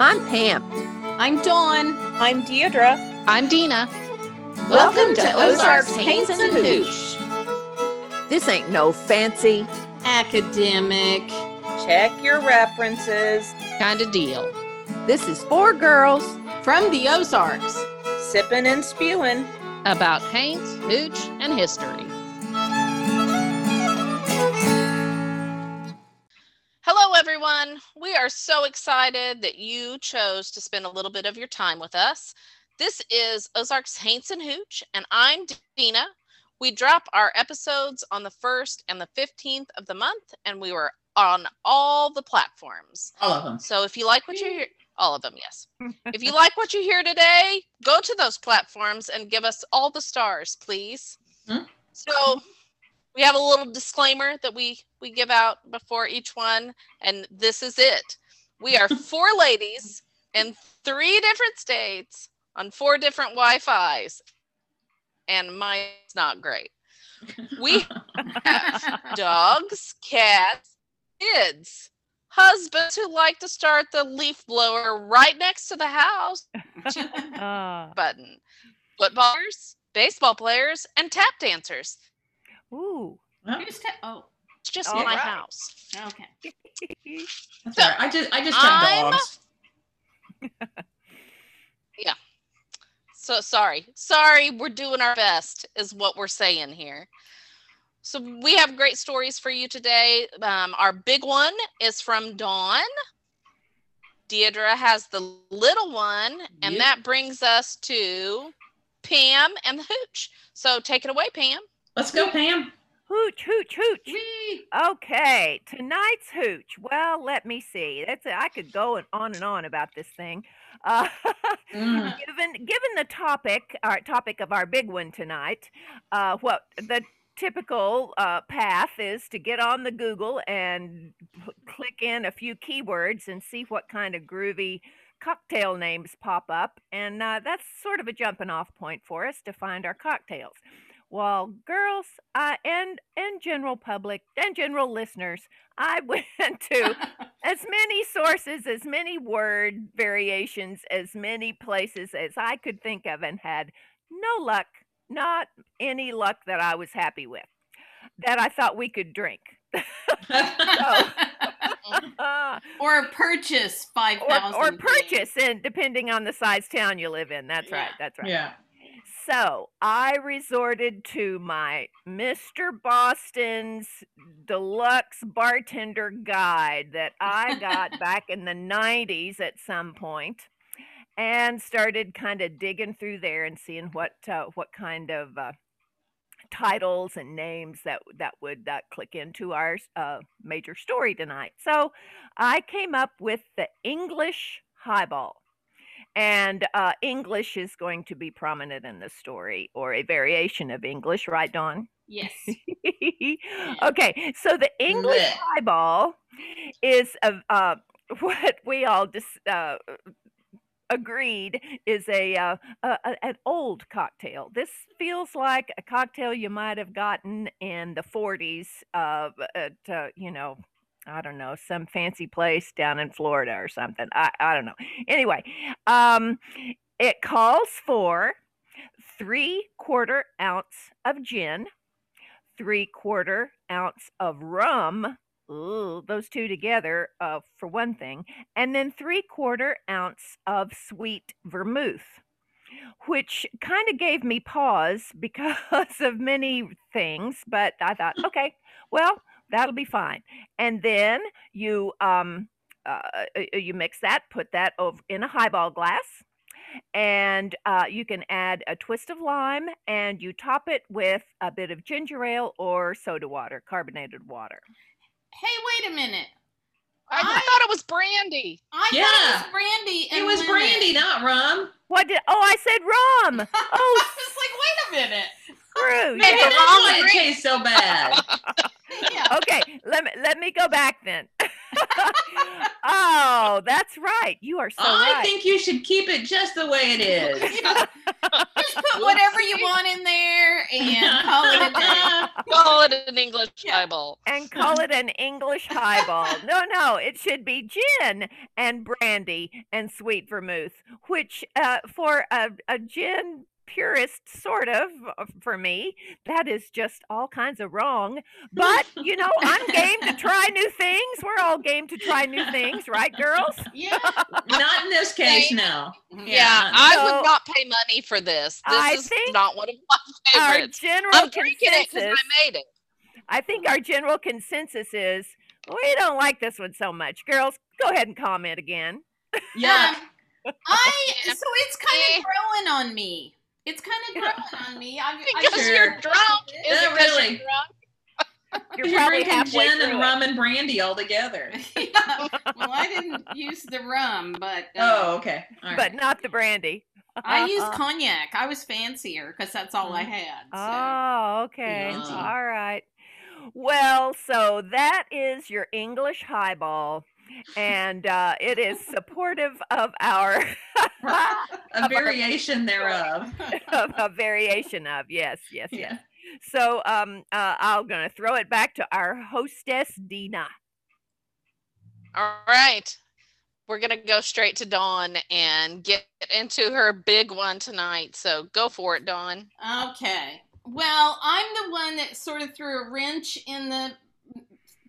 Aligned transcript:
I'm 0.00 0.24
Pam. 0.28 0.64
I'm 1.18 1.42
Dawn. 1.42 1.94
I'm 2.14 2.44
Deidre. 2.44 2.96
I'm 3.26 3.46
Dina. 3.48 3.86
Welcome, 4.70 5.14
to 5.16 5.32
Ozarks 5.34 5.94
Haints 5.96 6.30
and 6.30 6.50
Hooch. 6.54 7.18
This 8.30 8.48
ain't 8.48 8.70
no 8.70 8.90
fancy. 8.92 9.66
Academic. 10.04 11.28
Check 11.84 12.10
your 12.22 12.40
references. 12.40 13.52
Kind 13.78 14.00
of 14.00 14.10
deal. 14.12 14.50
This 15.06 15.28
is 15.28 15.44
four 15.44 15.74
girls. 15.74 16.24
From 16.62 16.90
the 16.90 17.06
Ozarks. 17.08 17.84
Sipping 18.20 18.66
and 18.66 18.82
spewing. 18.82 19.46
About 19.84 20.22
Haints, 20.22 20.76
Hooch, 20.86 21.28
and 21.40 21.52
history. 21.52 21.97
Everyone. 27.18 27.80
We 28.00 28.14
are 28.14 28.28
so 28.28 28.62
excited 28.62 29.42
that 29.42 29.58
you 29.58 29.98
chose 29.98 30.52
to 30.52 30.60
spend 30.60 30.86
a 30.86 30.88
little 30.88 31.10
bit 31.10 31.26
of 31.26 31.36
your 31.36 31.48
time 31.48 31.80
with 31.80 31.96
us. 31.96 32.32
This 32.78 33.02
is 33.10 33.50
Ozarks 33.56 33.98
Haints 33.98 34.30
and 34.30 34.40
Hooch, 34.40 34.84
and 34.94 35.04
I'm 35.10 35.40
Dina. 35.76 36.06
We 36.60 36.70
drop 36.70 37.08
our 37.12 37.32
episodes 37.34 38.04
on 38.12 38.22
the 38.22 38.30
1st 38.30 38.84
and 38.88 39.00
the 39.00 39.08
15th 39.16 39.66
of 39.76 39.86
the 39.86 39.94
month, 39.94 40.32
and 40.44 40.60
we 40.60 40.70
were 40.70 40.92
on 41.16 41.46
all 41.64 42.12
the 42.12 42.22
platforms. 42.22 43.14
All 43.20 43.32
of 43.32 43.42
them. 43.42 43.58
So 43.58 43.82
if 43.82 43.96
you 43.96 44.06
like 44.06 44.28
what 44.28 44.38
you 44.38 44.50
hear, 44.50 44.66
all 44.96 45.16
of 45.16 45.22
them, 45.22 45.34
yes. 45.36 45.66
if 46.14 46.22
you 46.22 46.32
like 46.32 46.56
what 46.56 46.72
you 46.72 46.82
hear 46.82 47.02
today, 47.02 47.62
go 47.84 48.00
to 48.00 48.14
those 48.16 48.38
platforms 48.38 49.08
and 49.08 49.28
give 49.28 49.42
us 49.42 49.64
all 49.72 49.90
the 49.90 50.00
stars, 50.00 50.56
please. 50.60 51.18
Hmm? 51.48 51.64
So 51.94 52.40
we 53.18 53.24
have 53.24 53.34
a 53.34 53.38
little 53.38 53.72
disclaimer 53.72 54.34
that 54.42 54.54
we 54.54 54.78
we 55.02 55.10
give 55.10 55.28
out 55.28 55.68
before 55.72 56.06
each 56.06 56.36
one, 56.36 56.72
and 57.00 57.26
this 57.32 57.64
is 57.64 57.76
it. 57.76 58.16
We 58.60 58.76
are 58.76 58.88
four 59.10 59.26
ladies 59.36 60.04
in 60.34 60.54
three 60.84 61.18
different 61.18 61.58
states 61.58 62.28
on 62.54 62.70
four 62.70 62.96
different 62.96 63.32
Wi-Fi's, 63.32 64.22
and 65.26 65.58
mine's 65.58 66.14
not 66.14 66.40
great. 66.40 66.70
We 67.60 67.84
have 68.44 69.00
dogs, 69.16 69.96
cats, 70.08 70.76
kids, 71.18 71.90
husbands 72.28 72.94
who 72.94 73.12
like 73.12 73.40
to 73.40 73.48
start 73.48 73.86
the 73.92 74.04
leaf 74.04 74.46
blower 74.46 75.04
right 75.04 75.36
next 75.36 75.66
to 75.68 75.76
the 75.76 75.88
house 75.88 76.46
Ah, 77.34 77.90
button, 77.96 78.36
footballers, 78.96 79.74
baseball 79.92 80.36
players, 80.36 80.86
and 80.96 81.10
tap 81.10 81.34
dancers. 81.40 81.98
Ooh. 82.72 83.18
Well, 83.46 83.60
Who's 83.60 83.78
ta- 83.78 83.88
oh, 84.02 84.24
It's 84.60 84.70
just 84.70 84.88
All 84.88 84.96
my 85.04 85.04
right. 85.14 85.18
house. 85.18 85.88
okay. 86.08 86.26
that's 87.64 87.78
all 87.78 87.88
right. 87.88 88.00
I 88.00 88.10
just 88.10 88.32
I 88.32 88.44
just 88.44 88.60
took 88.60 88.70
I'm- 88.70 89.12
dogs. 89.12 89.38
So 93.20 93.42
sorry. 93.42 93.86
Sorry, 93.94 94.50
we're 94.50 94.70
doing 94.70 95.02
our 95.02 95.14
best, 95.14 95.66
is 95.76 95.92
what 95.92 96.16
we're 96.16 96.28
saying 96.28 96.70
here. 96.70 97.06
So 98.00 98.20
we 98.42 98.56
have 98.56 98.74
great 98.74 98.96
stories 98.96 99.38
for 99.38 99.50
you 99.50 99.68
today. 99.68 100.26
Um, 100.40 100.74
our 100.78 100.94
big 100.94 101.26
one 101.26 101.52
is 101.78 102.00
from 102.00 102.36
Dawn. 102.38 102.80
Deidre 104.30 104.74
has 104.74 105.08
the 105.08 105.20
little 105.50 105.92
one, 105.92 106.38
and 106.62 106.76
Yep. 106.76 106.78
that 106.82 107.02
brings 107.02 107.42
us 107.42 107.76
to 107.82 108.54
Pam 109.02 109.52
and 109.62 109.78
the 109.80 109.84
Hooch. 109.84 110.30
So 110.54 110.80
take 110.80 111.04
it 111.04 111.10
away, 111.10 111.28
Pam. 111.34 111.60
Let's 111.98 112.12
go, 112.12 112.30
Pam. 112.30 112.70
Hooch, 113.08 113.42
hooch, 113.44 113.74
hooch. 113.74 114.06
Whee! 114.06 114.66
Okay, 114.92 115.60
tonight's 115.66 116.30
hooch. 116.32 116.76
Well, 116.80 117.24
let 117.24 117.44
me 117.44 117.60
see. 117.60 118.04
That's 118.06 118.24
a, 118.24 118.38
I 118.40 118.48
could 118.50 118.70
go 118.72 118.94
and 118.94 119.06
on 119.12 119.34
and 119.34 119.42
on 119.42 119.64
about 119.64 119.88
this 119.96 120.06
thing. 120.16 120.44
Uh, 120.84 121.08
Mm. 121.74 122.16
given 122.26 122.52
given 122.52 122.90
the 122.96 123.04
topic, 123.04 123.76
our 123.82 124.00
topic 124.00 124.40
of 124.40 124.52
our 124.52 124.64
big 124.64 124.88
one 124.88 125.10
tonight, 125.12 125.70
uh, 126.12 126.38
what 126.40 126.62
the 126.78 127.02
typical 127.36 128.14
uh, 128.16 128.40
path 128.48 128.92
is 128.98 129.28
to 129.30 129.38
get 129.38 129.60
on 129.60 129.82
the 129.84 129.90
Google 129.90 130.40
and 130.46 131.12
p- 131.34 131.52
click 131.66 132.00
in 132.00 132.24
a 132.24 132.30
few 132.30 132.54
keywords 132.56 133.28
and 133.28 133.42
see 133.42 133.66
what 133.68 133.88
kind 133.90 134.14
of 134.14 134.22
groovy 134.22 134.80
cocktail 135.22 135.76
names 135.76 136.12
pop 136.22 136.44
up, 136.48 136.80
and 136.90 137.22
uh, 137.22 137.40
that's 137.44 137.64
sort 137.82 138.00
of 138.00 138.08
a 138.08 138.12
jumping 138.14 138.48
off 138.50 138.68
point 138.78 139.02
for 139.04 139.26
us 139.26 139.42
to 139.44 139.52
find 139.52 139.84
our 139.84 139.94
cocktails. 139.94 140.54
Well, 141.10 141.54
girls 141.66 142.06
uh, 142.34 142.56
and 142.64 143.00
and 143.16 143.40
general 143.40 143.76
public 143.76 144.22
and 144.36 144.54
general 144.54 144.92
listeners, 144.92 145.42
I 145.78 146.00
went 146.06 146.60
to 146.70 146.96
as 147.44 147.64
many 147.70 148.04
sources, 148.04 148.66
as 148.66 148.84
many 148.84 149.18
word 149.18 149.88
variations, 149.96 150.80
as 150.90 151.14
many 151.14 151.52
places 151.52 152.10
as 152.14 152.32
I 152.36 152.56
could 152.56 152.82
think 152.82 153.06
of, 153.06 153.22
and 153.22 153.40
had 153.42 153.72
no 154.10 154.44
luck, 154.44 154.66
not 155.08 155.48
any 155.80 156.12
luck 156.12 156.38
that 156.46 156.60
I 156.60 156.74
was 156.74 156.90
happy 156.92 157.26
with, 157.26 157.46
that 158.26 158.38
I 158.38 158.48
thought 158.48 158.76
we 158.76 158.88
could 158.88 159.12
drink. 159.14 159.40
Or 162.80 163.04
purchase 163.08 163.86
five 163.94 164.18
thousand, 164.28 164.54
or, 164.54 164.68
or 164.68 164.72
purchase, 164.72 165.30
and 165.40 165.62
depending 165.62 166.10
on 166.10 166.24
the 166.24 166.32
size 166.32 166.68
town 166.68 166.98
you 166.98 167.08
live 167.08 167.30
in. 167.30 167.46
That's 167.46 167.72
right. 167.72 167.88
That's 167.98 168.18
right. 168.18 168.28
yeah. 168.28 168.52
So 169.26 169.70
I 169.80 170.16
resorted 170.16 171.04
to 171.12 171.38
my 171.38 171.88
Mr. 172.06 172.70
Boston's 172.82 173.88
deluxe 174.46 175.18
bartender 175.24 176.10
guide 176.10 176.90
that 176.92 177.12
I 177.20 177.58
got 177.58 177.98
back 178.00 178.24
in 178.28 178.44
the 178.44 178.52
90s 178.52 179.40
at 179.40 179.54
some 179.64 179.94
point 179.94 180.42
and 181.16 181.60
started 181.60 182.14
kind 182.14 182.40
of 182.40 182.58
digging 182.58 182.94
through 182.98 183.18
there 183.18 183.44
and 183.44 183.58
seeing 183.58 183.86
what 183.92 184.12
uh, 184.28 184.46
what 184.54 184.68
kind 184.72 185.10
of 185.10 185.36
uh, 185.36 185.52
titles 186.50 187.16
and 187.16 187.34
names 187.34 187.80
that 187.84 188.00
that 188.16 188.34
would 188.40 188.68
uh, 188.68 188.78
click 188.90 189.14
into 189.14 189.52
our 189.52 189.78
uh, 189.96 190.18
major 190.42 190.74
story 190.74 191.14
tonight. 191.14 191.52
So 191.62 191.92
I 192.36 192.60
came 192.60 192.94
up 192.94 193.10
with 193.20 193.40
the 193.56 193.68
English 193.82 194.62
highball. 194.84 195.42
And 196.18 196.66
uh, 196.74 196.92
English 197.00 197.56
is 197.56 197.76
going 197.76 198.02
to 198.04 198.16
be 198.16 198.32
prominent 198.32 198.84
in 198.84 198.98
the 198.98 199.08
story, 199.08 199.70
or 199.72 199.94
a 199.94 200.02
variation 200.02 200.72
of 200.72 200.84
English, 200.84 201.28
right, 201.28 201.52
Dawn? 201.52 201.88
Yes. 202.08 202.32
okay, 203.84 204.34
so 204.36 204.56
the 204.56 204.70
English 204.80 205.22
Blech. 205.22 205.38
highball 205.54 206.14
is 206.82 207.16
a, 207.22 207.34
uh, 207.48 207.76
what 208.20 208.56
we 208.66 208.84
all 208.84 209.06
just 209.06 209.28
uh, 209.48 209.76
agreed 210.90 211.60
is 211.86 212.08
a, 212.08 212.34
uh, 212.36 212.56
a, 212.82 212.98
a- 213.04 213.24
an 213.24 213.36
old 213.46 213.88
cocktail. 213.88 214.50
This 214.52 214.70
feels 214.98 215.36
like 215.36 215.70
a 215.78 215.82
cocktail 215.82 216.34
you 216.34 216.50
might 216.50 216.78
have 216.78 216.92
gotten 216.94 217.48
in 217.60 217.94
the 217.94 218.02
40s 218.02 218.66
uh, 218.92 219.30
at 219.54 219.72
uh, 219.88 220.08
you 220.16 220.32
know. 220.32 220.58
I 221.08 221.20
don't 221.22 221.38
know, 221.38 221.56
some 221.66 221.86
fancy 221.86 222.26
place 222.26 222.72
down 222.76 222.98
in 222.98 223.10
Florida 223.10 223.52
or 223.52 223.68
something. 223.68 224.06
I, 224.12 224.30
I 224.40 224.54
don't 224.54 224.66
know. 224.66 224.74
Anyway, 225.06 225.42
um, 225.86 226.38
it 226.98 227.16
calls 227.22 227.68
for 227.86 228.34
three 229.18 229.68
quarter 229.78 230.24
ounce 230.40 230.90
of 231.04 231.22
gin, 231.22 231.66
three 232.56 232.86
quarter 232.86 233.52
ounce 233.70 234.10
of 234.20 234.42
rum. 234.42 235.16
Ooh, 235.50 236.04
those 236.06 236.28
two 236.28 236.46
together, 236.46 237.08
uh, 237.20 237.40
for 237.56 237.68
one 237.68 237.94
thing, 237.94 238.24
and 238.54 238.74
then 238.74 238.92
three 238.92 239.22
quarter 239.22 239.76
ounce 239.88 240.36
of 240.46 240.72
sweet 240.74 241.32
vermouth, 241.46 242.04
which 243.06 243.46
kind 243.60 243.88
of 243.88 243.98
gave 243.98 244.22
me 244.24 244.40
pause 244.40 245.04
because 245.18 246.00
of 246.00 246.20
many 246.20 246.68
things. 246.92 247.36
But 247.46 247.74
I 247.80 247.94
thought, 247.94 248.16
okay, 248.26 248.54
well, 248.90 249.22
that'll 249.50 249.74
be 249.74 249.84
fine. 249.84 250.22
And 250.58 250.82
then 250.82 251.20
you 251.52 251.92
um, 252.00 252.48
uh, 252.86 253.00
uh, 253.36 253.40
you 253.52 253.74
mix 253.74 254.00
that, 254.00 254.24
put 254.30 254.48
that 254.52 254.72
over 254.78 254.98
in 255.08 255.22
a 255.22 255.28
highball 255.28 255.70
glass, 255.70 256.04
and 256.94 257.54
uh, 257.66 257.84
you 257.90 258.04
can 258.04 258.24
add 258.28 258.62
a 258.66 258.76
twist 258.76 259.10
of 259.10 259.20
lime, 259.20 259.66
and 259.86 260.20
you 260.22 260.32
top 260.32 260.68
it 260.68 260.82
with 260.88 261.22
a 261.40 261.50
bit 261.50 261.70
of 261.70 261.84
ginger 261.84 262.24
ale 262.24 262.52
or 262.58 262.94
soda 262.94 263.28
water, 263.28 263.62
carbonated 263.68 264.26
water. 264.26 264.60
Hey, 265.34 265.46
wait 265.82 265.92
a 265.92 265.94
minute. 265.94 266.26
I, 267.10 267.20
I- 267.20 267.22
thought 267.22 267.62
it 267.64 267.70
was 267.70 267.82
brandy. 267.82 268.60
I 268.72 268.90
Yeah. 268.92 269.04
thought 269.04 269.14
it 269.22 269.42
was 269.44 269.52
brandy. 269.52 270.08
It 270.12 270.24
was 270.26 270.40
lemon. 270.40 270.52
brandy, 270.54 270.92
not 270.92 271.22
rum. 271.22 271.70
What 271.88 272.06
did? 272.08 272.20
Oh, 272.28 272.40
I 272.42 272.56
said 272.62 272.78
rum. 272.82 273.48
I 273.54 273.68
Oh, 273.72 274.02
was 274.04 274.36
like, 274.36 275.00
wait 275.00 275.04
a 275.08 275.08
minute. 275.10 275.28
screw 275.70 276.16
Maybe 276.18 276.36
you. 276.36 276.42
that's 276.42 276.54
why 276.54 277.02
it 277.04 277.10
tastes 277.10 277.42
so 277.42 277.62
bad. 277.62 278.20
Yeah. 279.12 279.36
Okay, 279.36 279.80
let 279.84 280.04
me 280.04 280.10
let 280.22 280.38
me 280.38 280.50
go 280.50 280.68
back 280.68 280.98
then. 281.04 281.28
oh, 282.84 283.62
that's 283.64 283.98
right. 283.98 284.36
You 284.40 284.58
are 284.58 284.70
so 284.70 284.76
I 284.82 285.14
right. 285.16 285.24
think 285.24 285.44
you 285.44 285.58
should 285.58 285.84
keep 285.84 286.08
it 286.08 286.24
just 286.24 286.54
the 286.54 286.66
way 286.66 286.92
it 286.98 287.00
is. 287.00 287.40
Just 288.58 288.74
put 288.74 289.02
whatever 289.02 289.40
you 289.40 289.56
want 289.62 289.86
in 289.86 290.02
there 290.04 290.66
and 290.72 291.24
call 291.24 291.44
it 291.44 291.62
a 291.62 291.72
day. 291.72 292.52
Call 292.52 292.62
call 292.64 292.82
it 292.82 292.94
an 293.06 293.16
English 293.16 293.50
Yeah. 293.64 293.72
highball. 293.80 294.18
and 294.26 294.50
call 294.50 294.80
it 294.80 294.90
an 294.90 295.08
English 295.10 295.66
highball. 295.68 296.26
No, 296.44 296.62
no, 296.72 296.96
it 296.96 297.16
should 297.18 297.44
be 297.44 297.62
gin 297.62 298.28
and 298.56 298.84
brandy 298.84 299.64
and 299.72 299.90
sweet 299.90 300.28
vermouth, 300.28 300.82
which 301.06 301.44
uh, 301.56 301.78
for 301.86 302.26
a, 302.30 302.50
a 302.66 302.78
gin 302.78 303.44
purist, 303.72 304.22
sort 304.42 304.68
of, 304.68 304.90
uh, 305.18 305.24
for 305.40 305.56
me, 305.58 305.94
that 306.26 306.48
is 306.48 306.70
just 306.70 307.02
all 307.10 307.28
kinds 307.28 307.60
of 307.60 307.72
wrong. 307.72 308.20
But, 308.52 308.86
you 308.96 309.16
know, 309.16 309.30
I'm 309.42 309.66
game 309.68 310.00
to 310.02 310.14
try 310.14 310.48
new 310.52 310.70
things. 310.70 311.18
We're 311.22 311.42
all 311.42 311.58
game 311.58 311.86
to 311.88 311.96
try 311.96 312.26
new 312.26 312.50
things, 312.50 312.88
right, 312.88 313.14
girls? 313.16 313.54
Yeah. 313.74 313.98
Not 314.48 314.84
in 314.84 314.90
this 314.90 315.12
case, 315.12 315.52
no. 315.52 315.92
Yeah, 316.24 316.48
not 316.48 316.68
in 316.68 316.74
I 316.74 316.94
So- 316.94 317.04
would 317.16 317.24
not 317.24 317.46
pay 317.46 317.64
money 317.64 318.00
for 318.02 318.20
this. 318.20 318.62
This 318.68 318.78
I 318.80 318.92
is 318.94 319.10
not 319.32 319.56
one 319.56 319.68
of 319.68 319.74
my 319.90 319.96
favorites. 320.32 320.36
Our 320.36 320.52
favorites. 320.54 320.78
general 320.80 321.12
I'm 321.14 321.30
drinking 321.30 321.68
it 321.72 321.88
I 321.94 322.44
made 322.44 322.56
it. 322.58 322.64
I 323.28 323.40
think 323.42 323.68
our 323.68 323.78
general 323.78 324.16
consensus 324.18 324.88
is 324.94 325.26
we 325.70 325.94
don't 325.96 326.16
like 326.16 326.40
this 326.40 326.58
one 326.58 326.72
so 326.72 326.92
much. 326.92 327.24
Girls, 327.30 327.54
go 327.82 327.90
ahead 327.90 328.06
and 328.08 328.16
comment 328.16 328.58
again. 328.58 329.02
Yeah. 329.54 329.94
Um, 330.46 330.52
I 330.66 330.92
so 331.24 331.32
it's 331.34 331.76
kind 331.76 332.02
Eh. 332.14 332.18
of 332.18 332.24
growing 332.24 332.68
on 332.88 332.94
me. 332.94 333.34
It's 333.68 333.80
kind 333.82 334.02
of 334.08 334.22
growing 334.22 334.66
on 334.66 334.78
me. 334.78 334.98
I, 334.98 335.12
I 335.36 335.42
Because 335.42 335.60
sure. 335.64 335.74
you're 335.74 336.00
drunk. 336.00 336.16
Is 336.48 336.80
Yeah, 336.80 336.82
it 336.84 336.88
'cause 336.90 337.08
really. 337.16 337.28
you're 337.30 337.38
drunk? 337.38 337.74
You're, 338.78 338.86
You're, 338.86 339.08
drinking 339.08 339.44
gin 339.46 339.80
and 339.82 339.92
it. 339.92 339.96
rum 340.00 340.22
and 340.22 340.36
brandy 340.36 340.80
all 340.80 340.94
together. 340.94 341.52
Yeah. 341.76 342.28
Well, 342.56 342.70
I 342.72 342.86
didn't 342.88 343.26
use 343.34 343.62
the 343.62 343.80
rum, 343.80 344.36
but 344.40 344.64
uh, 344.76 344.78
Oh, 344.78 345.16
okay. 345.16 345.44
All 345.62 345.76
but 345.76 345.94
not 345.94 346.22
the 346.22 346.28
brandy. 346.28 346.84
I 347.24 347.46
used 347.46 347.66
cognac. 347.72 348.30
I 348.34 348.46
was 348.46 348.64
fancier 348.64 349.34
because 349.36 349.52
that's 349.52 349.74
all 349.74 349.92
I 349.92 350.02
had. 350.02 350.44
So. 350.52 350.58
Oh, 350.60 351.42
okay. 351.46 351.90
Fancy. 351.92 352.12
All 352.12 352.44
right. 352.44 352.82
Well, 353.54 354.14
so 354.14 354.62
that 354.70 355.04
is 355.10 355.50
your 355.50 355.66
English 355.72 356.22
highball, 356.22 357.04
and 357.56 358.06
uh, 358.06 358.34
it 358.40 358.58
is 358.58 358.78
supportive 358.80 359.60
of 359.70 359.90
our 360.00 360.44
a 361.74 361.88
variation 361.88 362.66
thereof. 362.66 363.32
of 363.72 363.92
a 363.96 364.08
variation 364.08 364.86
of 364.86 365.06
yes, 365.08 365.38
yes, 365.52 365.68
yes. 365.72 365.92
Yeah. 365.92 365.98
So 366.42 366.82
um, 366.84 367.24
uh, 367.32 367.56
I'm 367.58 367.86
gonna 367.86 368.08
throw 368.08 368.34
it 368.34 368.50
back 368.50 368.74
to 368.76 368.86
our 368.92 369.14
hostess 369.14 369.92
Dina. 369.94 370.46
All 372.14 372.34
right. 372.46 372.96
We're 373.68 373.78
going 373.78 373.90
to 373.90 373.96
go 373.96 374.22
straight 374.22 374.56
to 374.56 374.66
Dawn 374.66 375.16
and 375.30 375.84
get 375.84 376.06
into 376.34 376.70
her 376.70 376.92
big 376.92 377.30
one 377.30 377.58
tonight. 377.58 378.16
So 378.16 378.48
go 378.54 378.70
for 378.70 378.96
it, 378.96 379.04
Dawn. 379.04 379.46
Okay. 379.90 380.40
Well, 380.64 381.18
I'm 381.22 381.46
the 381.54 381.70
one 381.70 381.96
that 381.96 382.16
sort 382.16 382.40
of 382.40 382.56
threw 382.56 382.86
a 382.86 382.90
wrench 382.90 383.38
in 383.46 383.68
the 383.68 383.92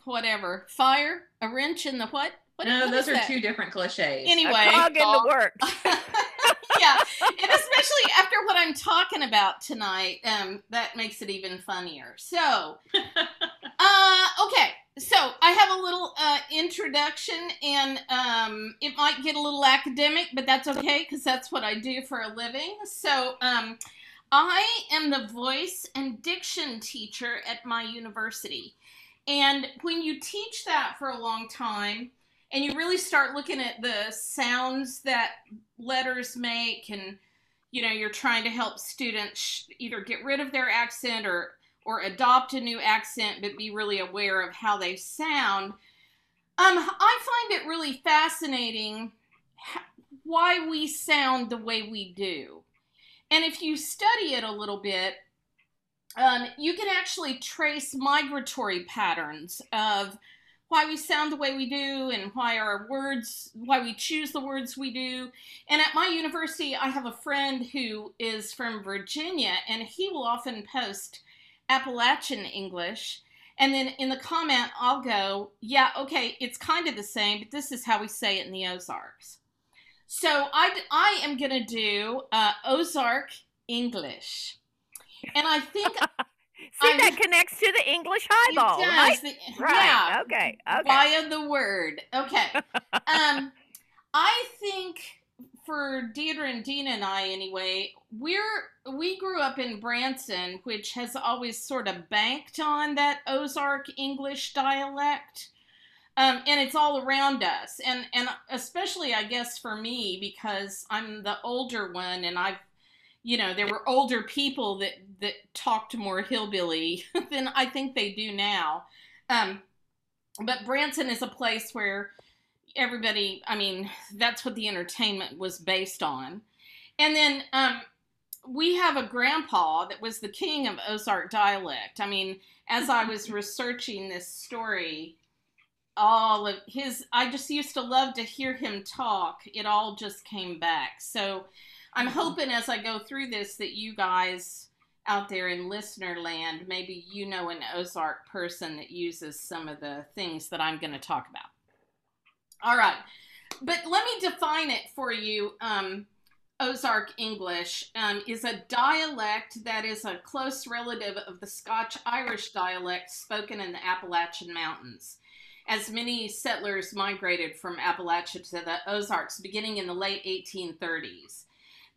whatever 0.05 0.65
fire. 0.69 1.23
A 1.41 1.49
wrench 1.49 1.85
in 1.85 1.97
the 1.97 2.07
what? 2.07 2.31
What 2.59 2.67
No, 2.67 2.81
what 2.81 2.91
those 2.91 3.07
are 3.07 3.13
that? 3.13 3.25
two 3.25 3.39
different 3.39 3.71
cliches. 3.71 4.25
Anyway, 4.29 4.51
a 4.51 4.71
cog 4.71 4.91
in 4.91 4.93
the 4.95 4.99
dog. 4.99 5.25
works. 5.27 5.75
yeah, 5.85 6.97
and 7.21 7.51
especially 7.51 8.11
after 8.19 8.35
what 8.43 8.57
I'm 8.57 8.73
talking 8.73 9.23
about 9.23 9.61
tonight, 9.61 10.17
um, 10.25 10.61
that 10.69 10.97
makes 10.97 11.21
it 11.21 11.29
even 11.29 11.59
funnier. 11.59 12.15
So, 12.17 12.37
uh, 12.93 14.25
okay, 14.45 14.71
so 14.97 15.15
I 15.41 15.51
have 15.51 15.79
a 15.79 15.81
little 15.81 16.13
uh, 16.19 16.39
introduction, 16.51 17.47
and 17.63 18.01
um, 18.09 18.75
it 18.81 18.97
might 18.97 19.23
get 19.23 19.37
a 19.37 19.41
little 19.41 19.63
academic, 19.63 20.27
but 20.33 20.45
that's 20.45 20.67
okay 20.67 21.05
because 21.09 21.23
that's 21.23 21.53
what 21.53 21.63
I 21.63 21.79
do 21.79 22.01
for 22.01 22.23
a 22.23 22.27
living. 22.35 22.75
So, 22.83 23.35
um, 23.41 23.79
I 24.33 24.67
am 24.91 25.09
the 25.09 25.27
voice 25.31 25.85
and 25.95 26.21
diction 26.21 26.81
teacher 26.81 27.37
at 27.49 27.65
my 27.65 27.83
university. 27.83 28.75
And 29.29 29.65
when 29.81 30.01
you 30.01 30.19
teach 30.19 30.65
that 30.65 30.95
for 30.99 31.09
a 31.09 31.17
long 31.17 31.47
time, 31.47 32.11
and 32.51 32.63
you 32.63 32.75
really 32.75 32.97
start 32.97 33.35
looking 33.35 33.59
at 33.59 33.81
the 33.81 34.11
sounds 34.11 35.01
that 35.01 35.31
letters 35.77 36.35
make, 36.35 36.89
and 36.89 37.17
you 37.71 37.81
know, 37.81 37.91
you're 37.91 38.09
trying 38.09 38.43
to 38.43 38.49
help 38.49 38.79
students 38.79 39.67
either 39.77 40.01
get 40.01 40.23
rid 40.23 40.39
of 40.39 40.51
their 40.51 40.69
accent 40.69 41.25
or 41.25 41.51
or 41.85 42.01
adopt 42.01 42.53
a 42.53 42.59
new 42.59 42.79
accent, 42.79 43.37
but 43.41 43.57
be 43.57 43.71
really 43.71 43.99
aware 43.99 44.41
of 44.41 44.53
how 44.53 44.77
they 44.77 44.95
sound. 44.95 45.73
Um, 46.57 46.77
I 46.77 47.47
find 47.49 47.61
it 47.61 47.67
really 47.67 48.01
fascinating 48.03 49.13
why 50.23 50.67
we 50.67 50.87
sound 50.87 51.49
the 51.49 51.57
way 51.57 51.83
we 51.83 52.13
do. 52.13 52.63
And 53.31 53.45
if 53.45 53.61
you 53.61 53.77
study 53.77 54.33
it 54.33 54.43
a 54.43 54.51
little 54.51 54.81
bit, 54.81 55.15
um, 56.17 56.47
you 56.57 56.73
can 56.73 56.87
actually 56.89 57.37
trace 57.37 57.95
migratory 57.95 58.83
patterns 58.83 59.61
of 59.71 60.17
why 60.69 60.85
we 60.85 60.95
sound 60.95 61.31
the 61.31 61.37
way 61.37 61.57
we 61.57 61.67
do 61.67 62.11
and 62.11 62.31
why 62.33 62.57
our 62.57 62.87
words, 62.89 63.51
why 63.53 63.81
we 63.81 63.93
choose 63.93 64.31
the 64.31 64.39
words 64.39 64.77
we 64.77 64.93
do. 64.93 65.29
And 65.67 65.81
at 65.81 65.95
my 65.95 66.07
university, 66.07 66.75
I 66.75 66.89
have 66.89 67.07
a 67.07 67.11
friend 67.11 67.65
who 67.73 68.13
is 68.19 68.53
from 68.53 68.83
Virginia, 68.83 69.53
and 69.67 69.81
he 69.83 70.09
will 70.09 70.23
often 70.23 70.63
post 70.71 71.21
Appalachian 71.67 72.45
English. 72.45 73.21
And 73.57 73.73
then 73.73 73.87
in 73.97 74.09
the 74.09 74.17
comment, 74.17 74.71
I'll 74.79 75.01
go, 75.01 75.51
yeah, 75.59 75.89
okay, 75.97 76.37
it's 76.39 76.57
kind 76.57 76.87
of 76.87 76.95
the 76.95 77.03
same, 77.03 77.39
but 77.39 77.51
this 77.51 77.71
is 77.71 77.85
how 77.85 77.99
we 77.99 78.07
say 78.07 78.39
it 78.39 78.45
in 78.45 78.53
the 78.53 78.67
Ozarks. 78.67 79.39
So 80.05 80.47
I, 80.53 80.79
I 80.91 81.19
am 81.23 81.35
going 81.35 81.51
to 81.51 81.63
do 81.65 82.21
uh, 82.31 82.51
Ozark 82.65 83.31
English. 83.67 84.57
And 85.35 85.47
I 85.47 85.59
think 85.59 85.97
See, 86.81 86.87
I'm- 86.87 86.97
that 86.99 87.17
connects 87.21 87.59
to 87.59 87.71
the 87.71 87.89
English 87.89 88.27
highball, 88.29 88.79
right? 88.81 89.21
the- 89.21 89.35
Right. 89.59 89.75
Yeah, 89.85 90.21
Okay. 90.21 90.57
Okay. 90.69 90.83
via 90.87 91.29
the 91.29 91.47
word. 91.47 92.01
Okay. 92.13 92.47
um, 93.07 93.51
I 94.13 94.45
think 94.59 95.01
for 95.65 96.09
Deidre 96.15 96.49
and 96.49 96.63
Dina 96.63 96.89
and 96.91 97.03
I, 97.05 97.27
anyway, 97.29 97.93
we're 98.11 98.69
we 98.91 99.17
grew 99.19 99.39
up 99.39 99.59
in 99.59 99.79
Branson, 99.79 100.59
which 100.63 100.93
has 100.93 101.15
always 101.15 101.63
sort 101.63 101.87
of 101.87 102.09
banked 102.09 102.59
on 102.59 102.95
that 102.95 103.19
Ozark 103.27 103.85
English 103.97 104.53
dialect. 104.53 105.49
Um, 106.17 106.41
and 106.47 106.59
it's 106.59 106.75
all 106.75 107.01
around 107.03 107.43
us, 107.43 107.79
and 107.85 108.05
and 108.13 108.27
especially 108.49 109.13
I 109.13 109.23
guess 109.23 109.57
for 109.57 109.75
me 109.75 110.17
because 110.19 110.85
I'm 110.89 111.23
the 111.23 111.37
older 111.43 111.93
one, 111.93 112.23
and 112.25 112.37
I've, 112.37 112.57
you 113.23 113.37
know, 113.37 113.53
there 113.53 113.67
were 113.67 113.87
older 113.87 114.23
people 114.23 114.79
that 114.79 114.93
that 115.21 115.33
talked 115.53 115.95
more 115.97 116.21
hillbilly 116.21 117.03
than 117.31 117.49
I 117.49 117.65
think 117.65 117.95
they 117.95 118.11
do 118.13 118.31
now. 118.31 118.83
Um, 119.29 119.61
but 120.41 120.65
Branson 120.65 121.09
is 121.09 121.21
a 121.21 121.27
place 121.27 121.71
where 121.73 122.11
everybody, 122.75 123.41
I 123.47 123.55
mean, 123.55 123.89
that's 124.15 124.45
what 124.45 124.55
the 124.55 124.67
entertainment 124.67 125.37
was 125.37 125.59
based 125.59 126.01
on. 126.01 126.41
And 126.97 127.15
then 127.15 127.43
um, 127.53 127.81
we 128.47 128.75
have 128.75 128.97
a 128.97 129.07
grandpa 129.07 129.85
that 129.87 130.01
was 130.01 130.19
the 130.19 130.29
king 130.29 130.67
of 130.67 130.77
Ozark 130.87 131.29
dialect. 131.29 131.99
I 131.99 132.07
mean, 132.07 132.39
as 132.69 132.89
I 132.89 133.03
was 133.03 133.29
researching 133.31 134.09
this 134.09 134.27
story, 134.27 135.17
all 135.97 136.47
of 136.47 136.55
his, 136.67 137.05
I 137.11 137.29
just 137.29 137.49
used 137.49 137.73
to 137.73 137.81
love 137.81 138.13
to 138.13 138.23
hear 138.23 138.53
him 138.53 138.83
talk. 138.83 139.41
It 139.45 139.65
all 139.65 139.95
just 139.95 140.23
came 140.23 140.59
back. 140.59 141.01
So 141.01 141.45
I'm 141.99 142.07
hoping 142.07 142.49
as 142.49 142.69
I 142.69 142.81
go 142.81 142.99
through 142.99 143.27
this 143.27 143.57
that 143.57 143.75
you 143.75 143.93
guys 143.93 144.69
out 145.05 145.27
there 145.27 145.49
in 145.49 145.67
listener 145.67 146.17
land, 146.17 146.63
maybe 146.65 147.03
you 147.11 147.25
know 147.25 147.49
an 147.49 147.57
Ozark 147.75 148.25
person 148.25 148.77
that 148.77 148.89
uses 148.89 149.37
some 149.37 149.67
of 149.67 149.81
the 149.81 150.05
things 150.15 150.47
that 150.47 150.61
I'm 150.61 150.79
going 150.79 150.93
to 150.93 150.99
talk 150.99 151.27
about. 151.29 151.49
All 152.63 152.77
right. 152.77 152.95
But 153.61 153.79
let 153.85 154.05
me 154.05 154.29
define 154.29 154.69
it 154.69 154.83
for 154.95 155.11
you. 155.11 155.51
Um, 155.59 156.05
Ozark 156.61 157.11
English 157.17 157.91
um, 157.95 158.21
is 158.25 158.45
a 158.45 158.63
dialect 158.69 159.65
that 159.65 159.83
is 159.83 160.05
a 160.05 160.21
close 160.23 160.67
relative 160.67 161.17
of 161.27 161.41
the 161.41 161.47
Scotch 161.47 161.97
Irish 162.05 162.51
dialect 162.51 163.11
spoken 163.11 163.59
in 163.59 163.73
the 163.73 163.85
Appalachian 163.85 164.53
Mountains. 164.53 165.17
As 165.67 165.91
many 165.91 166.29
settlers 166.29 166.95
migrated 166.95 167.57
from 167.57 167.75
Appalachia 167.75 168.49
to 168.51 168.63
the 168.63 168.77
Ozarks 168.87 169.41
beginning 169.41 169.79
in 169.79 169.87
the 169.87 169.93
late 169.93 170.23
1830s. 170.23 171.43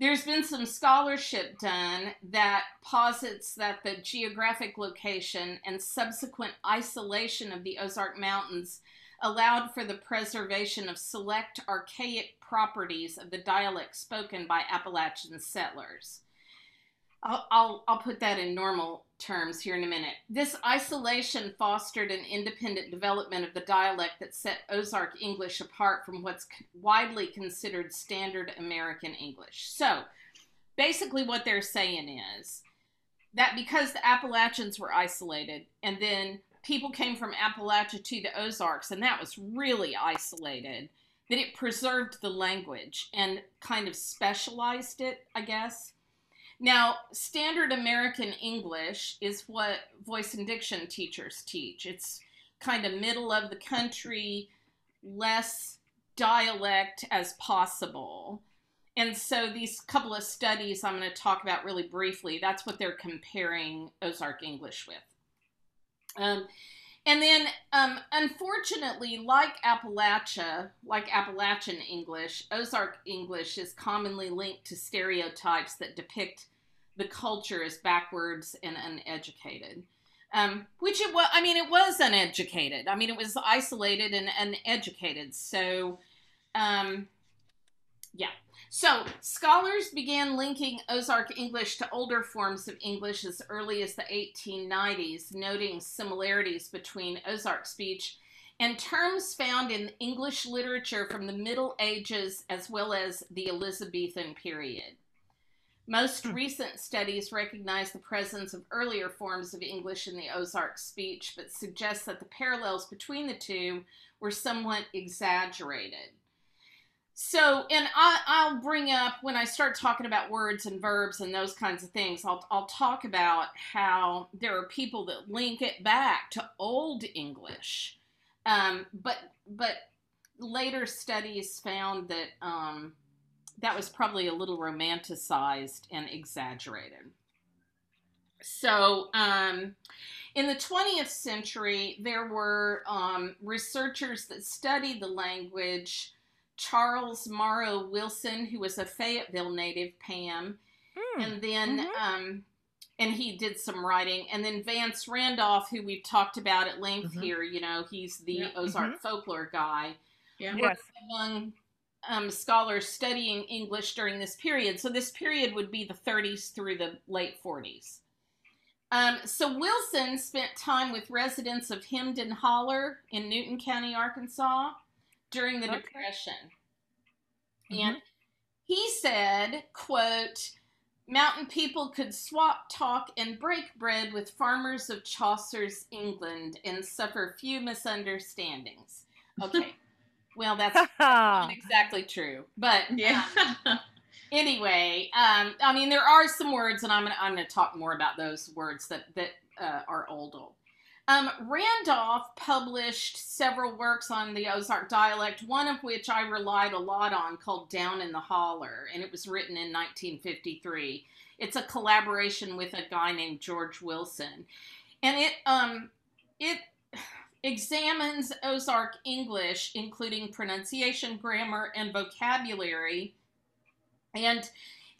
There's 0.03 0.25
been 0.25 0.43
some 0.43 0.67
scholarship 0.67 1.61
done 1.61 2.13
that 2.33 2.65
posits 2.83 3.55
that 3.55 3.85
the 3.85 3.99
geographic 4.03 4.77
location 4.77 5.61
and 5.65 5.81
subsequent 5.81 6.55
isolation 6.67 7.53
of 7.53 7.63
the 7.63 7.79
Ozark 7.79 8.19
Mountains 8.19 8.81
allowed 9.23 9.73
for 9.73 9.85
the 9.85 9.95
preservation 9.95 10.89
of 10.89 10.99
select 10.99 11.61
archaic 11.69 12.35
properties 12.41 13.17
of 13.17 13.31
the 13.31 13.39
dialect 13.39 13.95
spoken 13.95 14.49
by 14.49 14.63
Appalachian 14.69 15.39
settlers. 15.39 16.23
I'll, 17.23 17.47
I'll, 17.53 17.85
I'll 17.87 17.99
put 17.99 18.19
that 18.19 18.41
in 18.41 18.57
normal 18.57 19.05
terms 19.23 19.61
here 19.61 19.77
in 19.77 19.85
a 19.85 19.89
minute. 19.89 20.15
This 20.29 20.57
isolation 20.67 21.55
fostered 21.59 22.11
an 22.11 22.25
independent 22.31 22.91
development 22.91 23.47
of 23.47 23.55
the 23.55 23.61
dialect 23.61 24.15
that 24.21 24.35
set 24.35 24.59
Ozark 24.71 25.21
English 25.21 25.61
apart 25.61 26.05
from 26.05 26.23
what's 26.23 26.47
widely 26.75 27.29
considered 27.29 27.93
standard 27.93 28.53
American 28.59 29.15
English. 29.15 29.69
So, 29.69 30.03
basically, 30.77 31.25
what 31.25 31.45
they're 31.45 31.63
saying 31.63 32.21
is 32.39 32.63
that 33.35 33.55
because 33.57 33.93
the 33.93 34.07
Appalachians 34.07 34.79
were 34.79 34.93
isolated, 34.93 35.67
and 35.83 35.99
then 36.01 36.41
people 36.63 36.91
came 36.91 37.17
from 37.17 37.33
Appalachia 37.33 38.03
to 38.03 38.21
the 38.21 38.41
Ozarks, 38.41 38.91
and 38.91 39.03
that 39.03 39.21
was 39.21 39.39
really 39.39 39.97
isolated, 39.97 40.89
that 41.31 41.39
it 41.39 41.55
preserved 41.55 42.19
the 42.21 42.31
language 42.31 43.09
and 43.15 43.41
kind 43.61 43.89
of 43.89 43.97
specialized 43.97 45.01
it, 45.01 45.27
I 45.35 45.43
guess. 45.43 45.93
Now, 46.63 46.95
standard 47.13 47.73
American 47.73 48.33
English 48.41 49.17
is 49.21 49.43
what 49.49 49.81
voice 50.07 50.35
and 50.35 50.47
diction 50.47 50.87
teachers 50.87 51.43
teach. 51.45 51.87
It's 51.87 52.21
kind 52.61 52.87
of 52.87 53.01
middle 53.01 53.33
of 53.33 53.51
the 53.51 53.57
country, 53.57 54.49
less 55.03 55.79
dialect 56.15 57.05
as 57.11 57.33
possible. 57.41 58.43
And 58.97 59.17
so 59.17 59.53
these 59.53 59.81
couple 59.81 60.15
of 60.15 60.23
studies 60.23 60.85
I'm 60.85 60.97
going 60.99 61.11
to 61.11 61.17
talk 61.17 61.43
about 61.43 61.65
really 61.65 61.89
briefly, 61.89 62.39
that's 62.41 62.65
what 62.65 62.79
they're 62.79 62.93
comparing 62.93 63.91
Ozark 64.01 64.45
English 64.45 64.87
with. 64.87 64.97
Um, 66.17 66.47
and 67.05 67.21
then, 67.21 67.49
um, 67.73 67.99
unfortunately, 68.13 69.19
like 69.27 69.61
Appalachia, 69.65 70.71
like 70.87 71.13
Appalachian 71.13 71.79
English, 71.79 72.45
Ozark 72.53 72.99
English 73.05 73.59
is 73.59 73.73
commonly 73.73 74.31
linked 74.31 74.65
to 74.67 74.77
stereotypes 74.77 75.75
that 75.77 75.97
depict 75.97 76.47
the 76.97 77.05
culture 77.05 77.63
is 77.63 77.79
backwards 77.79 78.57
and 78.63 78.77
uneducated. 78.77 79.83
Um, 80.35 80.67
which 80.79 81.01
it 81.01 81.13
was, 81.15 81.27
I 81.33 81.43
mean, 81.43 81.59
it 81.59 81.71
was 81.71 82.01
uneducated. 82.01 82.89
I 82.89 82.97
mean, 82.97 83.11
it 83.11 83.17
was 83.17 83.37
isolated 83.37 84.15
and 84.15 84.31
uneducated. 84.41 85.35
So, 85.35 85.99
um, 86.55 87.09
yeah. 88.15 88.31
So, 88.71 89.05
scholars 89.21 89.91
began 89.91 90.39
linking 90.39 90.79
Ozark 90.89 91.37
English 91.39 91.77
to 91.77 91.91
older 91.91 92.23
forms 92.23 92.67
of 92.67 92.79
English 92.81 93.27
as 93.27 93.43
early 93.51 93.83
as 93.83 93.95
the 93.95 94.05
1890s, 94.05 95.35
noting 95.35 95.81
similarities 95.81 96.69
between 96.69 97.21
Ozark 97.27 97.67
speech 97.67 98.17
and 98.63 98.79
terms 98.79 99.35
found 99.35 99.73
in 99.73 99.91
English 99.99 100.47
literature 100.47 101.09
from 101.11 101.27
the 101.27 101.33
Middle 101.33 101.75
Ages 101.81 102.45
as 102.49 102.71
well 102.71 102.93
as 102.93 103.25
the 103.33 103.49
Elizabethan 103.49 104.35
period. 104.35 104.95
Most 105.93 106.25
Hmm. 106.25 106.33
recent 106.33 106.81
studies 106.81 107.33
recognize 107.33 107.93
the 107.93 107.99
presence 107.99 108.55
of 108.55 108.65
earlier 108.71 109.11
forms 109.11 109.53
of 109.53 109.61
English 109.61 110.09
in 110.09 110.17
the 110.17 110.31
Ozark 110.31 110.79
speech, 110.79 111.35
but 111.37 111.53
suggest 111.53 112.07
that 112.07 112.19
the 112.19 112.25
parallels 112.25 112.87
between 112.87 113.27
the 113.27 113.37
two 113.37 113.85
were 114.19 114.31
somewhat 114.31 114.87
exaggerated. 114.95 116.17
So, 117.13 117.67
and 117.71 117.87
I, 117.95 118.21
I'll 118.27 118.63
bring 118.63 118.91
up 118.91 119.17
when 119.21 119.37
I 119.37 119.45
start 119.45 119.75
talking 119.75 120.07
about 120.07 120.31
words 120.31 120.65
and 120.65 120.81
verbs 120.81 121.21
and 121.21 121.35
those 121.35 121.53
kinds 121.53 121.85
of 121.85 121.91
things, 121.91 122.25
I'll, 122.25 122.47
I'll 122.51 122.65
talk 122.65 123.05
about 123.05 123.49
how 123.55 124.31
there 124.33 124.59
are 124.59 124.69
people 124.69 125.05
that 125.07 125.31
link 125.31 125.61
it 125.61 125.85
back 125.85 126.31
to 126.31 126.51
Old 126.59 127.05
English. 127.15 127.99
Um, 128.47 128.87
but, 128.95 129.19
but 129.47 129.77
later 130.39 130.87
studies 130.87 131.61
found 131.61 132.09
that 132.09 132.29
um, 132.41 132.95
that 133.59 133.77
was 133.77 133.89
probably 133.89 134.27
a 134.29 134.33
little 134.35 134.59
romanticized 134.59 135.83
and 135.91 136.09
exaggerated. 136.11 137.11
So, 138.41 139.09
um, 139.15 139.77
in 140.35 140.47
the 140.47 140.55
20th 140.55 141.09
century, 141.09 141.99
there 142.01 142.27
were 142.27 142.83
um, 142.87 143.37
researchers 143.43 144.27
that 144.27 144.45
studied 144.45 145.01
the 145.01 145.07
language. 145.09 146.13
Charles 146.57 147.29
Morrow 147.29 147.87
Wilson, 147.89 148.47
who 148.47 148.61
was 148.61 148.79
a 148.79 148.85
Fayetteville 148.85 149.51
native, 149.51 149.99
Pam, 150.01 150.59
Hmm. 150.97 151.21
and 151.23 151.43
then 151.43 151.79
Mhm. 151.79 151.95
um, 152.01 152.45
and 152.99 153.13
he 153.15 153.37
did 153.37 153.59
some 153.59 153.85
writing, 153.85 154.29
and 154.31 154.45
then 154.45 154.63
Vance 154.63 155.09
Randolph, 155.09 155.69
who 155.71 155.83
we've 155.83 156.05
talked 156.05 156.37
about 156.37 156.69
at 156.69 156.79
length 156.81 157.15
Mhm. 157.15 157.23
here. 157.23 157.43
You 157.43 157.61
know, 157.61 157.85
he's 157.91 158.19
the 158.19 158.35
Yeah. 158.35 158.51
Ozark 158.55 159.01
folklore 159.01 159.47
guy 159.47 159.97
Yeah. 160.39 160.55
Yes. 160.57 160.79
among 161.05 161.55
um, 162.09 162.31
scholars 162.31 162.89
studying 162.89 163.45
English 163.45 163.95
during 163.95 164.19
this 164.19 164.37
period. 164.37 164.81
So 164.81 164.89
this 164.89 165.11
period 165.11 165.55
would 165.55 165.71
be 165.71 165.85
the 165.85 165.95
30s 165.95 166.53
through 166.53 166.79
the 166.79 166.99
late 167.09 167.43
40s. 167.43 167.99
Um, 168.91 169.19
so 169.25 169.59
Wilson 169.59 170.19
spent 170.19 170.51
time 170.57 170.93
with 170.93 171.09
residents 171.11 171.71
of 171.71 171.85
Hemmed-In 171.85 172.31
Holler 172.31 172.99
in 173.11 173.29
Newton 173.29 173.59
County, 173.59 173.95
Arkansas, 173.95 174.73
during 175.31 175.61
the 175.61 175.69
Okay. 175.69 175.81
Depression, 175.81 176.35
and 177.71 178.03
he 178.65 178.91
said, 178.91 179.65
"quote." 179.73 180.53
Mountain 181.09 181.47
people 181.47 181.89
could 181.89 182.15
swap, 182.15 182.69
talk, 182.71 183.11
and 183.17 183.39
break 183.39 183.75
bread 183.75 184.13
with 184.13 184.31
farmers 184.31 184.89
of 184.89 185.05
Chaucer's 185.05 185.87
England 185.91 186.61
and 186.65 186.83
suffer 186.83 187.35
few 187.39 187.61
misunderstandings. 187.61 189.05
Okay, 189.43 189.75
well, 190.37 190.57
that's 190.57 190.79
not 191.01 191.51
exactly 191.51 192.03
true, 192.03 192.45
but 192.57 192.83
Yeah. 192.97 193.25
um, 193.67 193.79
anyway, 194.31 195.11
um, 195.15 195.55
I 195.61 195.73
mean, 195.75 195.89
there 195.89 196.03
are 196.03 196.29
some 196.29 196.53
words, 196.53 196.83
and 196.83 196.93
I'm 196.93 197.03
gonna 197.05 197.17
I'm 197.21 197.35
gonna 197.35 197.47
talk 197.49 197.77
more 197.77 197.95
about 197.95 198.17
those 198.17 198.51
words 198.55 198.89
that 198.89 199.05
that 199.15 199.31
uh, 199.61 199.83
are 199.89 200.07
old 200.09 200.35
old. 200.35 200.53
Um, 201.09 201.31
Randolph 201.49 202.29
published 202.37 203.17
several 203.17 203.77
works 203.77 204.11
on 204.11 204.35
the 204.35 204.47
Ozark 204.49 204.89
dialect, 204.89 205.43
one 205.43 205.67
of 205.67 205.83
which 205.83 206.09
I 206.09 206.23
relied 206.29 206.73
a 206.73 206.79
lot 206.79 207.13
on, 207.13 207.37
called 207.37 207.71
"Down 207.71 208.01
in 208.01 208.13
the 208.13 208.21
Holler," 208.21 208.87
and 208.95 209.03
it 209.03 209.11
was 209.11 209.27
written 209.27 209.57
in 209.57 209.73
1953. 209.73 211.05
It's 211.39 211.57
a 211.57 211.63
collaboration 211.63 212.57
with 212.57 212.73
a 212.75 212.85
guy 212.89 213.13
named 213.13 213.41
George 213.41 213.83
Wilson, 213.83 214.47
and 215.03 215.19
it 215.19 215.33
um 215.47 215.91
it 216.41 216.59
examines 217.43 218.33
Ozark 218.43 218.97
English, 219.05 219.73
including 219.75 220.33
pronunciation, 220.33 221.17
grammar, 221.17 221.73
and 221.75 221.93
vocabulary. 221.93 223.15
And 224.15 224.49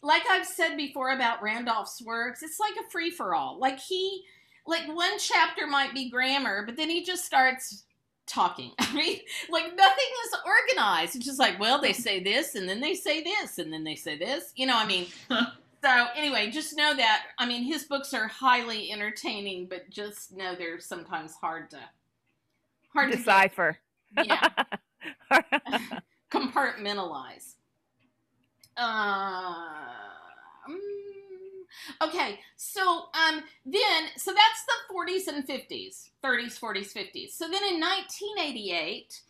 like 0.01 0.23
I've 0.29 0.45
said 0.45 0.75
before 0.75 1.11
about 1.11 1.41
Randolph's 1.41 2.01
works, 2.01 2.43
it's 2.43 2.59
like 2.59 2.73
a 2.75 2.89
free 2.89 3.09
for 3.09 3.33
all. 3.33 3.57
Like 3.59 3.79
he, 3.79 4.23
like 4.67 4.87
one 4.87 5.17
chapter 5.17 5.65
might 5.65 5.93
be 5.93 6.09
grammar, 6.09 6.65
but 6.65 6.75
then 6.75 6.89
he 6.89 7.03
just 7.03 7.25
starts 7.25 7.85
talking. 8.27 8.71
I 8.79 8.93
mean, 8.93 9.19
like 9.49 9.75
nothing 9.75 10.05
is 10.25 10.35
organized. 10.45 11.15
It's 11.15 11.25
just 11.25 11.39
like, 11.39 11.59
well, 11.59 11.79
they 11.79 11.93
say 11.93 12.21
this, 12.21 12.55
and 12.55 12.67
then 12.67 12.81
they 12.81 12.95
say 12.95 13.23
this, 13.23 13.57
and 13.57 13.71
then 13.71 13.83
they 13.83 13.95
say 13.95 14.17
this. 14.17 14.51
You 14.55 14.67
know, 14.67 14.77
I 14.77 14.85
mean, 14.85 15.07
so 15.29 16.07
anyway, 16.15 16.51
just 16.51 16.75
know 16.75 16.93
that. 16.95 17.23
I 17.37 17.45
mean, 17.45 17.63
his 17.63 17.85
books 17.85 18.13
are 18.13 18.27
highly 18.27 18.91
entertaining, 18.91 19.67
but 19.67 19.89
just 19.89 20.35
know 20.35 20.55
they're 20.55 20.79
sometimes 20.79 21.35
hard 21.35 21.69
to 21.69 21.79
hard 22.93 23.11
to 23.11 23.17
get- 23.17 23.25
Decipher. 23.25 23.77
yeah, 24.23 24.47
compartmentalize. 26.31 27.55
Uh, 28.75 29.53
mm, 30.69 30.77
okay, 32.07 32.39
so 32.55 32.81
um, 33.13 33.43
then 33.65 34.03
so 34.17 34.31
that's 34.33 34.65
the 34.67 34.93
40s 34.93 35.27
and 35.27 35.47
50s, 35.47 36.09
30s, 36.23 36.59
40s, 36.59 36.93
50s. 36.93 37.29
So 37.31 37.45
then 37.45 37.63
in 37.63 37.79
1988, 37.79 39.21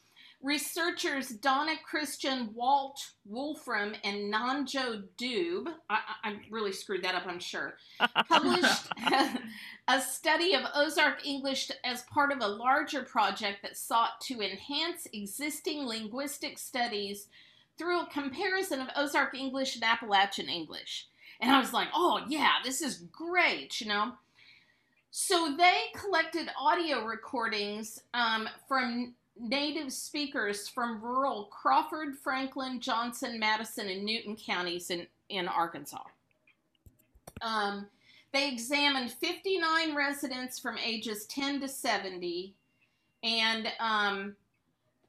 researchers 0.44 1.30
Donna 1.30 1.74
Christian, 1.84 2.50
Walt 2.54 3.12
Wolfram, 3.26 3.96
and 4.04 4.32
Nanjo 4.32 5.04
Dube, 5.18 5.70
I, 5.90 6.00
I, 6.24 6.30
I 6.30 6.36
really 6.52 6.74
screwed 6.74 7.04
that 7.04 7.16
up, 7.16 7.24
I'm 7.26 7.40
sure, 7.40 7.78
published 8.28 8.90
a 9.88 10.02
study 10.02 10.54
of 10.54 10.64
Ozark 10.76 11.26
English 11.26 11.72
as 11.84 12.04
part 12.04 12.32
of 12.32 12.42
a 12.42 12.48
larger 12.48 13.04
project 13.04 13.64
that 13.64 13.78
sought 13.78 14.20
to 14.24 14.42
enhance 14.42 15.08
existing 15.14 15.86
linguistic 15.86 16.60
studies 16.60 17.28
through 17.78 18.02
a 18.02 18.08
comparison 18.08 18.82
of 18.82 18.90
Ozark 18.96 19.34
English 19.34 19.76
and 19.76 19.84
Appalachian 19.84 20.50
English. 20.50 21.08
And 21.40 21.52
I 21.52 21.60
was 21.60 21.74
like, 21.74 21.88
oh, 21.96 22.22
yeah, 22.28 22.56
this 22.64 22.82
is 22.82 23.06
great, 23.12 23.82
you 23.82 23.88
know? 23.88 24.14
So 25.10 25.56
they 25.58 25.86
collected 25.96 26.50
audio 26.60 27.06
recordings 27.06 28.02
um, 28.14 28.48
from 28.68 29.14
native 29.38 29.92
speakers 29.92 30.68
from 30.68 31.02
rural 31.02 31.46
Crawford, 31.46 32.16
Franklin, 32.18 32.80
Johnson, 32.80 33.40
Madison, 33.40 33.90
and 33.90 34.04
Newton 34.04 34.36
counties 34.36 34.90
in, 34.90 35.08
in 35.30 35.48
Arkansas. 35.48 36.04
Um, 37.42 37.88
they 38.32 38.50
examined 38.52 39.12
59 39.12 39.96
residents 39.96 40.60
from 40.60 40.78
ages 40.78 41.26
10 41.28 41.62
to 41.62 41.68
70, 41.68 42.56
and 43.24 43.68
um, 43.80 44.36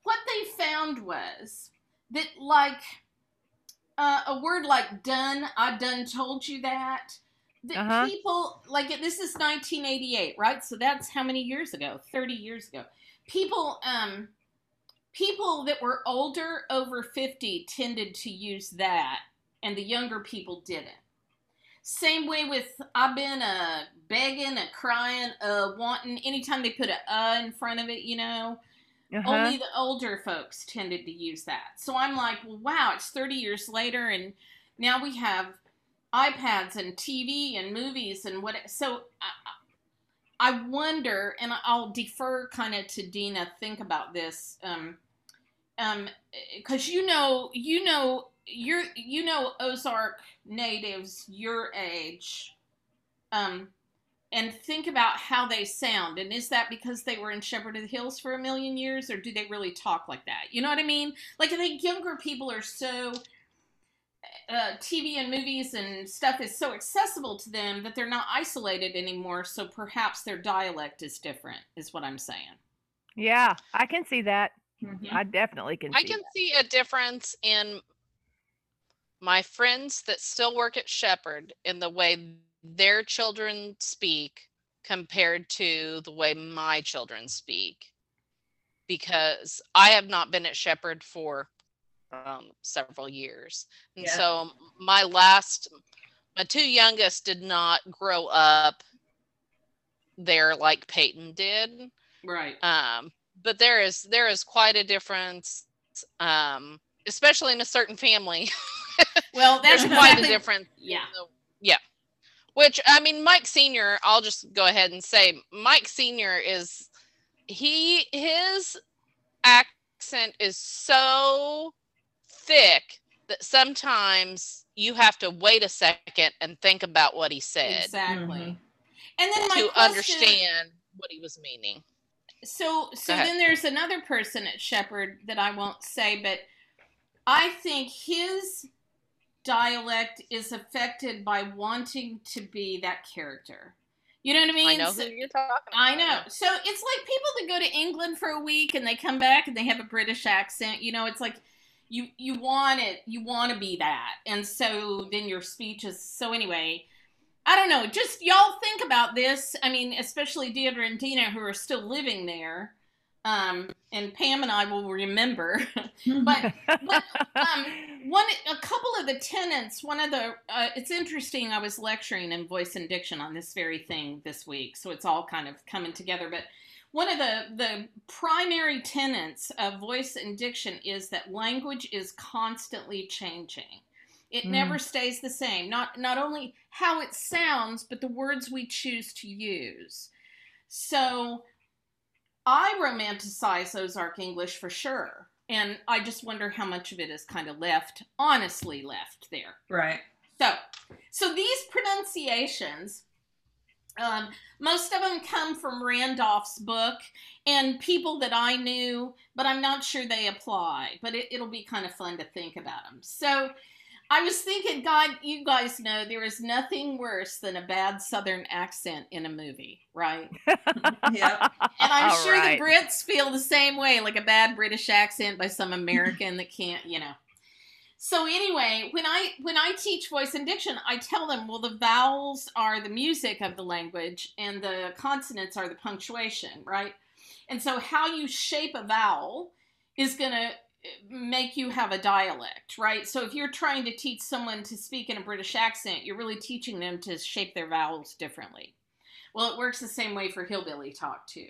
what 0.02 0.19
they 0.26 0.64
found 0.64 1.04
was 1.04 1.71
that, 2.11 2.26
like, 2.38 2.83
uh, 3.97 4.21
a 4.26 4.40
word 4.40 4.66
like 4.66 5.02
done, 5.02 5.47
I 5.57 5.76
done 5.78 6.04
told 6.07 6.47
you 6.47 6.61
that, 6.62 7.12
that 7.64 7.76
Uh-huh. 7.78 8.07
people, 8.07 8.62
like, 8.69 8.88
this 9.00 9.19
is 9.21 9.35
1988, 9.35 10.35
right? 10.38 10.62
So 10.64 10.76
that's 10.76 11.09
how 11.09 11.23
many 11.23 11.40
years 11.43 11.73
ago? 11.75 12.00
30 12.12 12.35
years 12.35 12.69
ago. 12.69 12.85
People, 13.26 13.81
um, 13.85 14.28
people 15.14 15.64
that 15.64 15.83
were 15.83 16.02
older, 16.07 16.62
over 16.71 17.02
50, 17.02 17.66
tended 17.69 18.14
to 18.16 18.31
use 18.31 18.71
that, 18.71 19.21
and 19.62 19.76
the 19.76 19.83
younger 19.83 20.21
people 20.21 20.62
didn't. 20.62 20.97
Same 21.83 22.26
way 22.26 22.47
with 22.47 22.81
I've 22.95 23.14
been 23.16 23.43
uh 23.43 23.85
begging, 24.09 24.57
a 24.59 24.66
crying, 24.73 25.33
uh 25.43 25.73
wanting. 25.76 26.19
Anytime 26.25 26.62
they 26.62 26.71
put 26.73 26.88
a 26.88 26.97
uh 27.14 27.40
in 27.45 27.52
front 27.52 27.81
of 27.81 27.88
it, 27.90 28.02
you 28.02 28.16
know, 28.16 28.59
Uh-huh. 29.14 29.14
only 29.26 29.57
the 29.59 29.66
older 29.76 30.21
folks 30.25 30.64
tended 30.66 31.07
to 31.07 31.12
use 31.12 31.45
that. 31.45 31.73
So 31.78 31.97
I'm 31.97 32.16
like, 32.16 32.38
well, 32.47 32.59
wow, 32.59 32.93
it's 32.95 33.11
30 33.11 33.37
years 33.37 33.69
later, 33.69 34.09
and 34.11 34.35
now 34.78 35.02
we 35.02 35.16
have 35.19 35.54
iPads 36.14 36.76
and 36.76 36.97
TV 36.97 37.57
and 37.57 37.73
movies 37.75 38.25
and 38.26 38.43
what. 38.43 38.57
So 38.69 39.04
I, 39.23 39.28
I 40.45 40.61
wonder, 40.69 41.35
and 41.41 41.55
I'll 41.65 41.89
defer 41.89 42.49
kind 42.49 42.75
of 42.75 42.87
to 42.89 43.07
Dina. 43.07 43.49
Think 43.61 43.81
about 43.81 44.13
this, 44.13 44.59
um, 44.63 44.99
um, 45.79 46.07
because 46.55 46.87
you 46.87 47.07
know, 47.07 47.49
you 47.55 47.83
know, 47.83 48.29
you're 48.45 48.83
you 48.95 49.25
know 49.25 49.53
Ozark 49.59 50.19
natives 50.45 51.25
your 51.29 51.73
age, 51.73 52.55
um, 53.33 53.69
and 54.33 54.53
think 54.53 54.87
about 54.87 55.17
how 55.17 55.49
they 55.49 55.65
sound. 55.65 56.19
And 56.19 56.31
is 56.31 56.51
that 56.51 56.69
because 56.69 57.05
they 57.05 57.17
were 57.17 57.31
in 57.31 57.41
Shepherd 57.41 57.77
of 57.77 57.83
the 57.83 57.89
Hills 57.89 58.21
for 58.21 58.35
a 58.35 58.39
million 58.39 58.77
years, 58.77 59.09
or 59.09 59.17
do 59.17 59.33
they 59.33 59.47
really 59.49 59.71
talk 59.71 60.09
like 60.09 60.27
that? 60.27 60.49
You 60.51 60.61
know 60.61 60.69
what 60.69 60.79
I 60.79 60.83
mean? 60.83 61.15
Like 61.39 61.53
I 61.53 61.57
think 61.57 61.83
younger 61.83 62.17
people 62.17 62.51
are 62.51 62.61
so 62.61 63.15
uh, 64.49 64.76
TV 64.81 65.16
and 65.16 65.31
movies 65.31 65.75
and 65.75 66.09
stuff 66.09 66.40
is 66.40 66.59
so 66.59 66.75
accessible 66.75 67.38
to 67.38 67.50
them 67.50 67.83
that 67.83 67.95
they're 67.95 68.09
not 68.09 68.26
isolated 68.33 68.97
anymore. 68.97 69.45
So 69.45 69.66
perhaps 69.66 70.23
their 70.23 70.38
dialect 70.38 71.02
is 71.02 71.19
different, 71.19 71.61
is 71.76 71.93
what 71.93 72.04
I'm 72.04 72.19
saying. 72.19 72.59
Yeah, 73.16 73.54
I 73.73 73.87
can 73.87 74.04
see 74.04 74.23
that. 74.23 74.52
Mhm. 74.83 75.12
I 75.12 75.25
definitely 75.25 75.76
can 75.76 75.93
I 75.95 76.02
can 76.02 76.19
that. 76.21 76.33
see 76.35 76.52
a 76.52 76.62
difference 76.62 77.37
in 77.43 77.81
my 79.21 79.43
friends 79.43 80.02
that 80.02 80.21
still 80.21 80.54
work 80.54 80.76
at 80.76 80.88
Shepherd 80.88 81.54
in 81.64 81.78
the 81.78 81.88
way 81.88 82.35
their 82.62 83.02
children 83.02 83.76
speak 83.78 84.50
compared 84.83 85.49
to 85.49 86.02
the 86.04 86.12
way 86.12 86.35
my 86.35 86.81
children 86.83 87.28
speak. 87.28 87.93
Because 88.87 89.62
I 89.75 89.90
have 89.90 90.09
not 90.09 90.31
been 90.31 90.45
at 90.45 90.57
Shepherd 90.57 91.02
for 91.02 91.49
um, 92.26 92.50
several 92.62 93.09
years. 93.09 93.66
And 93.97 94.06
Yeah. 94.06 94.16
so 94.16 94.50
my 94.78 95.02
last, 95.02 95.68
my 96.37 96.44
two 96.44 96.68
youngest 96.68 97.25
did 97.25 97.42
not 97.42 97.80
grow 97.90 98.26
up 98.26 98.83
there 100.16 100.54
like 100.54 100.87
Peyton 100.87 101.33
did 101.33 101.90
Right. 102.25 102.56
um 102.62 103.11
but 103.42 103.59
there 103.59 103.83
is 103.83 104.02
there 104.02 104.28
is 104.28 104.44
quite 104.44 104.76
a 104.76 104.85
difference 104.85 105.66
um 106.21 106.80
especially 107.09 107.52
in 107.52 107.61
a 107.61 107.64
certain 107.64 107.97
family 107.97 108.49
Well, 109.35 109.61
that's 109.61 109.83
there's 109.83 109.92
quite 109.92 110.11
a 110.11 110.18
exactly- 110.18 110.28
difference 110.28 110.68
Yeah. 110.76 111.00
the- 111.12 111.26
yeah 111.61 111.78
which 112.54 112.78
i 112.87 113.00
mean 113.00 113.25
mike 113.25 113.44
senior 113.47 113.99
i'll 114.04 114.21
just 114.21 114.52
go 114.52 114.66
ahead 114.66 114.92
and 114.92 115.02
say 115.02 115.37
mike 115.52 115.88
senior 115.88 116.38
is 116.38 116.88
he 117.49 118.06
his 118.12 118.76
accent 119.42 120.37
is 120.38 120.56
so 120.56 121.73
thick 122.47 123.01
that 123.29 123.43
sometimes 123.43 124.65
you 124.77 124.95
have 124.95 125.19
to 125.19 125.31
wait 125.31 125.63
a 125.65 125.69
second 125.69 126.33
and 126.41 126.61
think 126.61 126.83
about 126.83 127.17
what 127.17 127.33
he 127.33 127.41
said 127.41 127.85
Exactly. 127.85 128.39
Mhm. 128.41 128.59
And 129.19 129.33
then 129.35 129.49
my 129.49 129.55
to 129.63 129.69
question, 129.69 129.91
understand 129.91 130.71
what 130.97 131.11
he 131.11 131.21
was 131.21 131.39
meaning 131.41 131.83
So, 132.45 132.91
so 132.95 133.17
then 133.17 133.39
there's 133.39 133.65
another 133.65 134.01
person 134.03 134.47
at 134.47 134.61
Shepherd 134.61 135.21
that 135.27 135.39
I 135.39 135.51
won't 135.53 135.83
say, 135.83 136.21
but 136.23 136.41
I 137.27 137.51
think 137.63 137.91
his 137.91 138.67
dialect 139.45 140.23
is 140.31 140.53
affected 140.53 141.25
by 141.25 141.43
wanting 141.43 142.21
to 142.33 142.41
be 142.43 142.81
that 142.83 143.07
character. 143.15 143.75
You 144.23 144.35
know 144.35 144.41
what 144.41 144.51
I 144.51 144.53
mean? 144.53 144.69
i 144.69 144.77
know 144.77 144.91
So- 144.93 145.05
who 145.05 145.11
you're 145.15 145.29
talking 145.29 145.51
about 145.69 145.79
I 145.79 145.95
know. 145.95 146.23
So 146.29 146.47
it's 146.65 146.83
like 146.83 147.07
people 147.07 147.31
that 147.41 147.49
go 147.49 147.59
to 147.61 147.73
England 147.73 148.19
for 148.19 148.29
a 148.31 148.41
week 148.41 148.75
and 148.75 148.87
they 148.87 148.97
come 148.97 149.19
back 149.19 149.49
and 149.49 149.57
they 149.57 149.65
have 149.67 149.80
a 149.80 149.85
British 149.85 150.26
accent. 150.26 150.83
You 150.83 150.93
know, 150.93 151.07
it's 151.07 151.21
like 151.21 151.37
you 151.88 152.08
you 152.16 152.38
want 152.38 152.80
it, 152.80 153.00
you 153.06 153.25
want 153.25 153.52
to 153.52 153.58
be 153.58 153.76
that, 153.76 154.12
and 154.26 154.47
so 154.47 155.08
then 155.10 155.28
your 155.28 155.42
speech 155.42 155.84
is 155.84 156.02
so 156.02 156.32
anyway. 156.32 156.84
I 157.47 157.56
don't 157.56 157.68
know. 157.68 157.86
Just 157.86 158.23
y'all 158.23 158.58
think 158.62 158.82
about 158.82 159.14
this. 159.14 159.54
I 159.62 159.70
mean, 159.70 159.92
especially 159.99 160.52
Deidre 160.54 160.86
and 160.86 160.99
Dina 160.99 161.30
who 161.30 161.40
are 161.40 161.52
still 161.52 161.86
living 161.86 162.25
there, 162.25 162.73
um, 163.26 163.68
and 163.92 164.14
Pam 164.14 164.42
and 164.42 164.50
I 164.50 164.64
will 164.64 164.90
remember. 164.90 165.60
but 166.25 166.54
but 166.66 167.04
um, 167.36 167.66
one 168.06 168.25
a 168.50 168.56
couple 168.56 168.90
of 169.00 169.06
the 169.06 169.18
tenants 169.18 169.82
one 169.82 169.99
of 169.99 170.10
the 170.10 170.34
uh, 170.49 170.68
it's 170.76 170.90
interesting 170.90 171.52
i 171.52 171.58
was 171.58 171.78
lecturing 171.78 172.32
in 172.32 172.47
voice 172.47 172.76
and 172.76 172.88
diction 172.88 173.20
on 173.20 173.32
this 173.32 173.54
very 173.54 173.78
thing 173.78 174.20
this 174.25 174.47
week 174.47 174.76
so 174.76 174.90
it's 174.90 175.04
all 175.04 175.26
kind 175.26 175.49
of 175.49 175.54
coming 175.66 175.92
together 175.92 176.28
but 176.30 176.42
one 176.95 177.11
of 177.11 177.19
the 177.19 177.35
the 177.57 177.89
primary 178.07 178.80
tenets 178.80 179.50
of 179.59 179.80
voice 179.80 180.15
and 180.17 180.39
diction 180.39 180.78
is 180.85 181.09
that 181.09 181.33
language 181.33 181.89
is 181.93 182.13
constantly 182.13 183.07
changing 183.09 183.80
it 184.30 184.45
Mm. 184.45 184.50
never 184.50 184.78
stays 184.78 185.21
the 185.21 185.30
same 185.30 185.69
not 185.69 185.99
not 185.99 186.19
only 186.19 186.54
how 186.71 187.00
it 187.00 187.13
sounds 187.15 187.83
but 187.83 188.00
the 188.00 188.09
words 188.23 188.50
we 188.50 188.65
choose 188.67 189.13
to 189.15 189.28
use 189.28 190.11
so 190.69 191.45
I 192.47 192.78
romanticize 192.83 193.78
Ozark 193.78 194.19
English 194.19 194.59
for 194.59 194.69
sure. 194.69 195.28
And 195.49 195.78
I 195.89 196.02
just 196.02 196.25
wonder 196.25 196.50
how 196.50 196.65
much 196.67 196.93
of 196.93 197.00
it 197.00 197.11
is 197.11 197.25
kind 197.25 197.49
of 197.49 197.59
left, 197.59 198.02
honestly 198.19 198.83
left 198.83 199.28
there. 199.30 199.54
Right. 199.69 200.00
So, 200.39 200.50
so 201.11 201.35
these 201.35 201.59
pronunciations, 201.71 203.04
um, 204.02 204.28
most 204.61 204.93
of 204.93 205.00
them 205.00 205.21
come 205.21 205.54
from 205.54 205.83
Randolph's 205.83 206.59
book 206.59 206.99
and 207.47 207.80
people 207.80 208.19
that 208.21 208.33
I 208.33 208.57
knew, 208.57 209.15
but 209.37 209.47
I'm 209.47 209.61
not 209.61 209.85
sure 209.85 210.07
they 210.07 210.28
apply. 210.28 210.99
But 211.02 211.15
it, 211.15 211.28
it'll 211.30 211.49
be 211.49 211.65
kind 211.65 211.85
of 211.85 211.95
fun 211.95 212.19
to 212.19 212.25
think 212.25 212.57
about 212.57 212.85
them. 212.91 212.99
So, 213.00 213.50
I 214.11 214.21
was 214.21 214.39
thinking, 214.43 214.83
God, 214.83 215.11
you 215.23 215.45
guys 215.45 215.80
know 215.80 216.04
there 216.04 216.23
is 216.23 216.41
nothing 216.41 216.99
worse 216.99 217.39
than 217.39 217.57
a 217.57 217.67
bad 217.67 218.02
Southern 218.02 218.47
accent 218.50 219.07
in 219.11 219.26
a 219.26 219.30
movie, 219.30 219.80
right? 219.95 220.30
Yep. 221.13 221.52
And 221.80 221.93
I'm 221.93 222.11
All 222.11 222.17
sure 222.17 222.33
right. 222.35 222.59
the 222.59 222.65
Brits 222.65 223.02
feel 223.02 223.30
the 223.30 223.39
same 223.39 223.76
way, 223.76 224.00
like 224.00 224.17
a 224.17 224.23
bad 224.23 224.57
British 224.57 224.89
accent 224.89 225.39
by 225.39 225.49
some 225.49 225.73
American 225.73 226.37
that 226.37 226.50
can't, 226.50 226.85
you 226.85 226.99
know. 226.99 227.13
So 227.97 228.26
anyway, 228.26 228.89
when 228.91 229.07
I 229.07 229.30
when 229.41 229.57
I 229.57 229.73
teach 229.78 230.11
voice 230.11 230.35
and 230.35 230.47
diction, 230.47 230.76
I 230.87 230.99
tell 230.99 231.26
them, 231.26 231.49
well, 231.49 231.61
the 231.61 231.76
vowels 231.78 232.50
are 232.54 232.80
the 232.80 232.89
music 232.89 233.41
of 233.41 233.57
the 233.57 233.65
language, 233.65 234.35
and 234.37 234.63
the 234.63 234.93
consonants 234.97 235.57
are 235.57 235.69
the 235.69 235.75
punctuation, 235.76 236.63
right? 236.65 236.93
And 237.49 237.63
so 237.63 237.78
how 237.78 238.07
you 238.07 238.26
shape 238.26 238.75
a 238.75 238.87
vowel 238.87 239.52
is 239.97 240.17
going 240.17 240.33
to 240.33 240.47
uh, 240.47 240.50
make 241.09 241.57
you 241.57 241.71
have 241.71 241.93
a 241.93 241.99
dialect, 241.99 242.76
right? 242.78 243.07
So 243.07 243.25
if 243.25 243.35
you're 243.35 243.50
trying 243.50 243.85
to 243.85 243.97
teach 243.97 244.21
someone 244.21 244.63
to 244.65 244.76
speak 244.76 245.09
in 245.09 245.17
a 245.17 245.23
British 245.23 245.54
accent, 245.54 246.04
you're 246.04 246.17
really 246.17 246.37
teaching 246.37 246.78
them 246.80 247.00
to 247.02 247.17
shape 247.17 247.54
their 247.54 247.69
vowels 247.69 248.15
differently. 248.15 248.75
Well, 249.35 249.52
it 249.52 249.59
works 249.59 249.80
the 249.80 249.89
same 249.89 250.15
way 250.15 250.30
for 250.30 250.45
hillbilly 250.45 250.93
talk 250.93 251.26
too. 251.26 251.49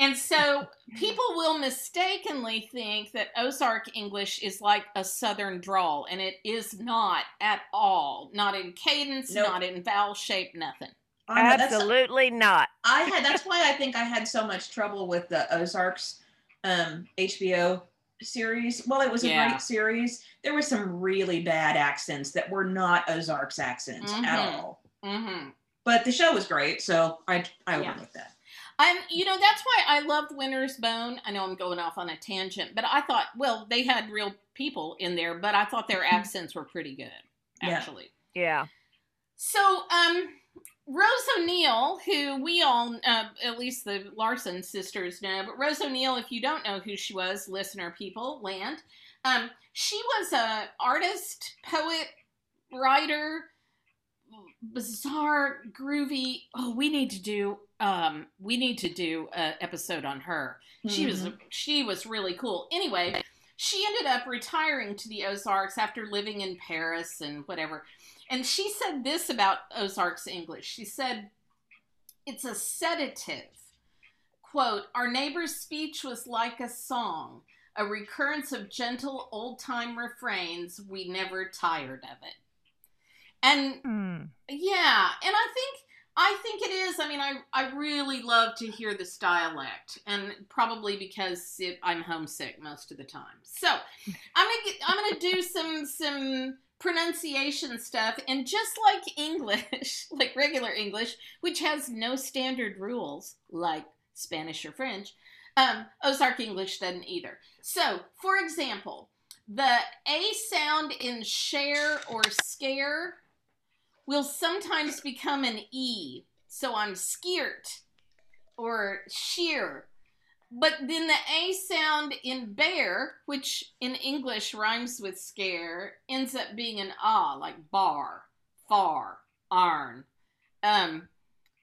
And 0.00 0.16
so 0.16 0.66
people 0.96 1.24
will 1.36 1.58
mistakenly 1.58 2.68
think 2.72 3.12
that 3.12 3.28
Ozark 3.36 3.94
English 3.94 4.42
is 4.42 4.60
like 4.60 4.86
a 4.96 5.04
Southern 5.04 5.60
drawl, 5.60 6.06
and 6.10 6.20
it 6.20 6.36
is 6.42 6.80
not 6.80 7.24
at 7.40 7.60
all. 7.72 8.30
Not 8.32 8.54
in 8.54 8.72
cadence, 8.72 9.32
Nope. 9.32 9.46
not 9.48 9.62
in 9.62 9.82
vowel 9.82 10.14
shape, 10.14 10.54
nothing. 10.54 10.88
I 11.28 11.42
that's- 11.42 11.72
Absolutely 11.72 12.30
not. 12.30 12.70
I 12.84 13.02
had 13.02 13.24
that's 13.24 13.44
why 13.44 13.62
I 13.70 13.72
think 13.74 13.94
I 13.94 14.02
had 14.02 14.26
so 14.26 14.44
much 14.46 14.70
trouble 14.72 15.06
with 15.06 15.28
the 15.28 15.54
Ozarks 15.54 16.20
um 16.64 17.06
HBO 17.18 17.82
series. 18.22 18.86
Well, 18.86 19.00
it 19.02 19.10
was 19.12 19.22
a 19.24 19.28
Yeah. 19.28 19.48
great 19.48 19.60
series. 19.60 20.24
There 20.42 20.54
were 20.54 20.60
some 20.62 21.00
really 21.00 21.42
bad 21.42 21.76
accents 21.76 22.32
that 22.32 22.50
were 22.50 22.64
not 22.64 23.08
Ozarks 23.08 23.58
accents 23.58 24.12
at 24.12 24.24
Mhm. 24.24 24.52
all. 24.58 24.82
Mm-hmm. 25.04 25.50
But 25.84 26.04
the 26.04 26.12
show 26.12 26.32
was 26.34 26.46
great, 26.46 26.82
so 26.82 27.20
I 27.28 27.44
I 27.66 27.80
Yeah. 27.80 27.90
overlooked 27.90 28.14
that. 28.14 28.32
I'm, 28.80 28.96
you 29.10 29.26
know, 29.26 29.36
that's 29.38 29.62
why 29.62 29.84
I 29.86 30.00
loved 30.00 30.34
Winter's 30.34 30.78
Bone. 30.78 31.20
I 31.26 31.32
know 31.32 31.44
I'm 31.44 31.54
going 31.54 31.78
off 31.78 31.98
on 31.98 32.08
a 32.08 32.16
tangent, 32.16 32.70
but 32.74 32.86
I 32.90 33.02
thought, 33.02 33.26
well, 33.36 33.66
they 33.68 33.82
had 33.82 34.08
real 34.10 34.32
people 34.54 34.96
in 35.00 35.16
there, 35.16 35.34
but 35.38 35.54
I 35.54 35.66
thought 35.66 35.86
their 35.86 36.02
accents 36.02 36.54
were 36.54 36.64
pretty 36.64 36.96
good, 36.96 37.10
Yeah. 37.62 37.68
actually. 37.68 38.10
Yeah. 38.34 38.66
So, 39.36 39.82
um, 39.90 40.28
Rose 40.86 41.28
O'Neill, 41.38 42.00
who 42.06 42.42
we 42.42 42.62
all, 42.62 42.98
uh, 43.06 43.24
at 43.44 43.58
least 43.58 43.84
the 43.84 44.10
Larson 44.16 44.62
sisters 44.62 45.20
know, 45.20 45.42
but 45.44 45.58
Rose 45.58 45.82
O'Neill, 45.82 46.16
if 46.16 46.32
you 46.32 46.40
don't 46.40 46.64
know 46.64 46.80
who 46.80 46.96
she 46.96 47.12
was, 47.12 47.50
listener 47.50 47.94
people, 47.98 48.40
land, 48.42 48.82
um, 49.26 49.50
she 49.74 50.00
was 50.18 50.32
a 50.32 50.70
artist, 50.80 51.54
poet, 51.66 52.08
writer, 52.72 53.44
bizarre, 54.72 55.58
groovy. 55.70 56.44
Oh, 56.54 56.74
we 56.74 56.88
need 56.88 57.10
to 57.10 57.22
do, 57.22 57.58
um, 57.80 58.26
we 58.38 58.56
need 58.56 58.76
to 58.78 58.88
do 58.88 59.28
an 59.32 59.54
episode 59.60 60.04
on 60.04 60.20
her. 60.20 60.60
She 60.88 61.06
was 61.06 61.24
Mhm. 61.24 61.38
she 61.50 61.82
was 61.82 62.06
really 62.06 62.34
cool. 62.34 62.68
Anyway, 62.72 63.22
she 63.56 63.84
ended 63.86 64.06
up 64.06 64.26
retiring 64.26 64.96
to 64.96 65.08
the 65.08 65.26
Ozarks 65.26 65.76
after 65.76 66.06
living 66.06 66.40
in 66.40 66.56
Paris 66.56 67.20
and 67.20 67.46
whatever. 67.48 67.84
And 68.30 68.46
she 68.46 68.70
said 68.70 69.02
this 69.04 69.28
about 69.28 69.58
Ozarks 69.76 70.26
English. 70.26 70.64
She 70.66 70.84
said, 70.84 71.30
it's 72.26 72.44
a 72.44 72.54
sedative. 72.54 73.48
Quote, 74.42 74.84
our 74.94 75.08
neighbor's 75.10 75.56
speech 75.56 76.02
was 76.04 76.26
like 76.26 76.60
a 76.60 76.68
song, 76.68 77.42
a 77.76 77.84
recurrence 77.84 78.52
of 78.52 78.70
gentle 78.70 79.28
old 79.32 79.58
time 79.58 79.98
refrains. 79.98 80.80
We 80.80 81.08
never 81.08 81.48
tired 81.48 82.02
of 82.04 82.16
it. 82.26 82.34
And 83.42 83.80
Hmm. 83.82 84.22
yeah, 84.48 85.10
and 85.22 85.34
I 85.36 85.46
think 85.54 85.80
I 86.16 86.36
think 86.42 86.62
it 86.62 86.70
is. 86.70 87.00
I 87.00 87.08
mean, 87.08 87.20
I 87.20 87.34
I 87.52 87.70
really 87.70 88.22
love 88.22 88.56
to 88.56 88.66
hear 88.66 88.94
this 88.94 89.16
dialect, 89.16 89.98
and 90.06 90.34
probably 90.48 90.96
because 90.96 91.56
it, 91.58 91.78
I'm 91.82 92.02
homesick 92.02 92.62
most 92.62 92.90
of 92.90 92.98
the 92.98 93.04
time. 93.04 93.38
So 93.42 93.68
I'm 93.68 94.46
gonna 94.46 94.76
I'm 94.86 94.96
gonna 94.96 95.20
do 95.20 95.42
some 95.42 95.86
some 95.86 96.58
pronunciation 96.78 97.78
stuff, 97.78 98.18
and 98.28 98.46
just 98.46 98.78
like 98.84 99.18
English, 99.18 100.06
like 100.10 100.34
regular 100.36 100.72
English, 100.72 101.16
which 101.40 101.60
has 101.60 101.88
no 101.88 102.16
standard 102.16 102.78
rules 102.78 103.36
like 103.50 103.84
Spanish 104.14 104.64
or 104.64 104.72
French, 104.72 105.14
um, 105.56 105.86
Ozark 106.02 106.40
English 106.40 106.78
doesn't 106.78 107.08
either. 107.08 107.38
So, 107.62 108.00
for 108.20 108.36
example, 108.38 109.10
the 109.48 109.76
A 110.08 110.32
sound 110.48 110.92
in 111.00 111.22
share 111.22 112.00
or 112.08 112.22
scare 112.30 113.14
will 114.06 114.24
sometimes 114.24 115.00
become 115.00 115.44
an 115.44 115.60
E. 115.70 116.24
So 116.48 116.74
I'm 116.74 116.94
scared 116.94 117.66
or 118.56 119.00
sheer. 119.08 119.86
But 120.52 120.74
then 120.80 121.06
the 121.06 121.14
A 121.32 121.52
sound 121.52 122.14
in 122.24 122.54
bear, 122.54 123.14
which 123.26 123.72
in 123.80 123.94
English 123.94 124.52
rhymes 124.52 125.00
with 125.00 125.18
scare, 125.18 125.94
ends 126.08 126.34
up 126.34 126.56
being 126.56 126.80
an 126.80 126.90
ah, 127.00 127.36
like 127.40 127.70
bar, 127.70 128.22
far, 128.68 129.18
arn. 129.50 130.04
Um, 130.62 131.08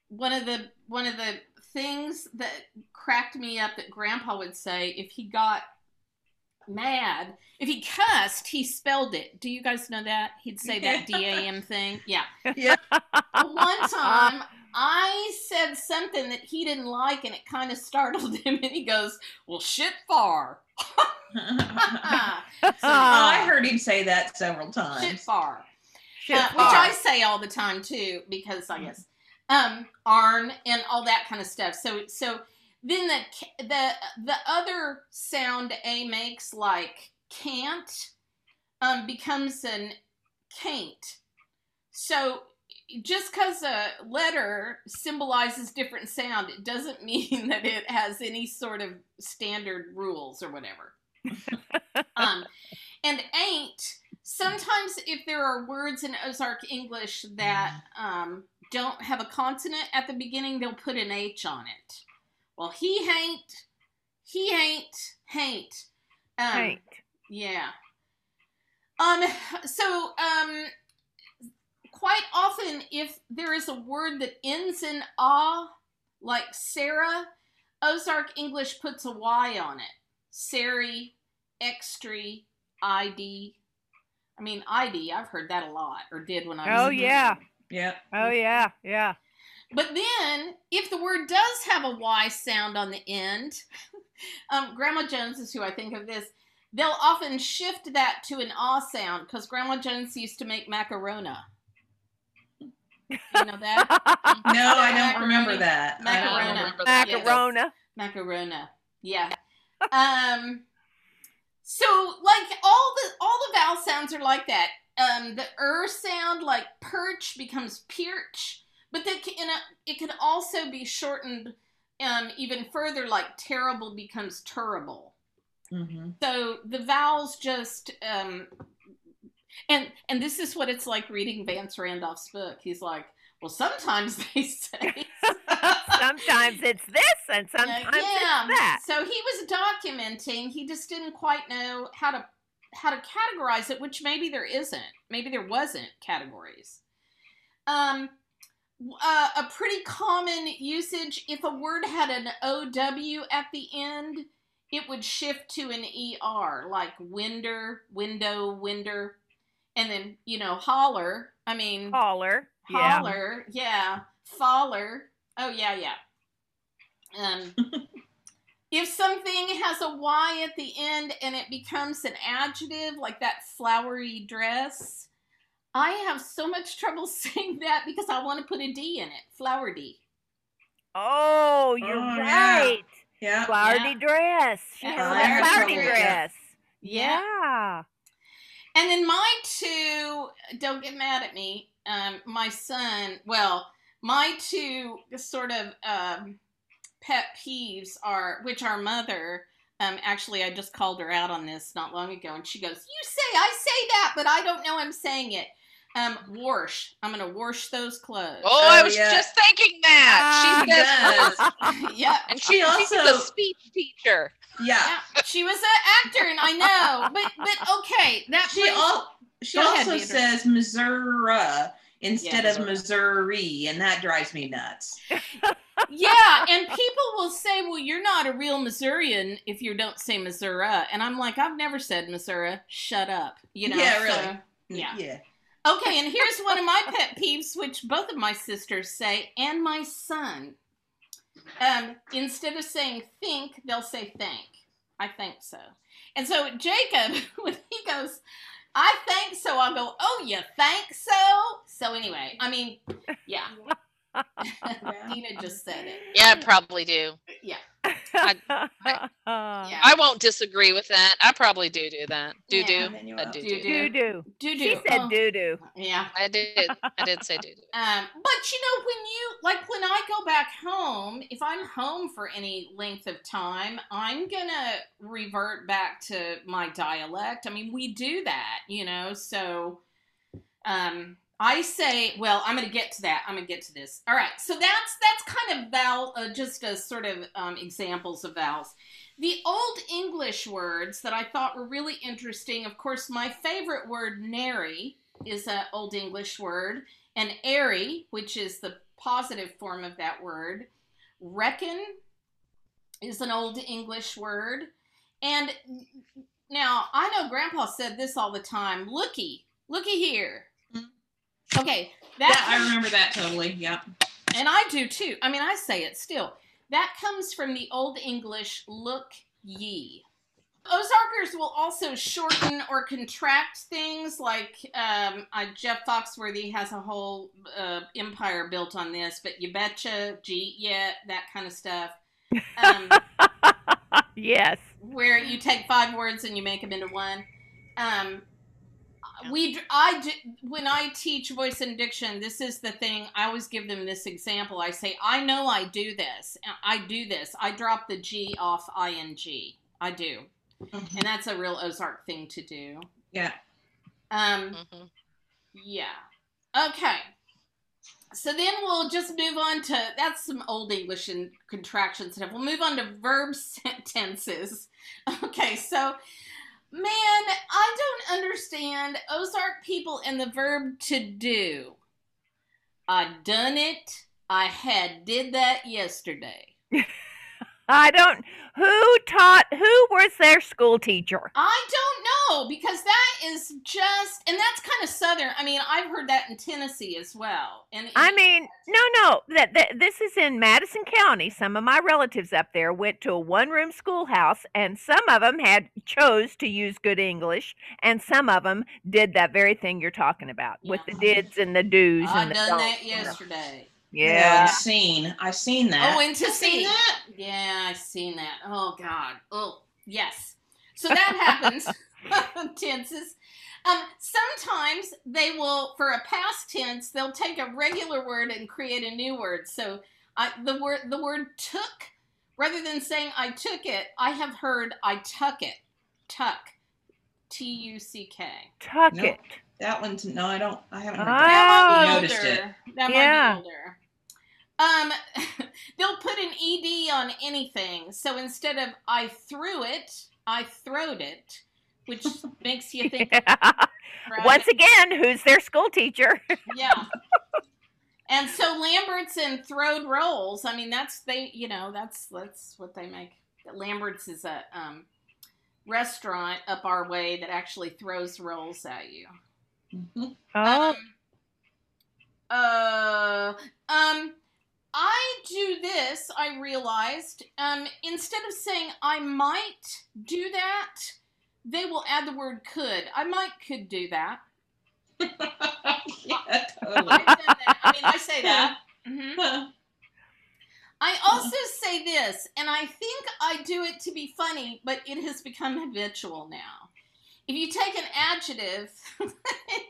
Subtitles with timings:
[0.08, 1.36] one of the one of the
[1.73, 5.63] things that cracked me up that Grandpa would say if he got
[6.67, 9.39] mad, if he cussed, he spelled it.
[9.39, 10.32] Do you guys know that?
[10.43, 11.99] He'd say that D A M thing.
[12.06, 12.23] Yeah.
[12.56, 12.75] Yeah.
[13.34, 18.36] Well, one time I said something that he didn't like and it kind of startled
[18.38, 20.60] him and he goes, Well, shit far.
[21.36, 25.23] oh, I heard him say that several shit times.
[25.23, 25.63] far.
[26.21, 26.65] Shit Uh, which.
[26.65, 29.06] I say all the time too, because I guess
[29.49, 31.73] um arn and all that kind of stuff.
[31.73, 32.39] So so
[32.84, 33.20] then the
[33.60, 33.90] the
[34.26, 37.92] the other sound A makes like can't
[38.82, 39.92] um becomes an
[40.62, 41.06] can't.
[41.92, 42.44] So
[43.04, 48.82] just because a letter symbolizes different sound, it doesn't mean that it has any sort
[48.82, 50.94] of standard rules or whatever.
[52.16, 52.46] um,
[53.04, 53.82] and ain't
[54.24, 60.08] sometimes if there are words in Ozark English that um, don't have a consonant at
[60.08, 62.07] the beginning, they'll put an H on it.
[62.58, 63.65] Well, he ain't,
[64.24, 65.86] he ain't, hain't.
[66.38, 66.80] Um, Hank.
[67.30, 67.70] yeah.
[69.00, 69.24] Um.
[69.65, 70.65] So, um,
[71.91, 75.70] quite often, if there is a word that ends in ah,
[76.22, 77.26] like Sarah,
[77.82, 79.86] Ozark English puts a Y on it.
[80.32, 81.15] Sari,
[81.62, 82.20] extra,
[82.82, 83.56] ID.
[84.39, 85.12] I mean, ID.
[85.12, 86.82] I've heard that a lot, or did when I was.
[86.82, 87.02] Oh, a kid.
[87.02, 87.36] yeah.
[87.70, 87.93] Yeah.
[88.13, 89.15] Oh yeah, yeah.
[89.73, 93.53] But then, if the word does have a Y sound on the end,
[94.51, 96.25] um, Grandma Jones is who I think of this.
[96.73, 101.38] They'll often shift that to an ah sound because Grandma Jones used to make macarona.
[103.10, 103.88] You know that?
[104.53, 105.21] No, I don't Macaroni.
[105.21, 106.01] remember that.
[106.01, 106.49] Macarona.
[106.49, 107.08] remember that.
[107.08, 107.27] Yes.
[107.27, 107.71] Macarona.
[107.99, 108.67] Macarona.
[109.01, 109.30] Yeah.
[109.91, 110.62] Um.
[111.63, 111.86] So,
[112.23, 114.69] like all the all the vowel sounds are like that.
[114.97, 118.63] Um, the er sound, like perch, becomes peerch,
[118.97, 119.47] but that can,
[119.86, 121.53] it can also be shortened
[121.99, 125.13] um, even further, like terrible becomes terrible.
[125.71, 126.13] Mhm.
[126.21, 128.47] So the vowels just um,
[129.69, 132.60] and and this is what it's like reading Vance Randolph's book.
[132.62, 133.05] He's like,
[133.41, 135.05] well, sometimes they say
[135.99, 138.45] sometimes it's this and sometimes Uh, yeah.
[138.45, 138.79] it's that.
[138.86, 140.49] So he was documenting.
[140.49, 142.25] He just didn't quite know how to
[142.73, 144.81] how to categorize it, which maybe there isn't.
[145.10, 146.81] Maybe there wasn't categories.
[147.65, 148.10] Um,
[148.82, 154.26] uh, a pretty common usage if a word had an OW at the end,
[154.72, 159.16] it would shift to an ER, like winder, window, winder,
[159.76, 161.30] and then you know holler.
[161.46, 162.50] I mean Holler.
[162.70, 163.00] Yeah.
[163.00, 165.04] holler, yeah, faller.
[165.38, 165.94] Oh yeah, yeah.
[167.18, 167.56] Um,
[168.72, 173.44] if something has a Y at the end and it becomes an adjective, like that
[173.56, 175.07] flowery dress,
[175.78, 179.08] I have so much trouble saying that because I want to put a D in
[179.08, 179.24] it.
[179.38, 180.00] Flower D.
[180.96, 182.60] Oh, you're Oh, yeah.
[182.60, 182.84] right.
[183.22, 183.46] Yeah.
[183.46, 184.62] Flowery dress.
[184.78, 185.98] She Yeah, has a flowery flowery dress.
[186.00, 186.34] dress.
[186.82, 187.22] Yeah.
[187.22, 187.84] Yeah.
[188.76, 190.28] And then my two,
[190.60, 191.70] don't get mad at me.
[191.88, 193.68] Um, my son, well,
[194.04, 196.36] my two sort of um,
[197.02, 199.46] pet peeves are, which our mother,
[199.80, 202.70] um, actually, I just called her out on this not long ago, and she goes,
[202.76, 205.48] "You say I say that, but I don't know I'm saying it."
[205.97, 206.95] Um, wash.
[207.01, 208.41] I'm gonna wash those clothes.
[208.43, 209.12] Oh, I Oh, was yeah.
[209.12, 210.65] just thinking that.
[210.65, 211.91] She Ah, says, yes.
[211.97, 214.31] yeah, and She she, she's a also- speech teacher.
[214.63, 214.77] Yeah.
[215.15, 215.21] yeah.
[215.25, 219.57] She was an actor, and I know, but but okay, that She brings- all she
[219.57, 220.07] Go ahead, also Deidre.
[220.07, 221.39] says Missouri
[222.01, 224.99] instead Yeah, of Missouri, and that drives me nuts.
[225.89, 230.17] yeah, and people will say, "Well, you're not a real Missourian if you don't say
[230.17, 232.60] Missouri," and I'm like, "I've never said Missouri.
[232.67, 233.77] Shut up." You know.
[233.77, 234.39] Yeah, so- really.
[234.69, 234.93] yeah.
[234.97, 235.17] Yeah.
[235.67, 239.62] Okay, and here's one of my pet peeves, which both of my sisters say, and
[239.62, 240.56] my son.
[241.60, 244.47] Um, instead of saying think, they'll say thank.
[244.99, 245.58] I think so.
[246.15, 248.21] And so Jacob, when he goes,
[248.75, 251.13] I think so, I'll go, Oh, you think so?
[251.65, 252.77] So anyway, I mean,
[253.25, 253.47] yeah.
[255.13, 255.99] Dina just said it.
[256.15, 257.13] Yeah, I probably do.
[257.43, 257.58] Yeah.
[258.13, 258.67] Yeah.
[259.25, 261.15] I won't disagree with that.
[261.21, 262.36] I probably do do that.
[262.49, 262.73] Do Yeah, do.
[262.73, 263.32] and then you I will.
[263.32, 263.62] do Do do.
[263.62, 263.89] do.
[263.89, 264.23] Doo doo.
[264.39, 264.82] Do She do.
[264.88, 265.58] said Oh, doo doo.
[265.75, 266.08] Yeah.
[266.17, 266.69] I did.
[266.97, 267.62] I did say do do.
[267.73, 272.10] Um, but you know, when you like when I go back home, if I'm home
[272.13, 277.45] for any length of time, I'm gonna revert back to my dialect.
[277.47, 279.13] I mean, we do that, you know.
[279.13, 279.82] So,
[280.65, 283.23] um, I say, well, I'm gonna get to that.
[283.28, 284.02] I'm gonna get to this.
[284.08, 284.32] All right.
[284.39, 288.73] So that's that's kind of vowel, uh, just a sort of um, examples of vowels.
[289.19, 292.65] The old English words that I thought were really interesting.
[292.65, 296.84] Of course, my favorite word, nary, is an old English word
[297.15, 300.67] and airy, which is the positive form of that word.
[301.19, 301.84] Reckon
[303.02, 304.65] is an old English word.
[305.21, 305.52] And
[306.50, 310.45] now I know Grandpa said this all the time looky, looky here.
[311.57, 313.53] Okay, Yeah, that I remember that totally.
[313.53, 313.79] Yeah.
[314.36, 315.15] and I do too.
[315.21, 316.33] I mean, I say it still.
[316.69, 319.12] That comes from the Old English look
[319.43, 320.03] ye.
[320.65, 327.31] Ozarkers will also shorten or contract things like um, uh, Jeff Foxworthy has a whole
[327.57, 331.91] uh, empire built on this, but you betcha, gee, yeah, that kind of stuff.
[332.62, 332.89] Um,
[334.17, 334.57] yes.
[334.81, 337.23] where you take five words and you make them into one.
[337.77, 338.21] Um,
[339.32, 343.08] we, I, do- when I teach voice and diction, this is the thing.
[343.15, 344.60] I always give them this example.
[344.62, 346.38] I say, I know I do this.
[346.63, 347.36] I do this.
[347.39, 349.17] I drop the G off ing.
[349.80, 350.21] I do,
[350.62, 350.95] Mhm.
[350.95, 352.80] and that's a real Ozark thing to do.
[353.12, 353.32] Yeah.
[354.12, 354.84] Um, hmm
[355.53, 355.86] yeah.
[356.56, 356.97] Okay.
[358.13, 362.32] So then we'll just move on to that's some old English and contraction stuff.
[362.32, 364.67] We'll move on to verb sentences.
[365.23, 365.95] Okay, so
[366.71, 371.73] man, I don't understand Ozark people and the verb to do.
[372.88, 374.06] I done it.
[374.30, 376.56] I had did that yesterday.
[377.67, 378.23] I don't.
[378.56, 379.45] Who taught?
[379.51, 381.32] Who was their school teacher?
[381.36, 385.30] I don't know because that is just and that's kind of southern.
[385.38, 387.67] I mean, I've heard that in Tennessee as well.
[387.71, 389.21] And I mean, no, no.
[389.36, 391.30] That, that this is in Madison County.
[391.30, 395.38] Some of my relatives up there went to a one-room schoolhouse, and some of them
[395.38, 399.91] had chose to use good English, and some of them did that very thing you're
[399.91, 401.15] talking about with the Yeah.
[401.15, 403.69] dids and the do's I and the done that yesterday.
[403.91, 404.45] Yeah.
[404.50, 405.15] I've seen.
[405.19, 405.95] I've seen that.
[405.95, 407.00] Oh, and to I've seen see that.
[407.15, 408.39] Yeah, I've seen that.
[408.45, 409.15] Oh God.
[409.32, 410.36] Oh yes.
[410.76, 411.67] So that happens.
[412.56, 413.15] Tenses.
[413.65, 418.84] Um, sometimes they will, for a past tense, they'll take a regular word and create
[418.84, 419.47] a new word.
[419.47, 419.80] So
[420.15, 421.89] I, the word the word took,
[422.38, 425.56] rather than saying I took it, I have heard I tuck it.
[426.08, 426.39] Tuck.
[427.30, 428.26] T U C K.
[428.60, 429.06] Tuck Nope.
[429.06, 429.19] it.
[429.60, 430.60] That one's no, I don't.
[430.71, 431.17] I haven't heard Ah.
[431.17, 431.28] that.
[431.28, 432.32] That might be noticed older.
[432.32, 432.76] it.
[432.76, 433.34] That Yeah.
[433.34, 433.77] might be older.
[434.60, 434.91] Um,
[435.78, 437.91] they'll put an ed on anything.
[437.91, 439.91] So instead of I threw it,
[440.26, 441.41] I throwed it,
[441.86, 442.06] which
[442.43, 443.12] makes you think.
[443.12, 444.26] right?
[444.26, 446.22] Once again, who's their school teacher?
[446.56, 446.72] yeah.
[448.10, 450.46] And so Lambert's and throwed rolls.
[450.46, 451.30] I mean, that's they.
[451.34, 453.12] You know, that's that's what they make.
[453.54, 454.86] Lambert's is a um,
[455.67, 459.08] restaurant up our way that actually throws rolls at you.
[459.74, 460.15] Mhm.
[460.36, 460.76] Oh, Um,
[462.30, 463.34] uh,
[463.70, 464.13] um,
[464.73, 467.23] I do this, I realized.
[467.38, 470.75] Um, instead of saying I might do that,
[471.45, 472.84] they will add the word could.
[472.95, 474.19] I might could do that.
[474.99, 476.88] yeah, totally.
[476.88, 477.58] That.
[477.63, 478.58] I mean, I say that.
[478.88, 479.49] hmm
[480.80, 485.03] I also say this, and I think I do it to be funny, but it
[485.03, 486.69] has become habitual now.
[487.27, 488.69] If you take an adjective,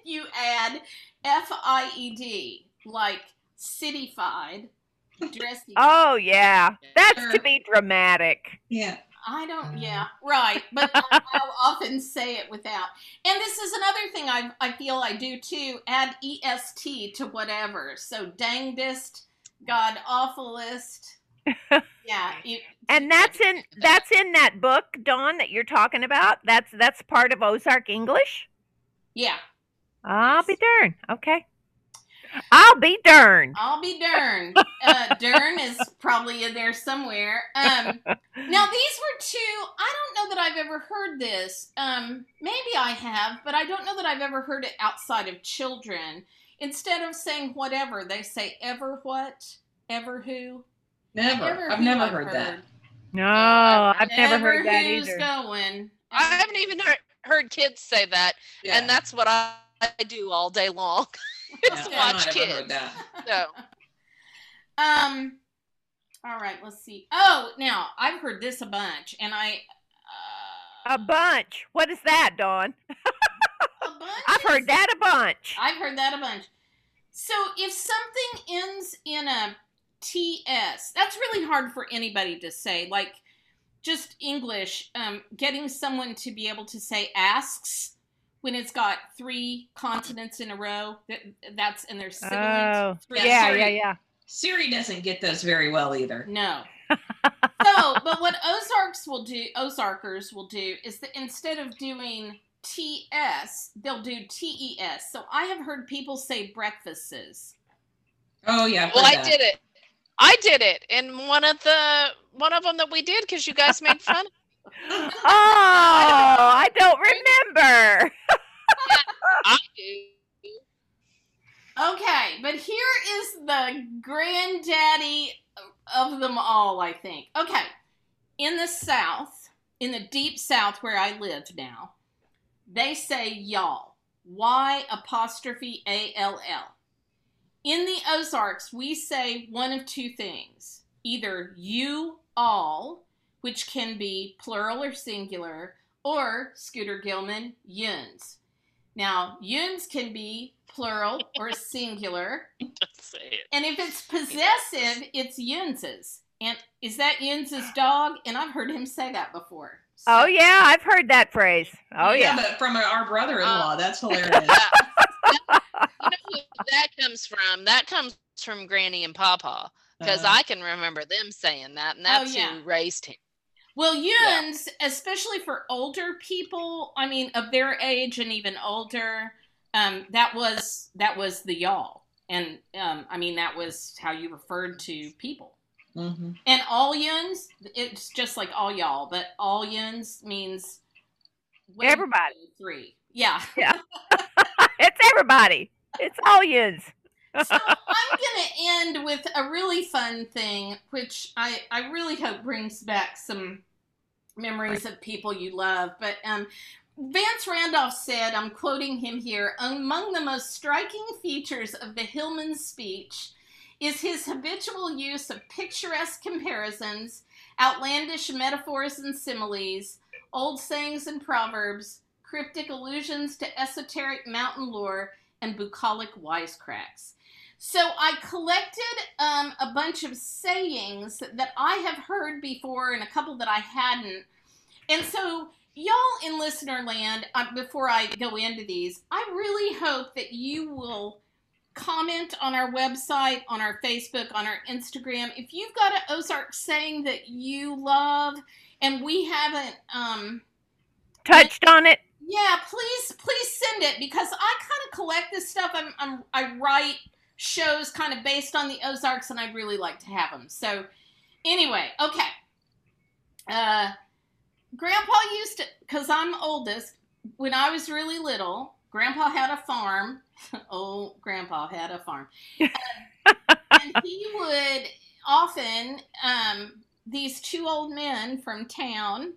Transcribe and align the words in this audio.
you 0.04 0.24
add 0.36 0.82
F 1.24 1.50
I 1.52 1.90
E 1.96 2.16
D, 2.16 2.68
like 2.86 3.22
cityfied, 3.58 4.68
dressy. 5.20 5.74
oh 5.78 6.16
yeah. 6.16 6.76
That's 6.96 7.34
to 7.34 7.40
be 7.42 7.64
dramatic. 7.70 8.46
yeah. 8.70 8.98
I 9.30 9.46
don't, 9.46 9.78
yeah, 9.78 10.06
right. 10.24 10.64
But 10.72 10.90
I- 10.94 11.22
I'll 11.34 11.54
often 11.62 12.00
say 12.00 12.38
it 12.38 12.50
without. 12.50 12.86
And 13.26 13.36
this 13.42 13.58
is 13.58 13.74
another 13.74 14.00
thing 14.14 14.30
I, 14.30 14.52
I 14.62 14.72
feel 14.72 14.96
I 15.00 15.18
do 15.18 15.38
too 15.42 15.80
add 15.86 16.16
EST 16.24 17.14
to 17.16 17.28
whatever. 17.28 17.96
So 17.98 18.28
dangdest, 18.28 19.24
god 19.68 19.98
awfulest. 20.08 21.18
Yeah. 22.08 22.32
You, 22.46 22.60
And 22.88 23.12
that's 23.12 23.38
in 23.42 23.64
that's 23.82 24.10
in 24.14 24.32
that 24.32 24.62
book, 24.62 24.86
Dawn, 25.04 25.40
that 25.40 25.50
you're 25.50 25.66
talking 25.66 26.06
about. 26.06 26.38
That's 26.46 26.72
that's 26.72 27.02
part 27.02 27.34
of 27.34 27.44
Ozark 27.44 27.90
English. 27.90 28.48
yeah. 29.14 29.36
I'll 30.06 30.44
be 30.44 30.56
darned. 30.80 30.94
Okay. 31.12 31.46
I'll 32.52 32.80
be 32.80 32.98
darned. 33.04 33.56
I'll 33.58 33.82
be 33.82 34.00
darned. 34.00 34.58
Uh, 34.84 35.16
Dern 35.16 35.60
is 35.60 35.78
probably 36.00 36.44
in 36.44 36.54
there 36.54 36.74
somewhere. 36.74 37.44
Um, 37.56 38.00
now 38.06 38.66
these 38.68 38.96
were 39.00 39.20
two. 39.20 39.38
I 39.80 39.94
don't 39.96 40.16
know 40.30 40.36
that 40.36 40.40
I've 40.40 40.58
ever 40.58 40.80
heard 40.80 41.20
this. 41.20 41.72
Um, 41.78 42.26
maybe 42.42 42.76
I 42.78 42.92
have, 42.92 43.40
but 43.44 43.56
I 43.56 43.66
don't 43.66 43.86
know 43.86 43.96
that 43.96 44.06
I've 44.06 44.22
ever 44.22 44.42
heard 44.42 44.64
it 44.66 44.74
outside 44.80 45.28
of 45.28 45.42
children. 45.44 46.24
Instead 46.60 47.08
of 47.08 47.16
saying 47.16 47.52
whatever, 47.54 48.04
they 48.04 48.22
say 48.22 48.58
ever 48.62 49.00
what, 49.04 49.46
ever 49.90 50.22
who. 50.22 50.64
Never. 51.14 51.46
Ever 51.46 51.72
I've 51.72 51.80
who 51.80 51.86
never 51.86 52.02
I've 52.04 52.12
heard 52.12 52.32
that. 52.34 52.60
No, 53.14 53.26
I've 53.26 54.10
never 54.10 54.36
Ever 54.36 54.52
heard 54.58 54.66
that 54.68 54.86
who's 54.86 55.08
either. 55.10 55.18
going. 55.18 55.90
I 56.12 56.24
haven't 56.24 56.58
even 56.58 56.80
heard, 56.80 56.98
heard 57.22 57.50
kids 57.50 57.82
say 57.82 58.06
that, 58.06 58.34
Yeah. 58.64 58.78
and 58.78 58.90
that's 58.90 59.14
what 59.14 59.28
I, 59.28 59.54
I 59.82 60.04
do 60.04 60.32
all 60.32 60.50
day 60.50 60.70
long. 60.70 61.08
Yeah, 61.64 61.80
is 61.82 61.88
I've 61.88 62.16
watch 62.16 62.30
kids. 62.34 62.52
heard 62.52 62.70
that. 62.70 62.94
So 63.28 63.46
Um. 64.78 65.38
All 66.24 66.40
right. 66.40 66.58
Let's 66.64 66.84
see. 66.84 67.08
Oh, 67.12 67.52
now 67.58 67.88
I've 67.98 68.20
heard 68.22 68.42
this 68.42 68.62
a 68.62 68.66
bunch, 68.66 69.16
and 69.20 69.34
I. 69.34 69.62
Uh, 70.86 70.94
A 70.96 70.98
bunch. 70.98 71.66
What 71.74 71.90
is 71.90 72.00
that, 72.06 72.36
Dawn? 72.38 72.74
a 72.90 72.96
bunch 74.00 74.12
I've 74.28 74.38
is- 74.44 74.50
heard 74.50 74.68
that 74.68 74.88
a 74.94 75.00
bunch. 75.00 75.56
I've 75.60 75.78
heard 75.78 75.98
that 75.98 76.14
a 76.14 76.20
bunch. 76.22 76.46
So 77.12 77.34
if 77.58 77.72
something 77.72 78.64
ends 78.64 78.96
in 79.06 79.28
a 79.28 79.56
TS, 80.02 80.92
that's 80.96 81.16
really 81.18 81.46
hard 81.46 81.72
for 81.72 81.88
anybody 81.92 82.38
to 82.40 82.52
say. 82.52 82.88
Like 82.92 83.14
just 83.82 84.16
English, 84.20 84.92
um, 84.96 85.22
getting 85.36 85.68
someone 85.70 86.14
to 86.16 86.32
be 86.32 86.48
able 86.50 86.66
to 86.66 86.80
say 86.80 87.10
asks 87.16 87.94
when 88.48 88.56
it's 88.56 88.72
got 88.72 89.00
three 89.18 89.68
consonants 89.76 90.40
in 90.40 90.52
a 90.52 90.56
row. 90.56 90.96
That 91.10 91.20
that's 91.58 91.84
and 91.84 92.00
they're 92.00 92.12
sibilant. 92.12 92.76
Oh, 92.78 92.98
Three- 93.06 93.20
yeah, 93.26 93.42
sorry. 93.42 93.60
yeah, 93.60 93.68
yeah. 93.68 93.96
Siri 94.26 94.70
doesn't 94.70 95.04
get 95.04 95.20
those 95.20 95.44
very 95.44 95.70
well 95.70 95.94
either. 95.94 96.26
No. 96.30 96.62
so, 96.90 97.96
but 98.06 98.22
what 98.22 98.36
Ozarks 98.46 99.06
will 99.06 99.26
do, 99.26 99.48
Ozarkers 99.58 100.32
will 100.32 100.48
do, 100.48 100.76
is 100.86 101.00
that 101.00 101.10
instead 101.14 101.60
of 101.60 101.78
doing 101.78 102.40
TS, 102.64 103.72
they'll 103.84 104.02
do 104.02 104.24
TES. 104.30 105.12
So 105.12 105.24
I 105.30 105.44
have 105.48 105.66
heard 105.66 105.86
people 105.86 106.16
say 106.16 106.48
breakfasts. 106.54 107.56
Oh 108.48 108.66
yeah. 108.66 108.90
Well, 108.96 109.04
heard 109.04 109.18
I 109.18 109.30
did 109.30 109.42
it. 109.42 109.60
I 110.20 110.38
did 110.42 110.62
it 110.62 110.86
in 110.90 111.28
one 111.28 111.44
of 111.44 111.62
the 111.64 112.08
one 112.32 112.54
of 112.54 112.64
them 112.64 112.78
that 112.78 112.90
we 112.90 113.02
did 113.02 113.24
because 113.24 113.46
you 113.46 113.54
guys 113.54 113.82
made 113.82 114.02
fun. 114.02 114.26
Oh, 114.90 115.12
I 115.24 116.70
don't 116.76 117.00
remember. 117.00 118.14
I 119.46 119.58
do. 119.78 120.50
Okay, 121.80 122.42
but 122.42 122.56
here 122.56 122.78
is 123.20 123.34
the 123.46 123.86
granddaddy 124.02 125.32
of 125.96 126.20
them 126.20 126.38
all, 126.38 126.80
I 126.80 126.94
think. 126.94 127.28
Okay, 127.38 127.66
in 128.40 128.58
the 128.58 128.68
South, 128.68 129.50
in 129.80 129.92
the 129.92 130.08
deep 130.12 130.40
South 130.40 130.78
where 130.82 130.98
I 130.98 131.18
live 131.20 131.44
now, 131.56 131.92
they 132.72 132.94
say 132.94 133.32
y'all. 133.32 133.96
Y 134.26 134.84
apostrophe 134.92 135.84
A 135.88 136.14
L 136.18 136.42
L. 136.50 136.76
In 137.64 137.86
the 137.86 137.98
Ozarks, 138.10 138.74
we 138.74 138.96
say 138.96 139.48
one 139.52 139.72
of 139.72 139.86
two 139.86 140.10
things 140.10 140.82
either 141.04 141.54
you 141.56 142.20
all, 142.36 143.06
which 143.42 143.68
can 143.68 143.98
be 143.98 144.36
plural 144.40 144.84
or 144.84 144.94
singular, 144.94 145.76
or 146.04 146.52
Scooter 146.56 147.00
Gilman, 147.00 147.54
yuns. 147.66 148.38
Now, 148.98 149.38
yuns 149.42 149.86
can 149.88 150.12
be 150.12 150.56
plural 150.68 151.22
or 151.40 151.52
singular, 151.54 152.48
Don't 152.60 152.74
say 153.00 153.20
it. 153.32 153.40
and 153.54 153.64
if 153.64 153.78
it's 153.80 154.02
possessive, 154.02 155.08
it's 155.14 155.38
yuns's. 155.38 156.22
And 156.42 156.58
is 156.82 156.98
that 156.98 157.16
yuns's 157.22 157.66
dog? 157.76 158.14
And 158.26 158.38
I've 158.38 158.52
heard 158.52 158.70
him 158.70 158.86
say 158.86 159.12
that 159.12 159.32
before. 159.32 159.80
So- 159.96 160.12
Oh 160.12 160.26
yeah, 160.26 160.62
I've 160.66 160.82
heard 160.82 161.08
that 161.10 161.32
phrase. 161.32 161.70
Oh 161.96 162.12
yeah. 162.12 162.36
but 162.36 162.58
from 162.60 162.76
our 162.76 163.08
brother-in-law, 163.08 163.76
that's 163.78 164.00
hilarious. 164.02 164.30
You 164.32 166.10
know 166.10 166.18
who 166.30 166.64
that 166.72 166.88
comes 167.00 167.26
from? 167.26 167.66
That 167.66 167.88
comes 167.88 168.18
from 168.40 168.66
Granny 168.68 169.04
and 169.04 169.16
Papa 169.16 169.72
because 170.00 170.24
Uh, 170.24 170.30
I 170.30 170.44
can 170.44 170.62
remember 170.62 171.02
them 171.06 171.32
saying 171.32 171.76
that, 171.76 171.98
and 171.98 172.06
that's 172.06 172.36
yeah. 172.36 172.56
who 172.60 172.64
raised 172.64 173.06
him. 173.08 173.16
Well, 173.78 173.94
Yeah. 173.96 174.42
yuns, 174.42 174.68
especially 174.82 175.38
for 175.40 175.66
older 175.70 176.16
people, 176.16 176.94
I 176.98 177.08
mean, 177.08 177.30
of 177.36 177.52
their 177.52 177.78
age 177.80 178.18
and 178.18 178.34
even 178.34 178.58
older, 178.58 179.32
um, 179.76 180.08
that 180.10 180.34
was 180.34 180.90
that 180.96 181.16
was 181.16 181.44
the 181.44 181.54
y'all, 181.54 182.06
and 182.28 182.58
um, 182.74 183.06
I 183.08 183.18
mean 183.18 183.36
that 183.36 183.56
was 183.56 183.96
how 184.00 184.12
you 184.12 184.30
referred 184.30 184.80
to 184.80 185.12
people. 185.20 185.58
mhm. 185.96 186.36
And 186.48 186.62
all 186.70 186.96
yuns, 186.96 187.50
it's 187.76 188.10
just 188.10 188.36
like 188.36 188.50
all 188.56 188.72
y'all, 188.76 189.08
but 189.10 189.28
all 189.38 189.64
yuns 189.64 190.24
means 190.24 190.80
Everybody. 191.82 192.50
three. 192.58 192.96
Yeah. 193.12 193.42
Yeah. 193.58 193.80
it's 194.80 194.98
everybody. 195.12 195.70
It's 196.00 196.18
all 196.26 196.44
yuns. 196.44 196.84
so 197.46 197.56
I'm 197.68 198.18
gonna 198.26 198.48
end 198.82 199.06
with 199.06 199.26
a 199.36 199.50
really 199.50 199.84
fun 199.86 200.26
thing, 200.26 200.78
which 200.90 201.32
I 201.38 201.62
I 201.72 201.90
really 201.92 202.16
hope 202.16 202.44
brings 202.44 202.82
back 202.82 203.18
some 203.18 203.64
memories 204.38 204.86
of 204.86 205.02
people 205.02 205.34
you 205.34 205.56
love. 205.56 205.92
But 206.00 206.16
um, 206.24 206.48
Vance 206.98 207.48
Randolph 207.48 207.94
said, 207.94 208.34
I'm 208.34 208.50
quoting 208.50 208.98
him 208.98 209.20
here: 209.20 209.56
among 209.60 210.14
the 210.14 210.22
most 210.22 210.52
striking 210.52 211.06
features 211.22 211.74
of 211.74 211.96
the 211.96 212.04
Hillman 212.04 212.56
speech 212.56 213.32
is 213.80 214.02
his 214.02 214.26
habitual 214.26 214.98
use 214.98 215.30
of 215.30 215.48
picturesque 215.50 216.24
comparisons, 216.24 217.24
outlandish 217.62 218.32
metaphors 218.32 219.00
and 219.00 219.16
similes, 219.16 220.00
old 220.34 220.60
sayings 220.60 221.08
and 221.08 221.24
proverbs, 221.24 222.02
cryptic 222.24 222.70
allusions 222.70 223.38
to 223.38 223.62
esoteric 223.62 224.26
mountain 224.26 224.72
lore, 224.72 225.12
and 225.42 225.56
bucolic 225.56 226.10
wisecracks. 226.16 227.14
So 227.58 227.80
I 227.80 228.14
collected 228.22 228.84
um, 229.20 229.54
a 229.60 229.74
bunch 229.74 230.04
of 230.04 230.16
sayings 230.16 231.20
that 231.34 231.50
I 231.58 231.78
have 231.78 232.04
heard 232.04 232.42
before 232.42 232.94
and 232.94 233.02
a 233.02 233.08
couple 233.08 233.36
that 233.38 233.48
I 233.48 233.60
hadn't. 233.60 234.26
And 234.90 235.04
so, 235.04 235.50
y'all 235.76 235.94
in 236.26 236.40
listener 236.40 236.84
land, 236.86 237.26
uh, 237.36 237.46
before 237.56 237.90
I 237.90 238.08
go 238.20 238.36
into 238.36 238.64
these, 238.66 239.02
I 239.12 239.26
really 239.36 239.78
hope 239.80 240.16
that 240.16 240.34
you 240.34 240.70
will 240.70 241.20
comment 241.74 242.36
on 242.42 242.54
our 242.54 242.72
website, 242.72 243.42
on 243.48 243.60
our 243.60 243.80
Facebook, 243.84 244.34
on 244.34 244.46
our 244.46 244.60
Instagram. 244.70 245.32
If 245.36 245.54
you've 245.54 245.74
got 245.76 245.94
an 245.94 246.02
Ozark 246.10 246.54
saying 246.54 247.04
that 247.04 247.28
you 247.28 247.76
love 247.76 248.36
and 248.82 249.04
we 249.04 249.26
haven't 249.26 249.76
um, 249.94 250.42
Touched 251.26 251.68
on 251.68 251.86
it. 251.86 252.00
yeah, 252.26 252.58
please, 252.70 253.12
please 253.18 253.60
send 253.60 253.84
it 253.84 254.00
because 254.00 254.30
I 254.32 254.54
kind 254.60 254.82
of 254.88 254.96
collect 254.96 255.26
this 255.32 255.50
stuff. 255.50 255.72
I'm, 255.74 255.94
I'm, 256.00 256.24
I 256.34 256.56
write 256.58 256.96
shows 257.38 257.92
kind 257.92 258.14
of 258.14 258.24
based 258.24 258.56
on 258.56 258.68
the 258.68 258.80
Ozarks, 258.84 259.30
and 259.30 259.40
I'd 259.40 259.56
really 259.56 259.78
like 259.78 260.00
to 260.00 260.08
have 260.08 260.32
them. 260.32 260.50
So, 260.50 260.86
anyway, 261.46 261.90
okay. 262.02 262.30
Uh, 263.48 263.92
Grandpa 264.76 265.14
used 265.38 265.58
to, 265.58 265.64
because 265.80 266.10
I'm 266.10 266.36
oldest. 266.36 266.94
When 267.38 267.54
I 267.54 267.70
was 267.70 267.90
really 267.90 268.20
little, 268.20 268.74
Grandpa 268.90 269.30
had 269.30 269.52
a 269.52 269.58
farm. 269.58 270.22
oh, 270.72 271.16
Grandpa 271.22 271.68
had 271.68 271.92
a 271.92 272.00
farm, 272.00 272.28
Uh, 272.60 272.68
and 273.72 273.94
he 274.04 274.26
would 274.36 274.84
often 275.28 276.00
um, 276.24 276.84
these 277.06 277.42
two 277.42 277.68
old 277.68 277.94
men 277.94 278.42
from 278.42 278.66
town 278.66 279.34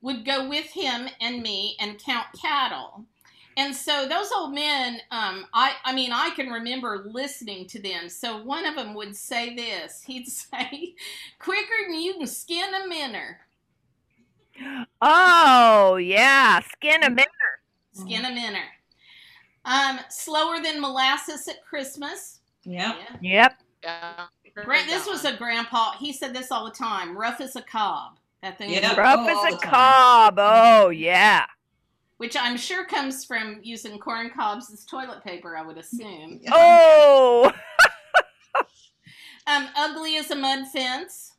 would 0.00 0.24
go 0.24 0.48
with 0.48 0.66
him 0.66 1.08
and 1.20 1.42
me 1.42 1.76
and 1.80 2.02
count 2.02 2.26
cattle. 2.40 3.04
And 3.56 3.74
so 3.74 4.06
those 4.08 4.30
old 4.36 4.52
men, 4.54 5.00
um, 5.10 5.46
I, 5.54 5.74
I 5.84 5.92
mean, 5.94 6.12
I 6.12 6.30
can 6.30 6.48
remember 6.48 7.04
listening 7.08 7.66
to 7.68 7.80
them. 7.80 8.08
So 8.08 8.42
one 8.42 8.66
of 8.66 8.74
them 8.74 8.94
would 8.94 9.14
say 9.16 9.54
this. 9.54 10.02
He'd 10.06 10.26
say, 10.28 10.94
"Quicker 11.38 11.74
than 11.86 12.00
you 12.00 12.14
can 12.14 12.26
skin 12.26 12.74
a 12.74 12.88
minner, 12.88 13.38
Oh 15.00 15.96
yeah, 15.96 16.60
skin 16.60 17.02
a 17.04 17.10
minute. 17.10 17.28
skin 17.92 18.24
a 18.24 18.30
minner." 18.30 18.64
Um, 19.64 20.00
slower 20.10 20.60
than 20.62 20.80
molasses 20.80 21.48
at 21.48 21.64
Christmas. 21.64 22.40
Yeah. 22.64 22.94
Yeah. 22.98 23.16
Yep. 23.20 23.54
Yeah. 23.82 24.24
Gra- 24.54 24.86
this 24.86 25.06
was 25.06 25.24
a 25.24 25.36
grandpa. 25.36 25.92
He 25.98 26.12
said 26.12 26.34
this 26.34 26.52
all 26.52 26.64
the 26.64 26.70
time. 26.70 27.16
Rough 27.16 27.40
as 27.40 27.56
a 27.56 27.62
cob. 27.62 28.18
That 28.42 28.58
thing. 28.58 28.70
Yeah. 28.70 28.94
Rough 28.94 29.20
Oh, 29.26 29.46
as 29.48 29.54
a 29.54 29.58
cob. 29.58 30.34
Oh 30.38 30.90
yeah. 30.90 31.46
Which 32.18 32.36
I'm 32.36 32.56
sure 32.56 32.84
comes 32.84 33.24
from 33.24 33.58
using 33.62 33.98
corn 33.98 34.30
cobs 34.30 34.70
as 34.72 34.84
toilet 34.84 35.24
paper. 35.24 35.56
I 35.56 35.62
would 35.62 35.78
assume. 35.78 36.40
Oh. 36.52 37.52
Um, 39.46 39.68
ugly 39.76 40.16
as 40.16 40.30
a 40.30 40.36
mud 40.36 40.66
fence. 40.68 41.32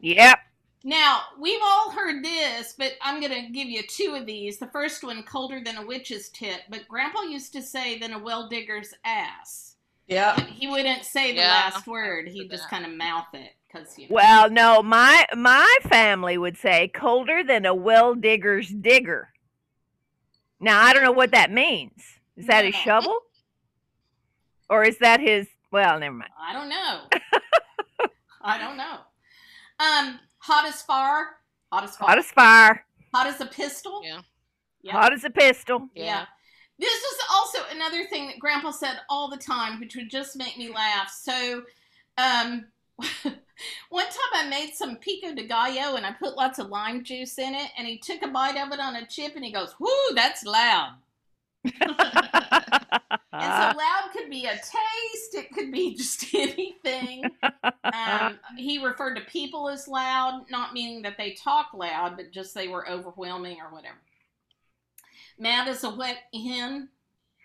Yep. 0.00 0.38
Now, 0.82 1.20
we've 1.40 1.60
all 1.62 1.92
heard 1.92 2.24
this, 2.24 2.74
but 2.76 2.94
I'm 3.00 3.20
going 3.20 3.32
to 3.32 3.52
give 3.52 3.68
you 3.68 3.82
two 3.84 4.16
of 4.16 4.26
these. 4.26 4.58
The 4.58 4.66
first 4.66 5.04
one, 5.04 5.22
colder 5.22 5.62
than 5.64 5.76
a 5.76 5.86
witch's 5.86 6.30
tit, 6.30 6.62
but 6.68 6.88
Grandpa 6.88 7.22
used 7.22 7.52
to 7.52 7.62
say 7.62 7.98
than 7.98 8.12
a 8.12 8.18
well 8.18 8.48
digger's 8.48 8.92
ass. 9.04 9.76
Yeah. 10.08 10.38
He 10.40 10.66
wouldn't 10.66 11.04
say 11.04 11.30
the 11.30 11.38
Yeah. 11.38 11.48
last 11.72 11.86
word. 11.86 12.28
He'd 12.28 12.50
just 12.50 12.68
kind 12.68 12.84
of 12.84 12.92
mouth 12.92 13.28
it 13.32 13.52
because 13.72 13.96
you 13.98 14.08
know. 14.08 14.14
Well, 14.16 14.50
no, 14.50 14.82
my 14.82 15.24
my 15.34 15.76
family 15.84 16.36
would 16.36 16.58
say 16.58 16.88
colder 16.88 17.42
than 17.44 17.64
a 17.64 17.74
well 17.74 18.14
digger's 18.14 18.68
digger. 18.68 19.30
Now 20.60 20.82
I 20.82 20.92
don't 20.92 21.02
know 21.02 21.12
what 21.12 21.32
that 21.32 21.50
means. 21.50 22.02
Is 22.36 22.46
that 22.46 22.64
his 22.64 22.74
shovel? 22.74 23.18
Or 24.68 24.84
is 24.84 24.98
that 24.98 25.20
his 25.20 25.46
well, 25.70 25.98
never 25.98 26.14
mind. 26.14 26.30
I 26.40 26.52
don't 26.52 26.68
know. 26.68 27.00
I 28.42 28.58
don't 28.58 28.76
know. 28.76 28.98
Um, 29.80 30.20
hot 30.38 30.66
as 30.66 30.82
fire. 30.82 31.26
Hot 31.72 31.82
as 31.82 31.96
fire. 31.96 32.08
Hot 32.08 32.18
as 32.18 32.30
fire, 32.30 32.86
Hot 33.12 33.26
as 33.26 33.40
a 33.40 33.46
pistol. 33.46 34.00
Yeah. 34.04 34.20
Yeah. 34.82 34.92
hot 34.92 35.12
as 35.12 35.24
a 35.24 35.30
pistol. 35.30 35.88
Yeah. 35.94 36.26
This 36.78 36.92
is 36.92 37.18
also 37.32 37.58
another 37.72 38.04
thing 38.04 38.28
that 38.28 38.38
Grandpa 38.38 38.70
said 38.70 39.00
all 39.08 39.28
the 39.28 39.36
time, 39.36 39.80
which 39.80 39.96
would 39.96 40.10
just 40.10 40.36
make 40.36 40.56
me 40.56 40.72
laugh. 40.72 41.10
So, 41.10 41.62
um, 42.18 42.66
one 42.98 44.04
time 44.06 44.32
I 44.34 44.48
made 44.48 44.72
some 44.74 44.96
pico 44.96 45.34
de 45.34 45.46
gallo 45.46 45.96
and 45.96 46.04
I 46.06 46.12
put 46.12 46.36
lots 46.36 46.58
of 46.58 46.68
lime 46.68 47.04
juice 47.04 47.38
in 47.38 47.54
it, 47.54 47.70
and 47.78 47.86
he 47.86 47.98
took 47.98 48.22
a 48.22 48.28
bite 48.28 48.56
of 48.56 48.72
it 48.72 48.80
on 48.80 48.96
a 48.96 49.06
chip 49.06 49.34
and 49.36 49.44
he 49.44 49.52
goes, 49.52 49.74
"Whoo, 49.80 50.14
that's 50.14 50.44
loud." 50.44 50.94
And 51.64 51.72
so 51.82 51.88
loud 53.32 54.10
could 54.12 54.30
be 54.30 54.44
a 54.46 54.52
taste, 54.52 55.34
it 55.34 55.50
could 55.52 55.72
be 55.72 55.94
just 55.94 56.26
anything. 56.34 57.24
Um, 57.42 58.38
he 58.56 58.84
referred 58.84 59.14
to 59.16 59.22
people 59.22 59.68
as 59.68 59.88
loud, 59.88 60.44
not 60.50 60.72
meaning 60.72 61.02
that 61.02 61.16
they 61.16 61.32
talk 61.32 61.72
loud, 61.74 62.16
but 62.16 62.32
just 62.32 62.54
they 62.54 62.68
were 62.68 62.88
overwhelming 62.88 63.58
or 63.60 63.72
whatever. 63.72 63.96
Mad 65.38 65.68
as 65.68 65.82
a 65.84 65.90
wet 65.90 66.18
hen. 66.32 66.88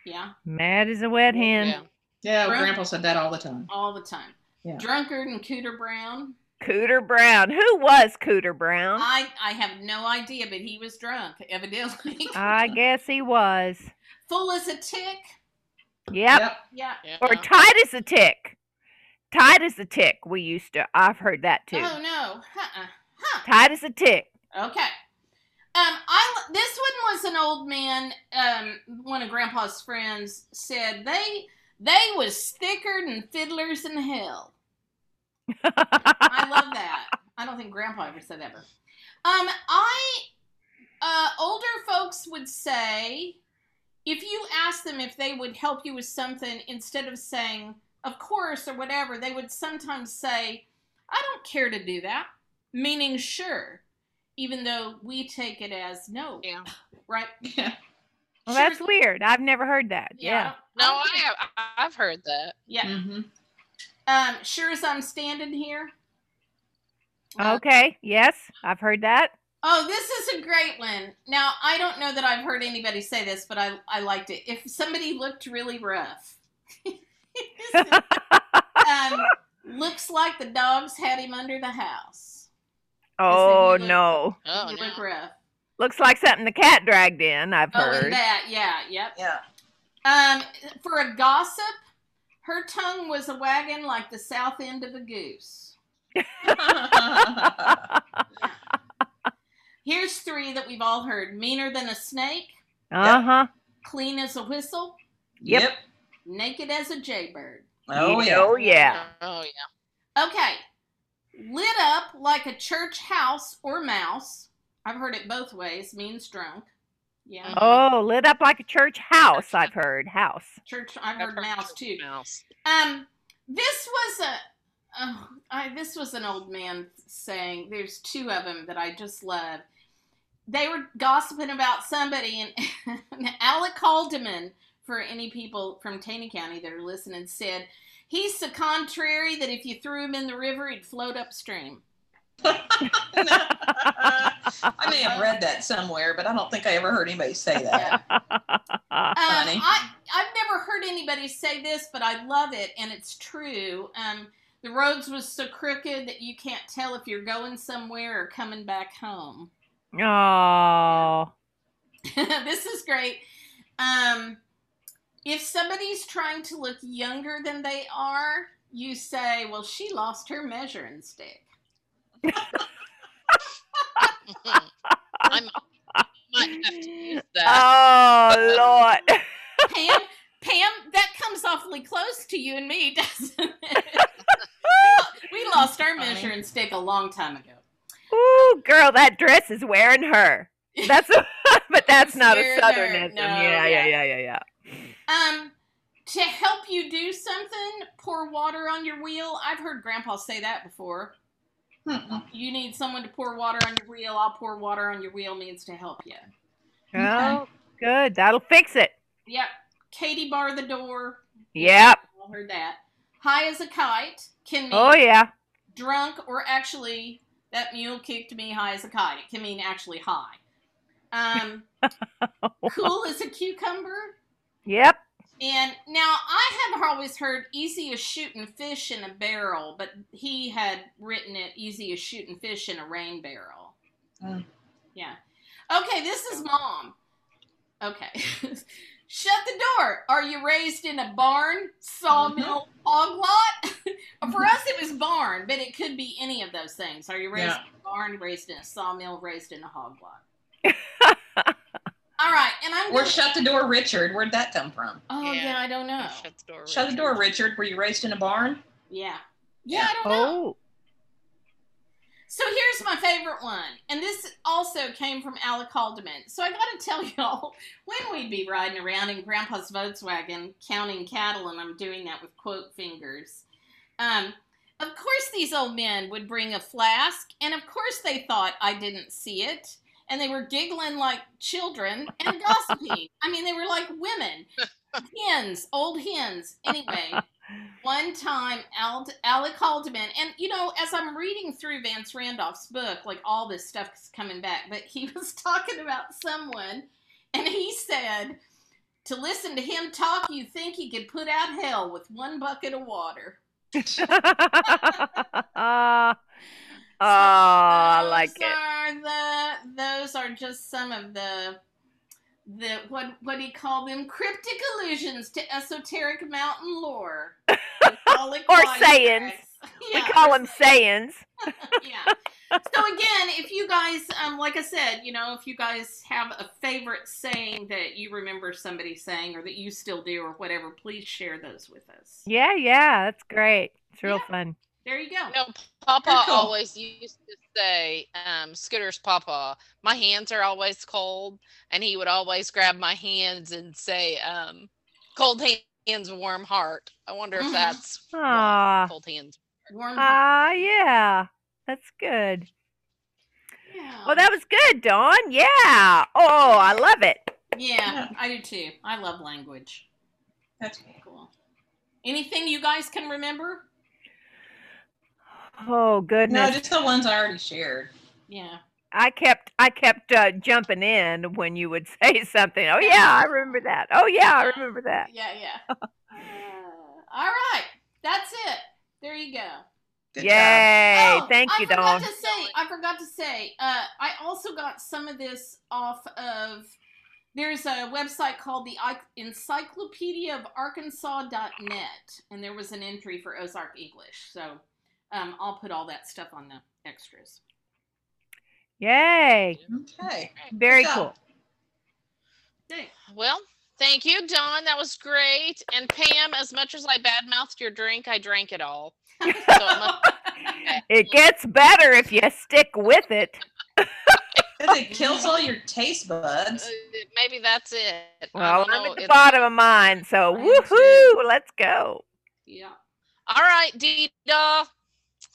Yeah, 0.06 0.32
Mad 0.46 0.90
as 0.90 1.02
a 1.02 1.10
wet 1.10 1.36
hen. 1.36 1.68
Yeah. 1.68 1.82
Yeah, 2.22 2.48
Right. 2.48 2.60
Grandpa 2.60 2.84
said 2.84 3.02
that 3.04 3.16
all 3.18 3.32
the 3.32 3.38
time. 3.38 3.66
all 3.70 3.94
the 3.94 4.02
time. 4.02 4.32
Yeah. 4.64 4.78
Drunkard 4.78 5.28
and 5.28 5.42
Cooter 5.42 5.78
Brown. 5.78 6.36
Cooter 6.62 7.06
Brown. 7.06 7.50
Who 7.50 7.78
was 7.78 8.18
Cooter 8.22 8.58
Brown? 8.58 9.00
I, 9.02 9.28
I 9.42 9.52
have 9.52 9.80
no 9.82 10.06
idea, 10.06 10.46
but 10.50 10.60
he 10.60 10.78
was 10.78 10.98
drunk, 10.98 11.36
evidently. 11.50 12.28
I 12.36 12.68
guess 12.76 13.06
he 13.06 13.22
was. 13.22 13.78
Full 14.28 14.52
as 14.52 14.68
a 14.68 14.76
tick. 14.78 15.18
Yep. 16.12 16.58
Yeah. 16.74 16.94
Yeah. 17.04 17.18
Or 17.22 17.36
tight 17.36 17.76
as 17.86 17.94
a 17.94 18.02
tick. 18.02 18.58
Tight 19.32 19.62
as 19.62 19.78
a 19.80 19.86
tick. 19.86 20.20
We 20.26 20.42
used 20.42 20.74
to. 20.74 20.88
I've 20.94 21.18
heard 21.18 21.44
that 21.44 21.66
too. 21.68 21.78
Oh, 21.78 22.00
no. 22.02 22.34
Uh-uh. 22.34 22.86
Huh. 23.22 23.42
Tight 23.46 23.72
as 23.72 23.84
a 23.84 23.90
tick. 23.90 24.28
Okay. 24.58 24.90
Um, 25.76 25.96
I 26.08 26.44
this 26.52 26.80
one 26.80 27.14
was 27.14 27.24
an 27.26 27.38
old 27.38 27.68
man. 27.68 28.12
Um, 28.34 28.80
one 29.04 29.22
of 29.22 29.30
Grandpa's 29.30 29.82
friends 29.82 30.48
said 30.52 31.04
they 31.06 31.46
they 31.80 31.98
was 32.16 32.52
thicker 32.52 33.02
than 33.06 33.24
fiddlers 33.32 33.86
in 33.86 33.98
hell. 33.98 34.54
I 35.64 36.48
love 36.50 36.74
that. 36.74 37.06
I 37.38 37.46
don't 37.46 37.58
think 37.58 37.72
Grandpa 37.72 38.08
ever 38.08 38.20
said 38.20 38.42
that. 38.42 38.54
But, 38.54 39.30
um, 39.30 39.48
I 39.70 40.20
uh, 41.02 41.30
older 41.40 41.66
folks 41.88 42.28
would 42.30 42.48
say 42.48 43.36
if 44.06 44.22
you 44.24 44.46
ask 44.66 44.84
them 44.84 45.00
if 45.00 45.16
they 45.18 45.34
would 45.34 45.56
help 45.56 45.82
you 45.86 45.96
with 45.96 46.06
something 46.06 46.62
instead 46.68 47.08
of 47.08 47.18
saying 47.18 47.76
of 48.04 48.18
course 48.20 48.68
or 48.68 48.76
whatever, 48.76 49.18
they 49.18 49.32
would 49.34 49.52
sometimes 49.52 50.14
say, 50.14 50.66
"I 51.10 51.22
don't 51.22 51.44
care 51.46 51.70
to 51.70 51.84
do 51.84 52.02
that," 52.02 52.28
meaning 52.74 53.18
sure, 53.18 53.82
even 54.38 54.64
though 54.64 54.96
we 55.04 55.28
take 55.28 55.62
it 55.62 55.72
as 55.74 56.08
no, 56.10 56.40
Yeah. 56.44 56.64
right? 57.08 57.28
Yeah. 57.42 57.76
Well, 58.50 58.58
Sure- 58.58 58.70
that's 58.70 58.82
weird. 58.82 59.22
I've 59.24 59.40
never 59.40 59.66
heard 59.66 59.90
that. 59.90 60.14
Yeah. 60.18 60.54
No, 60.78 60.86
I 60.96 61.18
have. 61.18 61.36
I- 61.58 61.86
I've 61.86 61.96
heard 61.96 62.24
that. 62.26 62.54
Yeah. 62.68 62.86
Mm-hmm. 62.86 63.22
Um, 64.08 64.36
sure 64.44 64.72
as 64.72 64.84
I'm 64.84 65.02
standing 65.02 65.54
here. 65.54 65.90
Uh, 67.40 67.54
Okay. 67.56 67.98
Yes, 68.02 68.36
I've 68.64 68.80
heard 68.80 69.02
that. 69.02 69.32
Oh, 69.62 69.86
this 69.88 70.10
is 70.10 70.40
a 70.40 70.42
great 70.42 70.80
one. 70.80 71.14
Now, 71.28 71.52
I 71.62 71.78
don't 71.78 72.00
know 72.00 72.14
that 72.14 72.24
I've 72.24 72.46
heard 72.46 72.64
anybody 72.64 73.02
say 73.02 73.26
this, 73.26 73.46
but 73.46 73.58
I, 73.58 73.74
I 73.90 74.00
liked 74.00 74.30
it. 74.30 74.44
If 74.48 74.64
somebody 74.72 75.14
looked 75.14 75.46
really 75.48 75.78
rough, 75.80 76.38
um, 77.76 79.20
looks 79.66 80.10
like 80.10 80.40
the 80.40 80.46
dogs 80.46 80.98
had 80.98 81.20
him 81.20 81.34
under 81.34 81.60
the 81.60 81.70
house. 81.70 82.48
oh 83.20 83.76
look- 83.80 83.88
no. 83.88 84.36
Oh 84.46 84.68
he 84.70 84.76
no. 84.76 84.82
looked 84.86 84.98
rough. 84.98 85.32
Looks 85.80 86.00
like 86.00 86.18
something 86.18 86.46
the 86.46 86.52
cat 86.52 86.84
dragged 86.86 87.22
in. 87.22 87.54
I've 87.54 87.72
Oh, 87.74 87.80
and 87.80 88.04
heard. 88.04 88.14
that, 88.14 88.44
yeah, 88.50 88.82
yep. 88.90 89.14
Yeah. 89.18 89.38
Um, 90.06 90.44
for 90.84 91.00
a 91.00 91.16
gossip, 91.16 91.64
her 92.42 92.66
tongue 92.66 93.10
was 93.10 93.30
a 93.30 93.36
wagging 93.36 93.84
like 93.86 94.10
the 94.10 94.20
south 94.20 94.56
end 94.62 94.84
of 94.84 94.94
a 94.94 95.00
goose. 95.00 95.76
Here's 99.86 100.18
three 100.20 100.54
that 100.54 100.68
we've 100.68 100.82
all 100.82 101.04
heard: 101.04 101.38
meaner 101.38 101.72
than 101.74 101.90
a 101.90 101.96
snake, 101.96 102.50
Uh 102.92 103.22
huh. 103.22 103.48
clean 103.86 104.20
as 104.20 104.36
a 104.36 104.44
whistle, 104.44 104.96
Yep. 105.42 105.62
Yep. 105.64 105.72
naked 106.26 106.70
as 106.70 106.92
a 106.92 107.00
jaybird. 107.00 107.64
Oh 107.88 108.22
yeah. 108.22 108.36
Oh 108.40 108.56
yeah. 108.56 109.04
Oh 109.22 109.44
yeah. 109.44 110.26
Okay. 110.26 110.54
Lit 111.52 111.76
up 111.82 112.04
like 112.20 112.46
a 112.46 112.54
church 112.56 113.00
house 113.00 113.58
or 113.64 113.82
mouse. 113.82 114.49
I've 114.86 114.96
heard 114.96 115.16
it 115.16 115.28
both 115.28 115.54
ways, 115.54 115.94
means 115.94 116.28
drunk. 116.28 116.64
Yeah. 117.26 117.54
Oh, 117.58 118.02
lit 118.04 118.26
up 118.26 118.42
like 118.42 118.60
a 118.60 118.64
church 118.64 118.98
house. 118.98 119.54
I've 119.54 119.74
heard 119.74 120.08
house. 120.08 120.46
Church, 120.66 120.98
I've 121.02 121.16
I've 121.16 121.22
heard 121.22 121.36
heard 121.36 121.42
mouse 121.42 121.74
too. 121.74 121.98
too. 121.98 122.04
Mouse. 122.04 122.44
Um, 122.66 123.06
this 123.48 123.88
was 123.88 124.28
a, 124.28 124.36
oh, 125.02 125.28
I, 125.52 125.74
this 125.76 125.96
was 125.96 126.14
an 126.16 126.26
old 126.26 126.52
man 126.52 126.88
saying, 127.06 127.68
there's 127.70 128.00
two 128.00 128.32
of 128.32 128.46
them 128.46 128.66
that 128.68 128.78
I 128.78 128.96
just 128.96 129.24
love. 129.24 129.60
They 130.48 130.68
were 130.68 130.88
gossiping 130.98 131.52
about 131.52 131.84
somebody, 131.84 132.42
and, 132.42 133.00
and 133.12 133.30
Alec 133.40 133.74
Haldeman, 133.76 134.52
for 134.84 135.00
any 135.00 135.30
people 135.30 135.80
from 135.84 136.00
Taney 136.00 136.32
County 136.32 136.60
that 136.62 136.74
are 136.74 136.82
listening, 136.82 137.28
said, 137.28 137.68
He's 138.08 138.40
so 138.40 138.50
contrary 138.50 139.36
that 139.36 139.50
if 139.50 139.66
you 139.66 139.76
threw 139.76 140.04
him 140.04 140.16
in 140.16 140.26
the 140.26 140.36
river, 140.36 140.68
he'd 140.68 140.84
float 140.84 141.16
upstream. 141.16 141.84
I 142.46 142.90
may 144.90 145.04
have 145.04 145.20
read 145.20 145.42
that 145.42 145.64
somewhere, 145.64 146.14
but 146.16 146.28
I 146.28 146.34
don't 146.34 146.52
think 146.52 146.66
I 146.66 146.72
ever 146.72 146.92
heard 146.92 147.10
anybody 147.10 147.34
say 147.34 147.64
that. 147.64 148.04
Um, 148.92 149.16
Funny. 149.16 149.60
I, 149.62 149.90
I've 150.16 150.34
never 150.44 150.64
heard 150.64 150.84
anybody 150.84 151.28
say 151.28 151.62
this, 151.62 151.90
but 151.94 152.02
I 152.02 152.26
love 152.26 152.54
it, 152.54 152.72
and 152.78 152.92
it's 152.92 153.18
true. 153.18 153.90
Um, 153.96 154.28
the 154.64 154.72
roads 154.72 155.08
was 155.08 155.28
so 155.28 155.48
crooked 155.48 156.08
that 156.08 156.22
you 156.22 156.36
can't 156.36 156.62
tell 156.68 156.96
if 156.96 157.08
you're 157.08 157.24
going 157.24 157.58
somewhere 157.58 158.22
or 158.22 158.28
coming 158.28 158.66
back 158.66 158.96
home. 158.96 159.50
oh. 160.00 161.32
this 162.16 162.66
is 162.66 162.84
great. 162.84 163.20
Um, 163.78 164.38
if 165.26 165.42
somebody's 165.42 166.06
trying 166.06 166.44
to 166.44 166.58
look 166.58 166.78
younger 166.82 167.40
than 167.44 167.62
they 167.62 167.84
are, 167.96 168.48
you 168.72 168.96
say, 168.96 169.46
"Well, 169.46 169.64
she 169.64 169.94
lost 169.94 170.30
her 170.30 170.44
measuring 170.44 171.02
stick." 171.02 171.42
I 175.22 176.06
might 176.34 176.66
have 176.66 176.82
to 176.82 176.90
use 176.92 177.22
that. 177.36 177.46
Oh 177.48 178.56
Lord. 178.58 179.20
Pam, 179.74 180.02
Pam, 180.42 180.72
that 180.94 181.08
comes 181.22 181.44
awfully 181.44 181.82
close 181.82 182.26
to 182.30 182.40
you 182.40 182.56
and 182.58 182.68
me, 182.68 182.94
doesn't 182.96 183.54
it? 183.64 183.86
we 185.32 185.46
lost 185.56 185.82
our 185.82 185.96
Funny. 185.98 186.14
measuring 186.14 186.44
stick 186.44 186.72
a 186.72 186.78
long 186.78 187.12
time 187.12 187.36
ago. 187.36 187.52
Ooh, 188.14 188.62
girl, 188.66 188.92
that 188.92 189.18
dress 189.20 189.52
is 189.52 189.64
wearing 189.64 190.04
her. 190.04 190.50
That's 190.88 191.10
a, 191.10 191.26
but 191.70 191.86
that's 191.88 192.16
not 192.16 192.38
a 192.38 192.42
Wearing 192.42 192.62
southernism. 192.62 193.16
No, 193.16 193.22
yeah, 193.22 193.68
yeah. 193.68 193.86
yeah, 193.86 194.04
yeah, 194.04 194.04
yeah, 194.18 194.40
yeah. 194.68 194.80
Um, 195.08 195.52
to 196.08 196.22
help 196.22 196.62
you 196.70 196.90
do 196.90 197.14
something, 197.14 197.88
pour 197.98 198.32
water 198.32 198.68
on 198.70 198.86
your 198.86 199.04
wheel. 199.04 199.40
I've 199.46 199.60
heard 199.60 199.84
Grandpa 199.84 200.16
say 200.16 200.40
that 200.40 200.64
before. 200.64 201.14
Mm-mm. 201.88 202.24
You 202.32 202.52
need 202.52 202.76
someone 202.76 203.04
to 203.04 203.10
pour 203.10 203.36
water 203.36 203.60
on 203.66 203.76
your 203.78 203.90
wheel. 203.90 204.16
I'll 204.18 204.36
pour 204.38 204.58
water 204.58 204.90
on 204.90 205.02
your 205.02 205.12
wheel 205.12 205.36
means 205.36 205.64
to 205.66 205.74
help 205.74 206.02
you. 206.06 206.16
Oh, 206.94 207.48
good. 207.80 208.16
That'll 208.16 208.40
fix 208.40 208.76
it. 208.76 208.92
Yep. 209.28 209.46
Katie 209.92 210.30
bar 210.30 210.56
the 210.56 210.64
door. 210.64 211.20
Yep. 211.54 212.00
I 212.28 212.32
heard 212.32 212.50
that. 212.50 212.76
High 213.20 213.48
as 213.48 213.60
a 213.62 213.68
kite 213.68 214.28
can 214.46 214.64
mean 214.64 214.72
Oh 214.74 214.94
yeah. 214.96 215.30
drunk 215.76 216.16
or 216.28 216.44
actually 216.48 217.22
that 217.52 217.74
mule 217.74 218.00
kicked 218.00 218.34
me 218.36 218.52
high 218.52 218.74
as 218.74 218.84
a 218.84 218.90
kite. 218.90 219.20
It 219.20 219.30
can 219.30 219.42
mean 219.42 219.60
actually 219.60 220.00
high. 220.00 220.36
Um, 221.12 221.64
cool 222.72 223.06
as 223.08 223.20
a 223.22 223.28
cucumber. 223.30 223.96
Yep. 224.66 224.98
And 225.42 225.72
now 225.88 226.16
I 226.28 226.72
have 226.74 226.84
always 226.84 227.16
heard 227.18 227.46
easy 227.54 227.94
as 227.94 228.00
shooting 228.00 228.46
fish 228.46 228.92
in 228.92 229.04
a 229.04 229.14
barrel, 229.14 229.76
but 229.78 229.90
he 230.12 230.50
had 230.50 230.80
written 231.00 231.36
it 231.36 231.52
easy 231.56 231.94
as 231.94 232.00
shooting 232.00 232.38
fish 232.40 232.68
in 232.68 232.78
a 232.78 232.86
rain 232.86 233.22
barrel. 233.22 233.74
Mm. 234.24 234.44
Yeah. 234.96 235.14
Okay, 235.72 236.02
this 236.04 236.26
is 236.26 236.44
mom. 236.44 236.94
Okay. 237.82 238.10
Shut 239.12 239.40
the 239.46 239.64
door. 239.78 240.00
Are 240.10 240.22
you 240.22 240.46
raised 240.46 240.86
in 240.86 241.00
a 241.00 241.14
barn, 241.16 241.70
sawmill, 241.80 242.68
hog 242.86 243.18
lot? 243.18 243.74
For 244.32 244.46
us, 244.46 244.62
it 244.68 244.80
was 244.82 244.92
barn, 244.92 245.46
but 245.48 245.58
it 245.58 245.76
could 245.76 245.96
be 245.98 246.16
any 246.22 246.44
of 246.44 246.52
those 246.52 246.74
things. 246.74 247.10
Are 247.10 247.18
you 247.18 247.32
raised 247.32 247.48
Yeah. 247.48 247.62
in 247.62 247.76
a 247.80 247.84
barn, 247.84 248.20
raised 248.20 248.50
in 248.50 248.58
a 248.58 248.64
sawmill, 248.64 249.20
raised 249.20 249.52
in 249.52 249.64
a 249.64 249.68
hog 249.68 249.98
lot? 250.02 250.76
All 252.22 252.32
right, 252.32 252.52
and 252.66 252.74
I'm 252.76 252.92
Or 252.92 253.00
gonna- 253.00 253.10
shut 253.10 253.34
the 253.34 253.42
door, 253.44 253.66
Richard. 253.68 254.14
Where'd 254.14 254.32
that 254.34 254.54
come 254.54 254.72
from? 254.72 255.02
Oh 255.10 255.22
yeah, 255.32 255.44
Yeah. 255.44 255.60
I 255.60 255.68
don't 255.68 255.88
know. 255.88 256.08
Shut 256.22 256.34
the 256.38 256.46
door. 256.54 256.68
Shut 256.68 256.90
the 256.90 256.96
door, 256.96 257.16
Richard. 257.16 257.58
Were 257.58 257.64
you 257.64 257.78
raised 257.78 258.04
in 258.04 258.12
a 258.14 258.18
barn? 258.18 258.62
Yeah, 258.90 259.18
yeah, 259.66 259.88
I 259.90 259.94
don't 259.94 260.06
know. 260.12 260.26
Oh, 260.48 260.58
So 262.28 262.44
here's 262.46 262.86
my 262.86 262.96
favorite 262.98 263.42
one, 263.42 263.64
and 263.90 264.02
this 264.02 264.34
also 264.46 264.92
came 264.92 265.22
from 265.22 265.36
Alec 265.44 265.70
Haldeman. 265.72 266.28
So 266.28 266.44
I 266.44 266.52
got 266.52 266.60
to 266.80 266.86
tell 266.86 267.04
y'all, 267.18 267.56
when 267.86 267.98
we'd 268.12 268.30
be 268.30 268.48
riding 268.50 268.80
around 268.80 269.10
in 269.10 269.24
Grandpa's 269.24 269.72
Volkswagen 269.72 270.54
counting 270.68 271.08
cattle, 271.08 271.50
and 271.50 271.60
I'm 271.60 271.76
doing 271.78 272.04
that 272.06 272.22
with 272.22 272.36
quote 272.38 272.74
fingers. 272.76 273.46
Um, 273.98 274.34
of 274.80 274.90
course, 274.96 275.30
these 275.34 275.54
old 275.54 275.76
men 275.76 276.10
would 276.10 276.28
bring 276.28 276.54
a 276.54 276.60
flask, 276.60 277.30
and 277.42 277.54
of 277.54 277.66
course 277.66 278.00
they 278.04 278.26
thought 278.28 278.54
I 278.62 278.74
didn't 278.76 279.12
see 279.12 279.44
it, 279.44 279.76
and 280.10 280.20
they 280.20 280.30
were 280.30 280.44
giggling 280.44 280.98
like 280.98 281.20
children 281.40 282.08
and 282.26 282.42
gossiping. 282.42 283.08
I 283.24 283.32
mean, 283.32 283.46
they 283.46 283.54
were 283.54 283.68
like 283.68 283.88
women, 283.90 284.46
hens, 285.28 285.68
old 285.72 286.02
hens. 286.02 286.58
Anyway 286.66 287.22
one 287.82 288.14
time 288.14 288.60
Al- 288.78 289.08
Alec 289.24 289.54
Haldeman, 289.54 290.10
and 290.20 290.34
you 290.38 290.50
know, 290.50 290.72
as 290.82 290.94
I'm 290.94 291.18
reading 291.18 291.54
through 291.54 291.82
Vance 291.82 292.14
Randolph's 292.14 292.68
book, 292.68 293.06
like 293.06 293.20
all 293.26 293.48
this 293.48 293.68
stuff 293.68 293.90
is 293.96 294.12
coming 294.16 294.42
back, 294.42 294.64
but 294.70 294.82
he 294.82 295.10
was 295.16 295.34
talking 295.34 295.80
about 295.80 296.14
someone, 296.24 296.84
and 297.34 297.48
he 297.48 297.74
said, 297.74 298.38
to 299.06 299.16
listen 299.16 299.56
to 299.56 299.62
him 299.62 299.92
talk, 299.92 300.30
you 300.30 300.46
think 300.46 300.76
he 300.76 300.92
could 300.92 301.08
put 301.08 301.28
out 301.28 301.62
hell 301.62 301.92
with 301.92 302.08
one 302.12 302.40
bucket 302.40 302.74
of 302.74 302.86
water. 302.86 303.40
Oh, 307.02 307.06
I 307.06 308.02
like 308.02 308.34
those 308.38 308.48
it. 308.48 308.54
Are 308.54 308.94
the, 308.94 309.76
those 309.76 310.16
are 310.16 310.30
just 310.30 310.70
some 310.70 310.92
of 310.92 311.14
the 311.14 311.60
the 312.58 312.80
what 312.90 313.14
what 313.22 313.38
do 313.38 313.44
you 313.44 313.54
call 313.54 313.86
them? 313.86 314.06
Cryptic 314.06 314.60
allusions 314.76 315.30
to 315.32 315.56
esoteric 315.56 316.28
mountain 316.30 316.82
lore. 316.82 317.36
We 317.50 317.56
call 318.08 318.34
it 318.34 318.44
Or 318.50 318.66
sayings. 318.78 319.34
We 319.94 320.02
call 320.02 320.34
them 320.34 320.46
sayings. 320.58 321.14
yeah. 321.84 322.14
So 322.52 322.84
again, 322.86 323.30
if 323.38 323.52
you 323.52 323.68
guys, 323.68 324.02
um, 324.26 324.40
like 324.40 324.58
I 324.58 324.64
said, 324.64 325.02
you 325.04 325.12
know, 325.12 325.36
if 325.40 325.46
you 325.46 325.56
guys 325.56 326.02
have 326.10 326.32
a 326.32 326.50
favorite 326.62 327.08
saying 327.08 327.68
that 327.70 327.96
you 327.96 328.12
remember 328.12 328.54
somebody 328.54 328.96
saying, 328.96 329.36
or 329.36 329.44
that 329.44 329.56
you 329.56 329.70
still 329.70 330.02
do, 330.02 330.22
or 330.22 330.32
whatever, 330.32 330.72
please 330.72 331.08
share 331.08 331.40
those 331.40 331.70
with 331.70 331.88
us. 331.92 332.24
Yeah, 332.26 332.56
yeah, 332.56 333.06
that's 333.06 333.22
great. 333.24 333.72
It's 333.94 334.02
real 334.02 334.18
Yeah. 334.18 334.28
fun. 334.28 334.56
There 334.86 335.00
you 335.00 335.10
go. 335.10 335.30
No, 335.36 335.46
Papa 335.86 336.24
cool. 336.26 336.34
always 336.36 336.76
used 336.76 337.20
to 337.28 337.36
say, 337.56 338.08
um, 338.26 338.56
Scooter's 338.56 338.98
Papa, 338.98 339.58
my 339.84 339.94
hands 339.96 340.32
are 340.32 340.42
always 340.42 340.84
cold. 340.86 341.40
And 341.72 341.84
he 341.84 341.98
would 341.98 342.08
always 342.08 342.50
grab 342.50 342.78
my 342.78 342.94
hands 342.96 343.52
and 343.52 343.76
say, 343.76 344.18
um, 344.20 344.70
cold 345.18 345.42
hands, 345.88 346.12
warm 346.12 346.44
heart. 346.44 346.92
I 347.08 347.12
wonder 347.12 347.40
if 347.40 347.52
that's 347.52 348.08
why 348.12 348.86
cold 348.90 349.06
hands. 349.08 349.38
Warm. 349.72 349.96
ah, 350.00 350.52
yeah, 350.54 351.28
that's 351.68 351.92
good. 352.00 352.48
yeah. 353.76 354.06
Well, 354.08 354.16
that 354.16 354.32
was 354.32 354.44
good, 354.46 354.82
Dawn. 354.82 355.32
Yeah. 355.32 356.06
Oh, 356.16 356.58
I 356.60 356.74
love 356.74 357.04
it. 357.04 357.20
yeah, 357.58 358.08
I 358.18 358.30
do 358.30 358.42
too. 358.42 358.70
I 358.84 358.98
love 359.00 359.22
language. 359.22 359.88
That's 360.60 360.82
Cool. 361.04 361.30
Anything 362.04 362.48
you 362.48 362.62
guys 362.62 362.90
can 362.90 363.10
remember? 363.10 363.69
Oh 365.68 366.02
goodness! 366.02 366.50
no, 366.50 366.58
just 366.58 366.72
the 366.72 366.84
ones 366.84 367.06
I 367.06 367.18
already 367.18 367.38
shared. 367.38 367.90
Yeah. 368.28 368.58
I 368.92 369.12
kept 369.12 369.52
I 369.60 369.70
kept 369.70 370.12
uh, 370.12 370.32
jumping 370.32 370.82
in 370.84 371.36
when 371.36 371.56
you 371.56 371.70
would 371.70 371.88
say 372.04 372.24
something. 372.24 372.68
Oh 372.68 372.80
yeah, 372.80 373.22
I 373.22 373.24
remember 373.26 373.62
that. 373.62 373.88
Oh 373.92 374.08
yeah, 374.08 374.34
I 374.34 374.52
remember 374.56 374.82
that. 374.84 375.10
Yeah, 375.14 375.34
yeah. 375.40 375.58
Uh, 375.70 375.76
all 377.14 377.26
right. 377.26 377.66
That's 378.04 378.32
it. 378.32 378.58
There 379.02 379.16
you 379.16 379.34
go. 379.34 379.48
Good 380.16 380.24
Yay! 380.24 381.20
Oh, 381.22 381.28
Thank 381.30 381.52
I 381.52 381.62
you, 381.62 381.68
forgot 381.68 382.02
Dawn. 382.02 382.02
to 382.02 382.08
say, 382.08 382.48
I 382.56 382.68
forgot 382.68 382.98
to 382.98 383.06
say, 383.06 383.54
uh, 383.60 383.84
I 384.00 384.12
also 384.22 384.56
got 384.56 384.82
some 384.82 385.08
of 385.08 385.18
this 385.18 385.58
off 385.72 386.06
of. 386.18 386.66
There's 387.36 387.68
a 387.68 387.92
website 387.94 388.40
called 388.40 388.66
the 388.66 388.76
Encyclopedia 389.16 390.36
of 390.36 390.48
Arkansas.net, 390.58 392.20
and 392.32 392.44
there 392.44 392.56
was 392.56 392.72
an 392.72 392.82
entry 392.82 393.22
for 393.22 393.40
Ozark 393.40 393.80
English. 393.80 394.32
So 394.34 394.60
um, 395.12 395.36
I'll 395.40 395.56
put 395.58 395.72
all 395.72 395.86
that 395.88 396.08
stuff 396.08 396.28
on 396.34 396.48
the 396.48 396.90
extras. 396.90 397.42
Yay! 398.80 399.60
Okay. 400.02 400.32
Very 400.54 400.86
cool. 400.86 401.14
Well, 403.16 403.40
thank 403.80 404.06
you, 404.06 404.26
Dawn. 404.28 404.64
That 404.66 404.78
was 404.78 404.96
great. 404.96 405.62
And 405.74 405.90
Pam, 405.90 406.34
as 406.36 406.54
much 406.54 406.76
as 406.76 406.86
I 406.86 406.98
badmouthed 406.98 407.60
your 407.60 407.72
drink, 407.72 408.08
I 408.08 408.20
drank 408.20 408.52
it 408.52 408.62
all. 408.62 408.94
So 409.22 409.28
it 409.28 409.60
must- 409.80 410.06
It 410.90 411.12
gets 411.12 411.46
better 411.46 411.92
if 411.92 412.12
you 412.12 412.22
stick 412.30 412.70
with 412.76 413.12
it. 413.12 413.38
'Cause 413.78 414.78
it 414.78 414.92
kills 414.92 415.26
all 415.26 415.40
your 415.40 415.58
taste 415.66 416.10
uh, 416.12 416.22
buds. 416.22 416.70
maybe 417.16 417.40
that's 417.42 417.72
it. 417.74 417.84
I 418.22 418.28
Well, 418.34 418.66
don't 418.66 418.74
I'm 418.74 418.84
know. 418.84 418.92
at 418.92 418.96
the 418.98 419.04
It's- 419.04 419.08
bottom 419.08 419.42
of 419.44 419.52
mine, 419.54 420.04
so 420.06 420.36
I 420.36 420.40
am 420.40 420.46
woohoo! 420.46 421.26
Let's 421.28 421.52
go. 421.58 422.06
Yeah. 422.46 422.70
All 423.28 423.42
right, 423.42 423.72
Dita, 423.78 424.68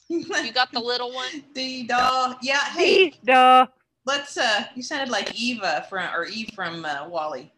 you 0.09 0.53
got 0.53 0.71
the 0.71 0.79
little 0.79 1.11
one. 1.11 1.43
the 1.53 1.83
doll. 1.83 2.35
Yeah. 2.41 2.59
Hey, 2.59 3.09
Dee 3.09 3.19
da. 3.25 3.67
let's. 4.05 4.37
Uh, 4.37 4.65
you 4.75 4.83
sounded 4.83 5.09
like 5.09 5.33
Eva 5.39 5.85
from 5.89 6.13
or 6.13 6.25
Eve 6.25 6.49
from 6.55 6.85
uh, 6.85 7.07
WALL-E. 7.07 7.51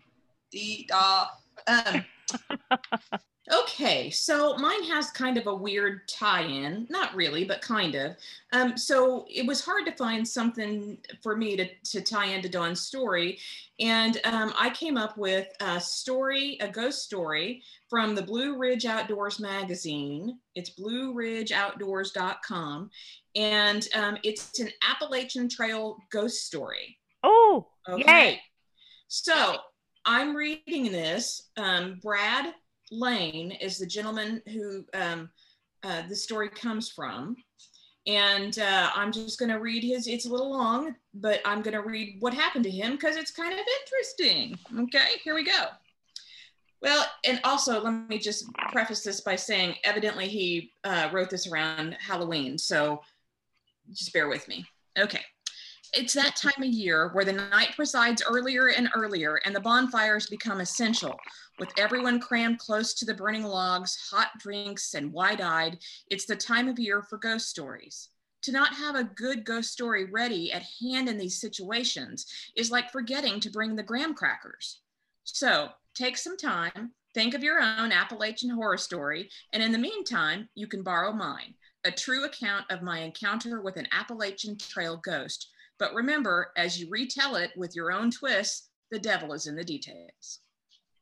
The 0.52 0.86
doll. 0.88 1.30
Um. 1.68 2.06
Okay, 3.50 4.10
so 4.10 4.58
mine 4.58 4.84
has 4.84 5.10
kind 5.12 5.38
of 5.38 5.48
a 5.48 5.56
weird 5.56 6.06
tie-in, 6.10 6.86
not 6.90 7.16
really, 7.16 7.46
but 7.46 7.62
kind 7.62 7.96
of. 7.96 8.18
Um, 8.52 8.76
so 8.76 9.26
it 9.30 9.48
was 9.48 9.64
hard 9.64 9.86
to 9.86 9.94
find 9.94 10.28
something 10.28 10.98
for 11.24 11.38
me 11.38 11.56
to, 11.56 11.66
to 11.92 12.02
tie 12.02 12.26
into 12.26 12.50
Dawn's 12.50 12.82
story, 12.82 13.40
and 13.80 14.20
um, 14.26 14.54
I 14.58 14.70
came 14.72 14.98
up 14.98 15.18
with 15.18 15.48
a 15.62 15.80
story, 15.80 16.58
a 16.60 16.68
ghost 16.68 17.04
story 17.04 17.64
from 17.90 18.16
the 18.16 18.22
Blue 18.22 18.58
Ridge 18.58 18.86
Outdoors 18.86 19.40
magazine. 19.40 20.40
It's 20.56 20.72
blueridgeoutdoors.com, 20.72 22.90
and 23.36 23.88
um, 23.96 24.18
it's 24.24 24.60
an 24.60 24.72
Appalachian 24.90 25.48
Trail 25.48 25.96
ghost 26.12 26.46
story. 26.46 26.98
Oh, 27.24 27.68
Okay. 27.88 28.32
yay! 28.32 28.42
So 29.08 29.56
I'm 30.04 30.36
reading 30.36 30.92
this. 30.92 31.44
Um, 31.56 32.02
Brad 32.04 32.54
Lane 32.92 33.52
is 33.52 33.78
the 33.78 33.86
gentleman 33.86 34.42
who 34.48 34.86
um, 34.94 35.30
uh, 35.84 36.04
the 36.08 36.16
story 36.16 36.50
comes 36.50 36.90
from. 36.90 37.36
And 38.06 38.58
uh, 38.60 38.90
I'm 38.96 39.12
just 39.12 39.38
going 39.38 39.50
to 39.50 39.60
read 39.60 39.84
his, 39.84 40.08
it's 40.08 40.26
a 40.26 40.30
little 40.30 40.50
long, 40.50 40.96
but 41.14 41.42
I'm 41.44 41.62
going 41.62 41.74
to 41.74 41.82
read 41.82 42.18
what 42.22 42.34
happened 42.34 42.64
to 42.64 42.72
him 42.72 42.94
because 42.94 43.18
it's 43.18 43.32
kind 43.32 43.52
of 43.52 43.60
interesting. 43.60 44.58
Okay, 44.84 45.20
here 45.24 45.36
we 45.36 45.44
go. 45.44 45.66
Well, 46.82 47.06
and 47.26 47.42
also 47.44 47.82
let 47.82 48.08
me 48.08 48.18
just 48.18 48.46
preface 48.72 49.04
this 49.04 49.20
by 49.22 49.36
saying 49.36 49.76
evidently 49.84 50.28
he 50.28 50.72
uh, 50.86 51.10
wrote 51.12 51.30
this 51.30 51.48
around 51.48 51.98
Halloween. 52.00 52.58
So 52.58 53.02
just 53.92 54.14
bear 54.14 54.30
with 54.30 54.48
me. 54.48 54.66
Okay. 54.98 55.22
It's 55.94 56.14
that 56.14 56.36
time 56.36 56.64
of 56.64 56.70
year 56.70 57.10
where 57.14 57.26
the 57.26 57.34
night 57.34 57.70
presides 57.76 58.24
earlier 58.28 58.68
and 58.70 58.90
earlier 58.96 59.40
and 59.46 59.56
the 59.56 59.62
bonfires 59.62 60.28
become 60.28 60.60
essential. 60.60 61.18
With 61.60 61.70
everyone 61.78 62.20
crammed 62.20 62.60
close 62.60 62.94
to 62.96 63.06
the 63.06 63.14
burning 63.14 63.44
logs, 63.44 64.10
hot 64.12 64.30
drinks, 64.38 64.94
and 64.94 65.12
wide 65.12 65.42
eyed, 65.42 65.80
it's 66.10 66.26
the 66.26 66.36
time 66.36 66.68
of 66.68 66.78
year 66.78 67.02
for 67.02 67.18
ghost 67.18 67.50
stories. 67.50 68.10
To 68.44 68.52
not 68.52 68.76
have 68.76 68.96
a 68.96 69.04
good 69.04 69.46
ghost 69.46 69.72
story 69.72 70.06
ready 70.06 70.52
at 70.52 70.66
hand 70.82 71.10
in 71.10 71.18
these 71.18 71.42
situations 71.42 72.26
is 72.56 72.72
like 72.72 72.92
forgetting 72.92 73.40
to 73.40 73.50
bring 73.50 73.76
the 73.76 73.84
graham 73.84 74.14
crackers. 74.14 74.82
So 75.24 75.70
take 75.96 76.18
some 76.18 76.38
time, 76.38 76.92
think 77.14 77.34
of 77.34 77.44
your 77.44 77.60
own 77.60 77.92
Appalachian 77.92 78.50
horror 78.50 78.78
story, 78.78 79.30
and 79.54 79.64
in 79.64 79.72
the 79.72 79.78
meantime, 79.78 80.50
you 80.54 80.68
can 80.68 80.84
borrow 80.84 81.12
mine 81.12 81.56
a 81.88 81.92
true 81.92 82.26
account 82.26 82.66
of 82.70 82.82
my 82.82 83.00
encounter 83.00 83.62
with 83.62 83.78
an 83.78 83.88
Appalachian 83.92 84.58
Trail 84.58 84.98
ghost. 84.98 85.52
But 85.80 85.94
remember, 85.94 86.52
as 86.58 86.80
you 86.80 86.90
retell 86.90 87.36
it 87.36 87.52
with 87.56 87.76
your 87.76 87.92
own 87.92 88.12
twists, 88.12 88.70
the 88.92 89.00
devil 89.00 89.34
is 89.34 89.48
in 89.48 89.56
the 89.56 89.64
details. 89.64 90.40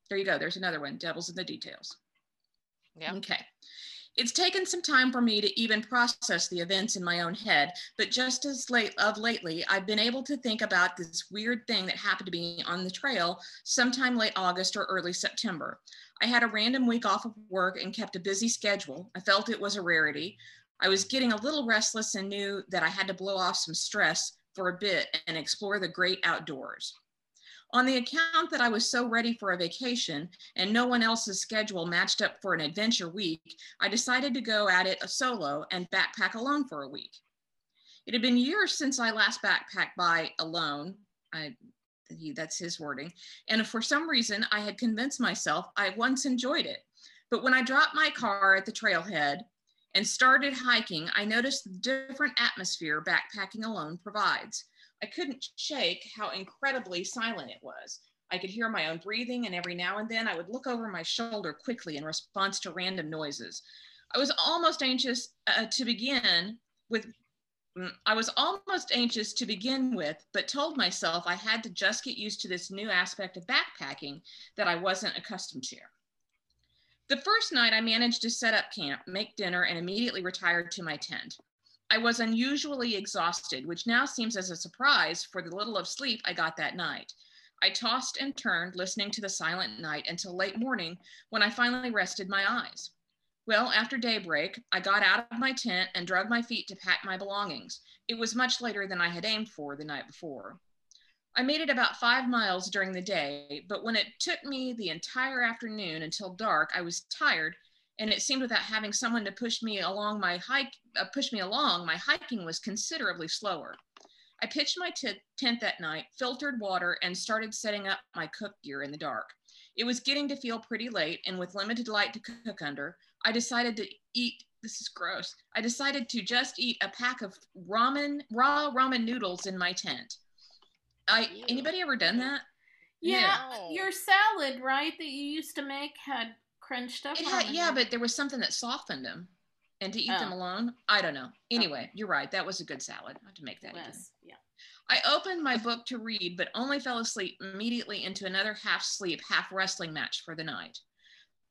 There 0.10 0.18
you 0.18 0.26
go. 0.26 0.38
There's 0.38 0.58
another 0.58 0.80
one. 0.80 0.98
Devil's 0.98 1.30
in 1.30 1.36
the 1.36 1.44
details. 1.44 1.98
Yeah. 2.96 3.14
Okay. 3.14 3.40
It's 4.18 4.32
taken 4.32 4.66
some 4.66 4.82
time 4.82 5.12
for 5.12 5.20
me 5.20 5.42
to 5.42 5.60
even 5.60 5.82
process 5.82 6.48
the 6.48 6.62
events 6.62 6.96
in 6.96 7.04
my 7.04 7.20
own 7.20 7.34
head, 7.34 7.74
but 7.98 8.12
just 8.12 8.46
as 8.46 8.70
late 8.70 8.94
of 8.98 9.18
lately, 9.18 9.66
I've 9.68 9.86
been 9.86 10.00
able 10.00 10.24
to 10.24 10.38
think 10.38 10.62
about 10.62 10.96
this 10.96 11.26
weird 11.30 11.68
thing 11.68 11.86
that 11.88 11.98
happened 11.98 12.28
to 12.28 12.32
me 12.32 12.64
on 12.66 12.86
the 12.86 12.92
trail 12.92 13.42
sometime 13.66 14.16
late 14.16 14.32
August 14.38 14.78
or 14.78 14.86
early 14.86 15.12
September. 15.12 15.82
I 16.22 16.28
had 16.28 16.44
a 16.44 16.48
random 16.48 16.88
week 16.88 17.06
off 17.06 17.26
of 17.26 17.34
work 17.50 17.82
and 17.82 17.94
kept 17.94 18.16
a 18.16 18.22
busy 18.22 18.48
schedule. 18.48 19.12
I 19.16 19.20
felt 19.20 19.50
it 19.50 19.60
was 19.60 19.76
a 19.76 19.82
rarity. 19.82 20.38
I 20.80 20.88
was 20.88 21.04
getting 21.04 21.34
a 21.34 21.42
little 21.42 21.66
restless 21.66 22.16
and 22.16 22.30
knew 22.30 22.62
that 22.70 22.84
I 22.84 22.90
had 22.90 23.08
to 23.08 23.14
blow 23.14 23.36
off 23.36 23.58
some 23.58 23.76
stress 23.76 24.38
for 24.56 24.70
a 24.70 24.78
bit 24.78 25.16
and 25.28 25.38
explore 25.38 25.80
the 25.80 25.88
great 25.88 26.20
outdoors. 26.24 26.94
On 27.74 27.86
the 27.86 27.98
account 27.98 28.50
that 28.52 28.62
I 28.62 28.70
was 28.70 28.90
so 28.90 29.08
ready 29.08 29.34
for 29.34 29.52
a 29.52 29.58
vacation 29.58 30.30
and 30.56 30.72
no 30.72 30.88
one 30.88 31.04
else's 31.04 31.42
schedule 31.42 31.86
matched 31.86 32.22
up 32.22 32.38
for 32.42 32.54
an 32.54 32.62
adventure 32.62 33.10
week, 33.10 33.58
I 33.82 33.90
decided 33.90 34.34
to 34.34 34.42
go 34.42 34.70
at 34.70 34.86
it 34.86 35.02
solo 35.10 35.66
and 35.72 35.90
backpack 35.92 36.36
alone 36.36 36.68
for 36.68 36.84
a 36.84 36.90
week. 36.90 37.12
It 38.06 38.14
had 38.14 38.22
been 38.22 38.38
years 38.38 38.78
since 38.78 39.00
I 39.00 39.12
last 39.12 39.42
backpacked 39.42 39.96
by 39.98 40.32
alone. 40.40 40.96
I, 41.34 41.56
he, 42.10 42.32
that's 42.32 42.58
his 42.58 42.80
wording. 42.80 43.12
And 43.50 43.66
for 43.68 43.82
some 43.82 44.08
reason, 44.08 44.46
I 44.52 44.62
had 44.62 44.78
convinced 44.78 45.20
myself 45.20 45.68
I 45.76 45.94
once 45.98 46.26
enjoyed 46.26 46.66
it. 46.66 46.80
But 47.32 47.44
when 47.44 47.54
I 47.54 47.64
dropped 47.64 47.96
my 47.96 48.10
car 48.12 48.56
at 48.56 48.66
the 48.66 48.72
trailhead 48.72 49.40
and 49.96 50.06
started 50.06 50.54
hiking, 50.54 51.10
I 51.16 51.24
noticed 51.24 51.64
the 51.64 51.78
different 51.80 52.34
atmosphere 52.38 53.02
backpacking 53.02 53.66
alone 53.66 53.98
provides. 54.04 54.66
I 55.02 55.08
couldn't 55.08 55.46
shake 55.56 56.06
how 56.16 56.32
incredibly 56.32 57.04
silent 57.06 57.50
it 57.50 57.64
was. 57.64 58.02
I 58.32 58.38
could 58.38 58.50
hear 58.50 58.70
my 58.70 58.90
own 58.90 59.00
breathing, 59.04 59.46
and 59.46 59.56
every 59.56 59.74
now 59.74 59.98
and 59.98 60.10
then 60.10 60.28
I 60.28 60.36
would 60.36 60.50
look 60.50 60.68
over 60.68 60.90
my 60.90 61.04
shoulder 61.04 61.54
quickly 61.54 61.96
in 61.96 62.04
response 62.04 62.60
to 62.62 62.72
random 62.72 63.10
noises. 63.10 63.62
I 64.14 64.20
was 64.20 64.34
almost 64.38 64.84
anxious 64.84 65.30
uh, 65.48 65.66
to 65.66 65.86
begin 65.86 66.58
with. 66.90 67.08
mm, 67.78 67.92
I 68.06 68.16
was 68.16 68.30
almost 68.36 68.92
anxious 68.94 69.32
to 69.34 69.46
begin 69.46 69.96
with, 69.96 70.18
but 70.34 70.48
told 70.48 70.76
myself 70.76 71.24
I 71.26 71.36
had 71.36 71.64
to 71.64 71.70
just 71.70 72.04
get 72.04 72.18
used 72.18 72.42
to 72.42 72.48
this 72.50 72.70
new 72.70 72.90
aspect 72.90 73.38
of 73.38 73.48
backpacking 73.48 74.22
that 74.58 74.68
I 74.68 74.76
wasn't 74.76 75.18
accustomed 75.18 75.64
to. 75.66 75.78
The 77.08 77.18
first 77.18 77.54
night, 77.54 77.72
I 77.72 77.82
managed 77.82 78.24
to 78.24 78.32
set 78.32 78.56
up 78.56 78.72
camp, 78.72 79.02
make 79.06 79.36
dinner, 79.36 79.64
and 79.64 79.78
immediately 79.78 80.24
retired 80.24 80.72
to 80.72 80.84
my 80.84 80.98
tent. 80.98 81.38
I 81.92 82.00
was 82.00 82.20
unusually 82.20 82.96
exhausted, 82.96 83.68
which 83.68 83.86
now 83.86 84.06
seems 84.06 84.36
as 84.36 84.50
a 84.50 84.56
surprise 84.56 85.24
for 85.24 85.44
the 85.44 85.56
little 85.56 85.78
of 85.78 85.88
sleep 85.88 86.22
I 86.26 86.34
got 86.34 86.58
that 86.58 86.76
night. 86.76 87.14
I 87.62 87.70
tossed 87.70 88.18
and 88.18 88.36
turned, 88.36 88.76
listening 88.76 89.12
to 89.12 89.22
the 89.22 89.30
silent 89.30 89.80
night 89.80 90.08
until 90.10 90.36
late 90.36 90.58
morning 90.58 90.98
when 91.30 91.44
I 91.44 91.52
finally 91.52 91.92
rested 91.92 92.28
my 92.28 92.44
eyes. 92.52 92.90
Well, 93.46 93.72
after 93.72 94.00
daybreak, 94.00 94.60
I 94.72 94.80
got 94.80 95.04
out 95.04 95.28
of 95.32 95.38
my 95.38 95.54
tent 95.54 95.92
and 95.94 96.08
drug 96.08 96.28
my 96.28 96.42
feet 96.42 96.68
to 96.70 96.76
pack 96.76 97.02
my 97.06 97.18
belongings. 97.18 97.82
It 98.08 98.18
was 98.18 98.34
much 98.34 98.62
later 98.62 98.88
than 98.88 99.00
I 99.00 99.10
had 99.10 99.26
aimed 99.26 99.50
for 99.50 99.76
the 99.76 99.86
night 99.86 100.08
before. 100.08 100.60
I 101.38 101.44
made 101.44 101.62
it 101.62 101.70
about 101.70 101.98
five 101.98 102.30
miles 102.30 102.70
during 102.70 102.94
the 102.94 103.02
day, 103.02 103.66
but 103.68 103.84
when 103.84 103.96
it 103.96 104.08
took 104.20 104.42
me 104.46 104.74
the 104.74 104.90
entire 104.90 105.42
afternoon 105.42 106.04
until 106.04 106.34
dark, 106.34 106.72
I 106.74 106.82
was 106.82 107.02
tired 107.02 107.56
and 108.00 108.10
it 108.10 108.22
seemed 108.22 108.42
without 108.42 108.60
having 108.60 108.94
someone 108.94 109.26
to 109.26 109.32
push 109.32 109.62
me 109.62 109.82
along 109.82 110.20
my 110.20 110.38
hike 110.38 110.74
uh, 111.00 111.06
push 111.14 111.32
me 111.32 111.40
along 111.40 111.86
my 111.86 111.96
hiking 111.96 112.46
was 112.46 112.60
considerably 112.60 113.28
slower. 113.28 113.76
I 114.42 114.48
pitched 114.48 114.78
my 114.78 114.92
t- 114.92 115.22
tent 115.38 115.62
that 115.62 115.80
night 115.80 116.06
filtered 116.18 116.60
water 116.60 116.98
and 117.02 117.18
started 117.18 117.54
setting 117.54 117.88
up 117.88 118.00
my 118.16 118.28
cook 118.28 118.54
gear 118.64 118.84
in 118.84 118.92
the 118.92 118.98
dark. 118.98 119.30
It 119.78 119.86
was 119.86 120.00
getting 120.00 120.28
to 120.30 120.36
feel 120.36 120.60
pretty 120.60 120.90
late 120.90 121.20
and 121.26 121.38
with 121.38 121.56
limited 121.56 121.88
light 121.88 122.14
to 122.14 122.20
cook 122.20 122.62
under 122.62 122.98
i 123.26 123.32
decided 123.32 123.76
to 123.76 123.88
eat 124.14 124.44
this 124.64 124.80
is 124.80 124.88
gross 124.88 125.36
i 125.56 125.62
decided 125.62 126.08
to 126.10 126.22
just 126.22 126.60
eat 126.60 126.78
a 126.82 126.90
pack 126.90 127.22
of 127.22 127.38
ramen 127.68 128.22
raw 128.32 128.72
ramen 128.72 129.04
noodles 129.04 129.46
in 129.48 129.58
my 129.58 129.74
tent 129.74 130.18
i 131.08 131.22
Ew. 131.34 131.46
anybody 131.50 131.82
ever 131.82 131.96
done 131.96 132.18
that 132.20 132.42
Yeah, 133.02 133.50
No. 133.52 133.70
your 133.72 133.92
salad, 133.92 134.62
right, 134.62 134.94
that 134.98 135.06
you 135.08 135.26
used 135.32 135.56
to 135.56 135.62
make 135.62 135.92
had 136.04 136.36
crunched 136.60 137.06
up. 137.06 137.20
It 137.20 137.28
had, 137.28 137.46
it. 137.46 137.52
yeah, 137.52 137.72
but 137.72 137.92
there 137.92 138.00
was 138.00 138.16
something 138.16 138.40
that 138.40 138.54
softened 138.54 139.06
them. 139.06 139.28
And 139.82 139.92
to 139.94 140.02
eat 140.02 140.08
them 140.08 140.32
Oh. 140.32 140.38
alone, 140.38 140.74
I 140.88 141.02
don't 141.02 141.14
know. 141.14 141.28
Oh. 141.30 141.38
Anyway, 141.52 141.92
you're 141.94 142.08
right. 142.08 142.32
That 142.32 142.46
was 142.46 142.62
a 142.62 142.66
good 142.66 142.82
salad. 142.82 143.18
I 143.22 143.26
have 143.26 143.36
to 143.36 143.44
make 143.44 143.60
that 143.62 143.72
again. 143.72 143.94
Yeah. 144.24 144.36
I 144.90 145.02
opened 145.06 145.44
my 145.44 145.58
book 145.58 145.86
to 145.88 145.98
read, 145.98 146.38
but 146.38 146.50
only 146.56 146.80
fell 146.80 147.00
asleep 147.00 147.38
immediately 147.42 148.04
into 148.06 148.26
another 148.26 148.54
half 148.54 148.84
sleep, 148.84 149.22
half 149.30 149.52
wrestling 149.52 149.92
match 149.94 150.24
for 150.24 150.34
the 150.36 150.44
night. 150.44 150.80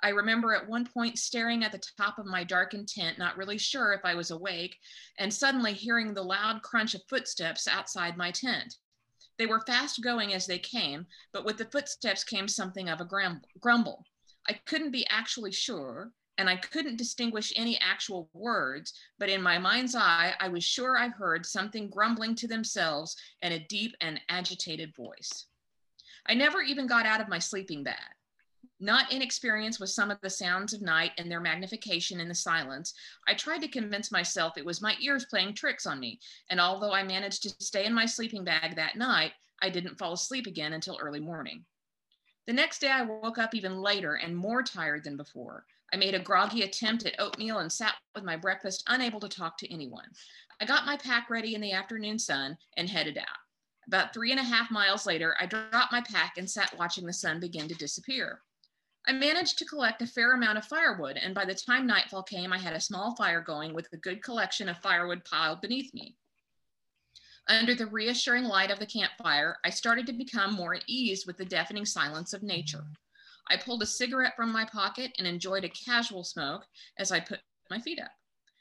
I 0.03 0.09
remember 0.09 0.55
at 0.55 0.67
one 0.69 0.87
point 0.87 1.19
staring 1.19 1.63
at 1.65 1.71
the 1.73 1.83
top 1.99 2.19
of 2.19 2.27
my 2.27 2.45
darkened 2.45 2.89
tent, 2.89 3.19
not 3.19 3.37
really 3.37 3.59
sure 3.59 3.93
if 3.93 4.01
I 4.05 4.15
was 4.15 4.31
awake, 4.31 4.77
and 5.19 5.33
suddenly 5.33 5.73
hearing 5.75 6.15
the 6.15 6.23
loud 6.23 6.63
crunch 6.63 6.95
of 6.95 7.03
footsteps 7.09 7.69
outside 7.69 8.17
my 8.17 8.31
tent. 8.31 8.77
They 9.39 9.47
were 9.47 9.61
fast 9.67 10.03
going 10.03 10.33
as 10.33 10.47
they 10.47 10.59
came, 10.59 11.07
but 11.33 11.45
with 11.45 11.59
the 11.59 11.65
footsteps 11.65 12.25
came 12.25 12.49
something 12.49 12.89
of 12.89 13.01
a 13.01 13.05
grumble. 13.61 14.05
I 14.49 14.53
couldn't 14.67 14.91
be 14.93 15.07
actually 15.09 15.53
sure, 15.53 16.13
and 16.39 16.49
I 16.49 16.57
couldn't 16.57 16.97
distinguish 16.97 17.53
any 17.57 17.79
actual 17.81 18.29
words, 18.33 18.93
but 19.19 19.29
in 19.29 19.43
my 19.43 19.59
mind's 19.59 19.95
eye, 19.95 20.35
I 20.39 20.49
was 20.49 20.65
sure 20.65 20.97
I 20.97 21.09
heard 21.09 21.47
something 21.47 21.89
grumbling 21.91 22.35
to 22.37 22.49
themselves 22.49 23.17
in 23.43 23.53
a 23.53 23.67
deep 23.67 23.97
and 24.01 24.21
agitated 24.29 24.95
voice. 24.95 25.47
I 26.27 26.35
never 26.35 26.61
even 26.61 26.87
got 26.87 27.07
out 27.07 27.21
of 27.21 27.29
my 27.29 27.39
sleeping 27.39 27.83
bag. 27.85 27.97
Not 28.81 29.13
inexperienced 29.13 29.79
with 29.79 29.91
some 29.91 30.11
of 30.11 30.21
the 30.21 30.29
sounds 30.29 30.73
of 30.73 30.83
night 30.83 31.13
and 31.17 31.31
their 31.31 31.41
magnification 31.41 32.21
in 32.21 32.29
the 32.29 32.35
silence, 32.35 32.93
I 33.27 33.35
tried 33.35 33.61
to 33.61 33.69
convince 33.69 34.11
myself 34.11 34.59
it 34.59 34.65
was 34.65 34.83
my 34.83 34.97
ears 35.01 35.25
playing 35.27 35.55
tricks 35.55 35.87
on 35.87 36.01
me. 36.01 36.19
And 36.51 36.61
although 36.61 36.93
I 36.93 37.05
managed 37.05 37.45
to 37.45 37.51
stay 37.65 37.87
in 37.87 37.95
my 37.95 38.05
sleeping 38.05 38.45
bag 38.45 38.75
that 38.77 38.97
night, 38.97 39.33
I 39.63 39.71
didn't 39.71 39.97
fall 39.97 40.13
asleep 40.13 40.47
again 40.47 40.73
until 40.73 40.99
early 41.01 41.21
morning. 41.21 41.65
The 42.47 42.53
next 42.53 42.81
day, 42.81 42.91
I 42.91 43.03
woke 43.03 43.39
up 43.39 43.55
even 43.55 43.81
later 43.81 44.17
and 44.17 44.37
more 44.37 44.63
tired 44.63 45.05
than 45.05 45.17
before. 45.17 45.65
I 45.93 45.97
made 45.97 46.15
a 46.15 46.19
groggy 46.19 46.63
attempt 46.63 47.07
at 47.07 47.19
oatmeal 47.21 47.61
and 47.61 47.73
sat 47.73 47.95
with 48.15 48.25
my 48.25 48.37
breakfast, 48.37 48.83
unable 48.89 49.21
to 49.21 49.29
talk 49.29 49.57
to 49.59 49.73
anyone. 49.73 50.11
I 50.61 50.65
got 50.65 50.85
my 50.85 50.97
pack 50.97 51.31
ready 51.31 51.55
in 51.55 51.61
the 51.61 51.73
afternoon 51.73 52.19
sun 52.19 52.59
and 52.77 52.89
headed 52.89 53.17
out. 53.17 53.39
About 53.87 54.13
three 54.13 54.31
and 54.31 54.41
a 54.41 54.45
half 54.45 54.71
miles 54.71 55.07
later, 55.07 55.37
I 55.41 55.47
dropped 55.47 55.93
my 55.93 56.01
pack 56.01 56.35
and 56.37 56.51
sat 56.51 56.77
watching 56.77 57.07
the 57.07 57.13
sun 57.13 57.39
begin 57.39 57.69
to 57.69 57.75
disappear. 57.75 58.41
I 59.07 59.13
managed 59.13 59.59
to 59.59 59.67
collect 59.67 60.01
a 60.01 60.07
fair 60.07 60.33
amount 60.33 60.57
of 60.57 60.65
firewood, 60.65 61.19
and 61.19 61.35
by 61.35 61.45
the 61.45 61.55
time 61.55 61.87
nightfall 61.87 62.23
came, 62.23 62.53
I 62.53 62.59
had 62.59 62.73
a 62.73 62.81
small 62.81 63.15
fire 63.17 63.43
going 63.43 63.75
with 63.75 63.89
a 63.93 63.99
good 63.99 64.23
collection 64.23 64.69
of 64.69 64.79
firewood 64.79 65.25
piled 65.25 65.61
beneath 65.61 65.93
me. 65.93 66.17
Under 67.47 67.75
the 67.75 67.87
reassuring 67.87 68.45
light 68.45 68.71
of 68.71 68.79
the 68.79 68.87
campfire, 68.87 69.59
I 69.63 69.69
started 69.69 70.07
to 70.07 70.15
become 70.15 70.55
more 70.55 70.75
at 70.75 70.85
ease 70.87 71.27
with 71.27 71.37
the 71.37 71.45
deafening 71.45 71.85
silence 71.85 72.33
of 72.33 72.43
nature. 72.43 72.87
I 73.51 73.59
pulled 73.59 73.83
a 73.83 73.87
cigarette 73.87 74.37
from 74.37 74.51
my 74.51 74.65
pocket 74.65 75.13
and 75.19 75.27
enjoyed 75.27 75.65
a 75.65 75.69
casual 75.69 76.25
smoke 76.25 76.67
as 76.99 77.13
I 77.13 77.21
put 77.21 77.41
my 77.69 77.79
feet 77.81 78.01
up. 78.01 78.13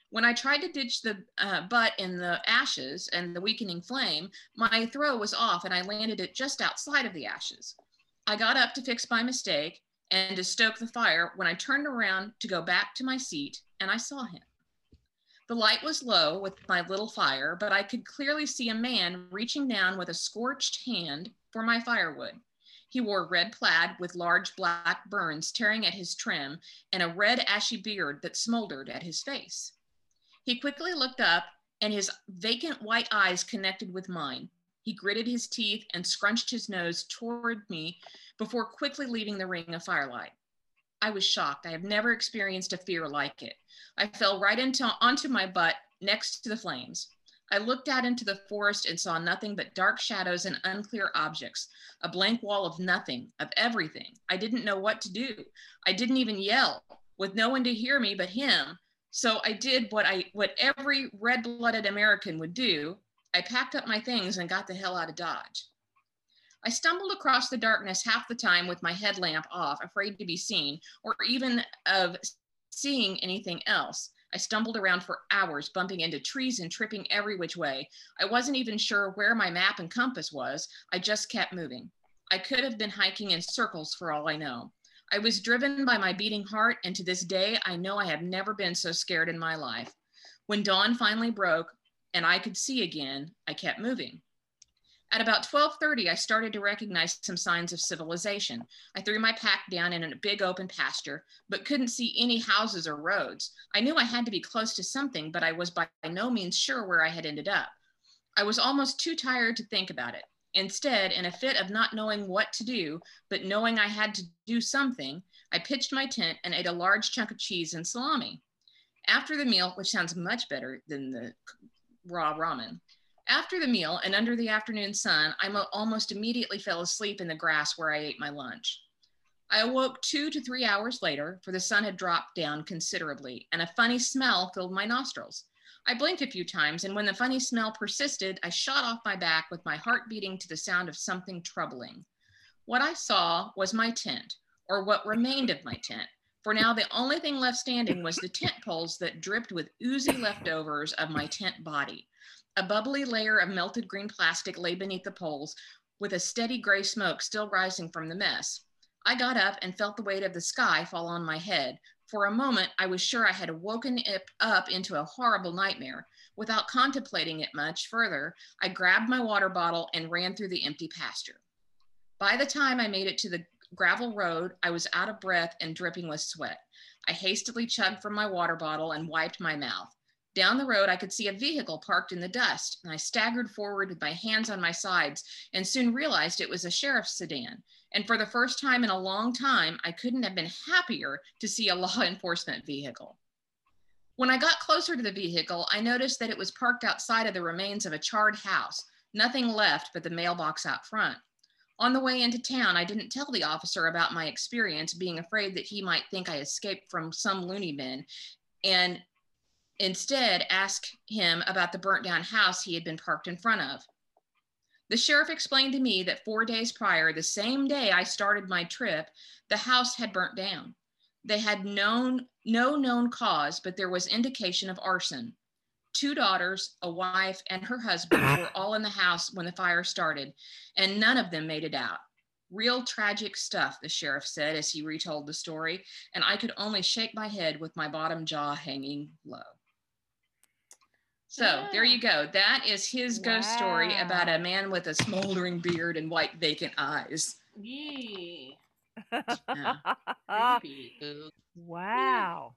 When 0.10 0.26
I 0.26 0.34
tried 0.34 0.60
to 0.60 0.72
ditch 0.72 1.02
the 1.02 1.24
uh, 1.38 1.68
butt 1.70 1.94
in 1.98 2.18
the 2.18 2.42
ashes 2.46 3.08
and 3.14 3.34
the 3.34 3.42
weakening 3.42 3.82
flame, 3.82 4.30
my 4.58 4.86
throw 4.88 5.16
was 5.16 5.34
off 5.34 5.64
and 5.64 5.74
I 5.74 5.82
landed 5.84 6.20
it 6.20 6.36
just 6.36 6.62
outside 6.62 7.06
of 7.06 7.14
the 7.14 7.26
ashes. 7.26 7.76
I 8.28 8.36
got 8.36 8.58
up 8.58 8.74
to 8.74 8.82
fix 8.82 9.10
my 9.10 9.24
mistake 9.24 9.82
and 10.14 10.36
to 10.36 10.44
stoke 10.44 10.78
the 10.78 10.88
fire 10.88 11.32
when 11.36 11.48
I 11.48 11.56
turned 11.56 11.88
around 11.88 12.34
to 12.40 12.48
go 12.48 12.62
back 12.62 12.94
to 12.96 13.04
my 13.04 13.18
seat 13.18 13.62
and 13.80 13.90
I 13.90 13.98
saw 13.98 14.24
him. 14.26 14.44
The 15.48 15.56
light 15.56 15.84
was 15.84 16.04
low 16.04 16.40
with 16.40 16.54
my 16.70 16.82
little 16.88 17.10
fire, 17.10 17.58
but 17.60 17.74
I 17.74 17.82
could 17.82 18.06
clearly 18.06 18.46
see 18.46 18.70
a 18.70 18.76
man 18.76 19.26
reaching 19.32 19.68
down 19.68 19.98
with 19.98 20.10
a 20.10 20.14
scorched 20.14 20.86
hand 20.86 21.32
for 21.52 21.64
my 21.64 21.80
firewood. 21.80 22.34
He 22.90 23.02
wore 23.02 23.28
red 23.28 23.54
plaid 23.54 23.96
with 24.00 24.14
large 24.14 24.56
black 24.56 25.10
burns 25.10 25.52
tearing 25.52 25.84
at 25.84 25.96
his 25.96 26.14
trim 26.14 26.60
and 26.92 27.02
a 27.02 27.10
red 27.10 27.40
ashy 27.40 27.78
beard 27.78 28.20
that 28.22 28.38
smoldered 28.38 28.90
at 28.90 29.02
his 29.02 29.24
face. 29.24 29.74
He 30.44 30.60
quickly 30.60 30.94
looked 30.94 31.22
up 31.22 31.46
and 31.82 31.92
his 31.92 32.12
vacant 32.30 32.84
white 32.84 33.08
eyes 33.12 33.44
connected 33.44 33.92
with 33.92 34.10
mine. 34.10 34.50
He 34.84 34.94
gritted 34.94 35.28
his 35.28 35.48
teeth 35.48 35.86
and 35.94 36.06
scrunched 36.06 36.52
his 36.52 36.70
nose 36.70 37.06
toward 37.06 37.64
me 37.70 38.00
before 38.38 38.66
quickly 38.66 39.06
leaving 39.06 39.38
the 39.38 39.48
ring 39.48 39.74
of 39.74 39.84
firelight. 39.84 40.32
I 41.02 41.10
was 41.10 41.26
shocked. 41.26 41.66
I 41.66 41.72
have 41.72 41.84
never 41.84 42.12
experienced 42.12 42.74
a 42.74 42.78
fear 42.78 43.08
like 43.08 43.42
it. 43.42 43.56
I 43.98 44.08
fell 44.08 44.40
right 44.40 44.60
into, 44.60 44.90
onto 45.02 45.28
my 45.28 45.48
butt 45.48 45.76
next 46.02 46.42
to 46.42 46.50
the 46.50 46.58
flames. 46.58 47.08
I 47.52 47.58
looked 47.60 47.88
out 47.88 48.06
into 48.06 48.26
the 48.26 48.40
forest 48.50 48.88
and 48.88 49.00
saw 49.00 49.20
nothing 49.20 49.56
but 49.56 49.76
dark 49.76 50.00
shadows 50.00 50.46
and 50.46 50.60
unclear 50.64 51.12
objects, 51.14 51.68
a 52.02 52.10
blank 52.10 52.42
wall 52.42 52.66
of 52.66 52.80
nothing, 52.80 53.32
of 53.40 53.50
everything. 53.58 54.16
I 54.30 54.38
didn't 54.38 54.66
know 54.66 54.80
what 54.80 55.02
to 55.02 55.14
do. 55.14 55.44
I 55.86 55.94
didn't 55.94 56.18
even 56.18 56.42
yell, 56.42 56.84
with 57.18 57.36
no 57.36 57.50
one 57.50 57.64
to 57.66 57.74
hear 57.74 58.00
me 58.00 58.16
but 58.16 58.30
him. 58.30 58.78
So 59.12 59.40
I 59.46 59.54
did 59.54 59.92
what 59.92 60.08
I 60.08 60.26
what 60.34 60.56
every 60.58 61.10
red-blooded 61.20 61.86
American 61.86 62.40
would 62.40 62.54
do. 62.54 62.98
I 63.34 63.42
packed 63.42 63.76
up 63.76 63.88
my 63.88 64.00
things 64.00 64.38
and 64.38 64.50
got 64.50 64.68
the 64.68 64.76
hell 64.76 64.96
out 64.96 65.10
of 65.10 65.16
Dodge. 65.16 65.68
I 66.66 66.70
stumbled 66.70 67.12
across 67.12 67.50
the 67.50 67.58
darkness 67.58 68.06
half 68.06 68.28
the 68.28 68.36
time 68.36 68.68
with 68.68 68.84
my 68.84 68.94
headlamp 68.94 69.46
off, 69.52 69.80
afraid 69.84 70.18
to 70.20 70.26
be 70.26 70.38
seen, 70.38 70.80
or 71.04 71.16
even 71.28 71.64
of 71.88 72.16
seeing 72.70 73.22
anything 73.22 73.62
else. 73.68 74.12
I 74.34 74.38
stumbled 74.38 74.78
around 74.78 75.04
for 75.04 75.20
hours, 75.30 75.70
bumping 75.70 76.00
into 76.00 76.20
trees 76.20 76.60
and 76.60 76.72
tripping 76.72 77.12
every 77.12 77.36
which 77.36 77.58
way. 77.58 77.90
I 78.20 78.26
wasn't 78.26 78.58
even 78.58 78.78
sure 78.78 79.12
where 79.12 79.36
my 79.36 79.50
map 79.50 79.80
and 79.80 79.92
compass 79.92 80.32
was. 80.32 80.68
I 80.92 81.00
just 81.00 81.30
kept 81.30 81.54
moving. 81.54 81.92
I 82.32 82.38
could 82.40 82.64
have 82.64 82.78
been 82.78 82.90
hiking 82.90 83.32
in 83.32 83.42
circles 83.42 83.94
for 83.94 84.12
all 84.12 84.30
I 84.30 84.38
know. 84.38 84.72
I 85.12 85.20
was 85.20 85.42
driven 85.42 85.86
by 85.86 85.98
my 85.98 86.14
beating 86.14 86.44
heart, 86.46 86.78
and 86.84 86.96
to 86.96 87.04
this 87.04 87.24
day, 87.26 87.60
I 87.66 87.76
know 87.76 87.98
I 87.98 88.06
have 88.06 88.24
never 88.24 88.54
been 88.54 88.74
so 88.74 88.92
scared 88.92 89.30
in 89.30 89.38
my 89.38 89.56
life. 89.56 89.94
When 90.48 90.64
dawn 90.64 90.96
finally 90.96 91.30
broke 91.30 91.68
and 92.14 92.26
I 92.26 92.40
could 92.40 92.58
see 92.58 92.84
again, 92.84 93.32
I 93.48 93.54
kept 93.54 93.80
moving. 93.80 94.22
At 95.12 95.22
about 95.22 95.44
12:30, 95.44 96.10
I 96.10 96.16
started 96.16 96.54
to 96.54 96.60
recognize 96.60 97.20
some 97.22 97.38
signs 97.38 97.72
of 97.72 97.80
civilization. 97.80 98.66
I 98.96 99.02
threw 99.02 99.20
my 99.20 99.32
pack 99.34 99.66
down 99.70 99.94
in 99.94 100.04
a 100.04 100.16
big 100.16 100.42
open 100.42 100.68
pasture, 100.68 101.24
but 101.50 101.66
couldn't 101.66 101.90
see 101.90 102.16
any 102.18 102.40
houses 102.40 102.88
or 102.88 102.96
roads. 102.96 103.52
I 103.76 103.82
knew 103.82 103.96
I 103.96 104.06
had 104.06 104.26
to 104.26 104.32
be 104.32 104.42
close 104.42 104.74
to 104.74 104.84
something, 104.84 105.32
but 105.32 105.44
I 105.44 105.52
was 105.52 105.70
by 105.70 105.88
no 106.10 106.32
means 106.32 106.58
sure 106.58 106.88
where 106.88 107.06
I 107.06 107.10
had 107.10 107.28
ended 107.28 107.48
up. 107.48 107.70
I 108.36 108.42
was 108.44 108.58
almost 108.58 109.00
too 109.00 109.16
tired 109.16 109.56
to 109.58 109.66
think 109.68 109.92
about 109.92 110.16
it. 110.16 110.26
Instead, 110.56 111.12
in 111.12 111.26
a 111.26 111.32
fit 111.32 111.58
of 111.58 111.70
not 111.70 111.94
knowing 111.94 112.28
what 112.28 112.52
to 112.54 112.64
do, 112.64 113.00
but 113.30 113.46
knowing 113.46 113.78
I 113.78 113.88
had 113.88 114.16
to 114.16 114.24
do 114.48 114.60
something, 114.60 115.22
I 115.52 115.60
pitched 115.60 115.94
my 115.94 116.08
tent 116.08 116.40
and 116.44 116.56
ate 116.56 116.66
a 116.66 116.72
large 116.72 117.12
chunk 117.12 117.30
of 117.30 117.38
cheese 117.38 117.76
and 117.76 117.88
salami. 117.88 118.42
After 119.06 119.38
the 119.38 119.46
meal, 119.46 119.74
which 119.76 119.92
sounds 119.92 120.16
much 120.16 120.50
better 120.50 120.82
than 120.88 121.12
the 121.12 121.36
raw 122.06 122.36
ramen, 122.36 122.80
after 123.28 123.58
the 123.60 123.68
meal 123.68 124.02
and 124.04 124.14
under 124.14 124.36
the 124.36 124.50
afternoon 124.50 124.94
sun, 124.94 125.34
I 125.40 125.48
mo- 125.48 125.68
almost 125.72 126.12
immediately 126.12 126.60
fell 126.60 126.82
asleep 126.82 127.22
in 127.22 127.28
the 127.28 127.36
grass 127.36 127.78
where 127.78 127.94
I 127.94 128.00
ate 128.00 128.20
my 128.20 128.30
lunch. 128.30 128.82
I 129.50 129.60
awoke 129.60 130.02
two 130.02 130.30
to 130.32 130.42
three 130.42 130.66
hours 130.66 131.02
later, 131.02 131.40
for 131.44 131.52
the 131.52 131.60
sun 131.60 131.84
had 131.84 131.96
dropped 131.96 132.36
down 132.36 132.64
considerably, 132.64 133.48
and 133.52 133.62
a 133.62 133.74
funny 133.78 133.98
smell 133.98 134.52
filled 134.54 134.74
my 134.74 134.86
nostrils. 134.86 135.46
I 135.88 135.94
blinked 135.94 136.22
a 136.22 136.28
few 136.28 136.44
times, 136.44 136.84
and 136.84 136.96
when 136.96 137.06
the 137.06 137.14
funny 137.14 137.40
smell 137.40 137.72
persisted, 137.72 138.40
I 138.44 138.50
shot 138.50 138.84
off 138.84 139.00
my 139.06 139.16
back 139.16 139.48
with 139.52 139.64
my 139.66 139.78
heart 139.78 140.10
beating 140.10 140.38
to 140.40 140.48
the 140.48 140.58
sound 140.58 140.90
of 140.90 140.98
something 140.98 141.42
troubling. 141.44 142.04
What 142.66 142.82
I 142.82 142.94
saw 142.94 143.52
was 143.56 143.74
my 143.74 143.92
tent, 143.92 144.36
or 144.68 144.84
what 144.84 145.06
remained 145.06 145.50
of 145.50 145.64
my 145.64 145.80
tent, 145.84 146.10
for 146.44 146.54
now 146.54 146.74
the 146.74 146.86
only 146.92 147.20
thing 147.20 147.38
left 147.38 147.58
standing 147.58 148.04
was 148.04 148.18
the 148.18 148.28
tent 148.28 148.54
poles 148.66 148.98
that 148.98 149.22
dripped 149.22 149.52
with 149.52 149.70
oozy 149.82 150.12
leftovers 150.12 150.92
of 150.94 151.10
my 151.10 151.26
tent 151.28 151.64
body. 151.64 152.08
A 152.58 152.64
bubbly 152.64 153.06
layer 153.06 153.38
of 153.38 153.50
melted 153.50 153.88
green 153.88 154.10
plastic 154.10 154.58
lay 154.58 154.76
beneath 154.76 155.04
the 155.04 155.12
poles, 155.12 155.56
with 156.00 156.14
a 156.14 156.20
steady 156.20 156.58
gray 156.58 156.84
smoke 156.84 157.22
still 157.22 157.50
rising 157.50 157.90
from 157.90 158.10
the 158.10 158.16
mess. 158.16 158.66
I 159.06 159.16
got 159.16 159.38
up 159.38 159.58
and 159.62 159.78
felt 159.78 159.98
the 159.98 160.04
weight 160.04 160.24
of 160.24 160.34
the 160.34 160.42
sky 160.42 160.86
fall 160.86 161.08
on 161.08 161.26
my 161.26 161.38
head. 161.38 161.80
For 162.08 162.26
a 162.26 162.32
moment, 162.32 162.70
I 162.78 162.88
was 162.88 163.02
sure 163.02 163.28
I 163.28 163.32
had 163.32 163.50
woken 163.50 164.00
up 164.40 164.70
into 164.70 165.00
a 165.00 165.06
horrible 165.06 165.54
nightmare. 165.54 166.08
Without 166.36 166.68
contemplating 166.68 167.40
it 167.40 167.50
much 167.56 167.88
further, 167.88 168.36
I 168.62 168.68
grabbed 168.68 169.10
my 169.10 169.22
water 169.22 169.50
bottle 169.50 169.90
and 169.94 170.12
ran 170.12 170.36
through 170.36 170.50
the 170.50 170.66
empty 170.66 170.90
pasture. 170.90 171.40
By 172.20 172.38
the 172.38 172.46
time 172.46 172.80
I 172.80 172.88
made 172.88 173.08
it 173.08 173.18
to 173.20 173.30
the 173.30 173.46
gravel 173.76 174.14
road, 174.16 174.54
I 174.64 174.72
was 174.72 174.88
out 174.94 175.10
of 175.10 175.20
breath 175.20 175.56
and 175.62 175.76
dripping 175.76 176.08
with 176.08 176.22
sweat. 176.22 176.60
I 177.08 177.12
hastily 177.12 177.66
chugged 177.66 178.02
from 178.02 178.14
my 178.14 178.26
water 178.26 178.56
bottle 178.56 178.94
and 178.94 179.08
wiped 179.08 179.40
my 179.40 179.56
mouth. 179.56 179.96
Down 180.36 180.58
the 180.58 180.66
road, 180.66 180.90
I 180.90 180.96
could 180.96 181.14
see 181.14 181.28
a 181.28 181.34
vehicle 181.34 181.84
parked 181.86 182.12
in 182.12 182.20
the 182.20 182.28
dust, 182.28 182.80
and 182.84 182.92
I 182.92 182.96
staggered 182.96 183.52
forward 183.52 183.90
with 183.90 184.02
my 184.02 184.14
hands 184.14 184.50
on 184.50 184.60
my 184.60 184.72
sides 184.72 185.24
and 185.54 185.68
soon 185.68 185.94
realized 185.94 186.42
it 186.42 186.50
was 186.50 186.66
a 186.66 186.72
sheriff's 186.72 187.18
sedan. 187.18 187.62
And 187.94 188.08
for 188.08 188.18
the 188.18 188.26
first 188.26 188.60
time 188.60 188.84
in 188.84 188.90
a 188.90 188.98
long 188.98 189.32
time, 189.32 189.80
I 189.84 189.92
couldn't 189.92 190.24
have 190.24 190.34
been 190.34 190.50
happier 190.68 191.20
to 191.40 191.48
see 191.48 191.70
a 191.70 191.76
law 191.76 192.02
enforcement 192.02 192.66
vehicle. 192.66 193.20
When 194.16 194.32
I 194.32 194.38
got 194.38 194.60
closer 194.60 194.96
to 194.96 195.04
the 195.04 195.12
vehicle, 195.12 195.68
I 195.72 195.82
noticed 195.82 196.20
that 196.20 196.30
it 196.30 196.38
was 196.38 196.52
parked 196.52 196.84
outside 196.84 197.28
of 197.28 197.34
the 197.34 197.42
remains 197.42 197.86
of 197.86 197.94
a 197.94 198.00
charred 198.00 198.36
house, 198.36 198.84
nothing 199.14 199.48
left 199.48 199.92
but 199.94 200.04
the 200.04 200.10
mailbox 200.10 200.66
out 200.66 200.86
front. 200.86 201.18
On 201.80 201.92
the 201.92 202.00
way 202.00 202.22
into 202.22 202.40
town, 202.40 202.78
I 202.78 202.84
didn't 202.84 203.10
tell 203.10 203.30
the 203.32 203.44
officer 203.44 203.88
about 203.88 204.14
my 204.14 204.28
experience, 204.28 204.94
being 204.94 205.20
afraid 205.20 205.56
that 205.56 205.66
he 205.66 205.82
might 205.82 206.04
think 206.12 206.30
I 206.30 206.40
escaped 206.40 206.90
from 206.90 207.12
some 207.12 207.46
loony 207.46 207.74
bin, 207.74 208.06
and 208.64 209.02
instead 209.80 210.46
asked 210.50 210.96
him 211.10 211.44
about 211.48 211.72
the 211.72 211.80
burnt 211.80 212.04
down 212.04 212.22
house 212.22 212.64
he 212.64 212.74
had 212.76 212.84
been 212.84 212.98
parked 212.98 213.28
in 213.28 213.38
front 213.38 213.62
of. 213.62 213.82
The 214.90 214.98
sheriff 214.98 215.30
explained 215.30 215.74
to 215.74 215.80
me 215.80 216.04
that 216.04 216.24
four 216.24 216.46
days 216.46 216.72
prior, 216.72 217.12
the 217.12 217.24
same 217.24 217.68
day 217.68 217.92
I 217.92 218.04
started 218.04 218.48
my 218.48 218.66
trip, 218.66 219.10
the 219.50 219.58
house 219.58 219.96
had 219.96 220.14
burnt 220.14 220.36
down. 220.36 220.76
They 221.26 221.40
had 221.40 221.66
known 221.66 222.28
no 222.46 222.76
known 222.76 223.10
cause, 223.10 223.60
but 223.60 223.76
there 223.78 223.90
was 223.90 224.08
indication 224.08 224.70
of 224.70 224.80
arson. 224.84 225.36
Two 225.94 226.16
daughters, 226.16 226.76
a 226.82 226.92
wife, 226.92 227.42
and 227.50 227.64
her 227.64 227.80
husband 227.80 228.22
were 228.22 228.50
all 228.56 228.74
in 228.74 228.82
the 228.82 228.90
house 228.90 229.34
when 229.34 229.46
the 229.46 229.52
fire 229.52 229.84
started, 229.84 230.34
and 230.78 231.00
none 231.00 231.18
of 231.18 231.30
them 231.30 231.46
made 231.46 231.64
it 231.64 231.76
out. 231.76 232.00
Real 232.52 232.84
tragic 232.84 233.38
stuff, 233.38 233.80
the 233.82 233.90
sheriff 233.90 234.26
said 234.26 234.56
as 234.56 234.70
he 234.70 234.84
retold 234.84 235.28
the 235.28 235.34
story, 235.34 235.84
and 236.14 236.24
I 236.24 236.38
could 236.38 236.52
only 236.58 236.82
shake 236.82 237.14
my 237.14 237.28
head 237.28 237.60
with 237.60 237.76
my 237.76 237.88
bottom 237.88 238.26
jaw 238.26 238.56
hanging 238.56 239.10
low. 239.26 239.40
So 241.28 241.66
there 241.72 241.84
you 241.84 242.00
go. 242.00 242.28
That 242.32 242.64
is 242.68 242.88
his 242.88 243.18
ghost 243.18 243.52
story 243.54 243.98
about 244.00 244.30
a 244.30 244.38
man 244.38 244.70
with 244.70 244.86
a 244.86 244.94
smoldering 244.94 245.58
beard 245.58 245.98
and 245.98 246.08
white 246.08 246.36
vacant 246.40 246.74
eyes. 246.78 247.38
Yee. 247.60 248.56
Ah. 250.30 250.62
Ooh. 251.04 251.30
wow. 251.56 252.54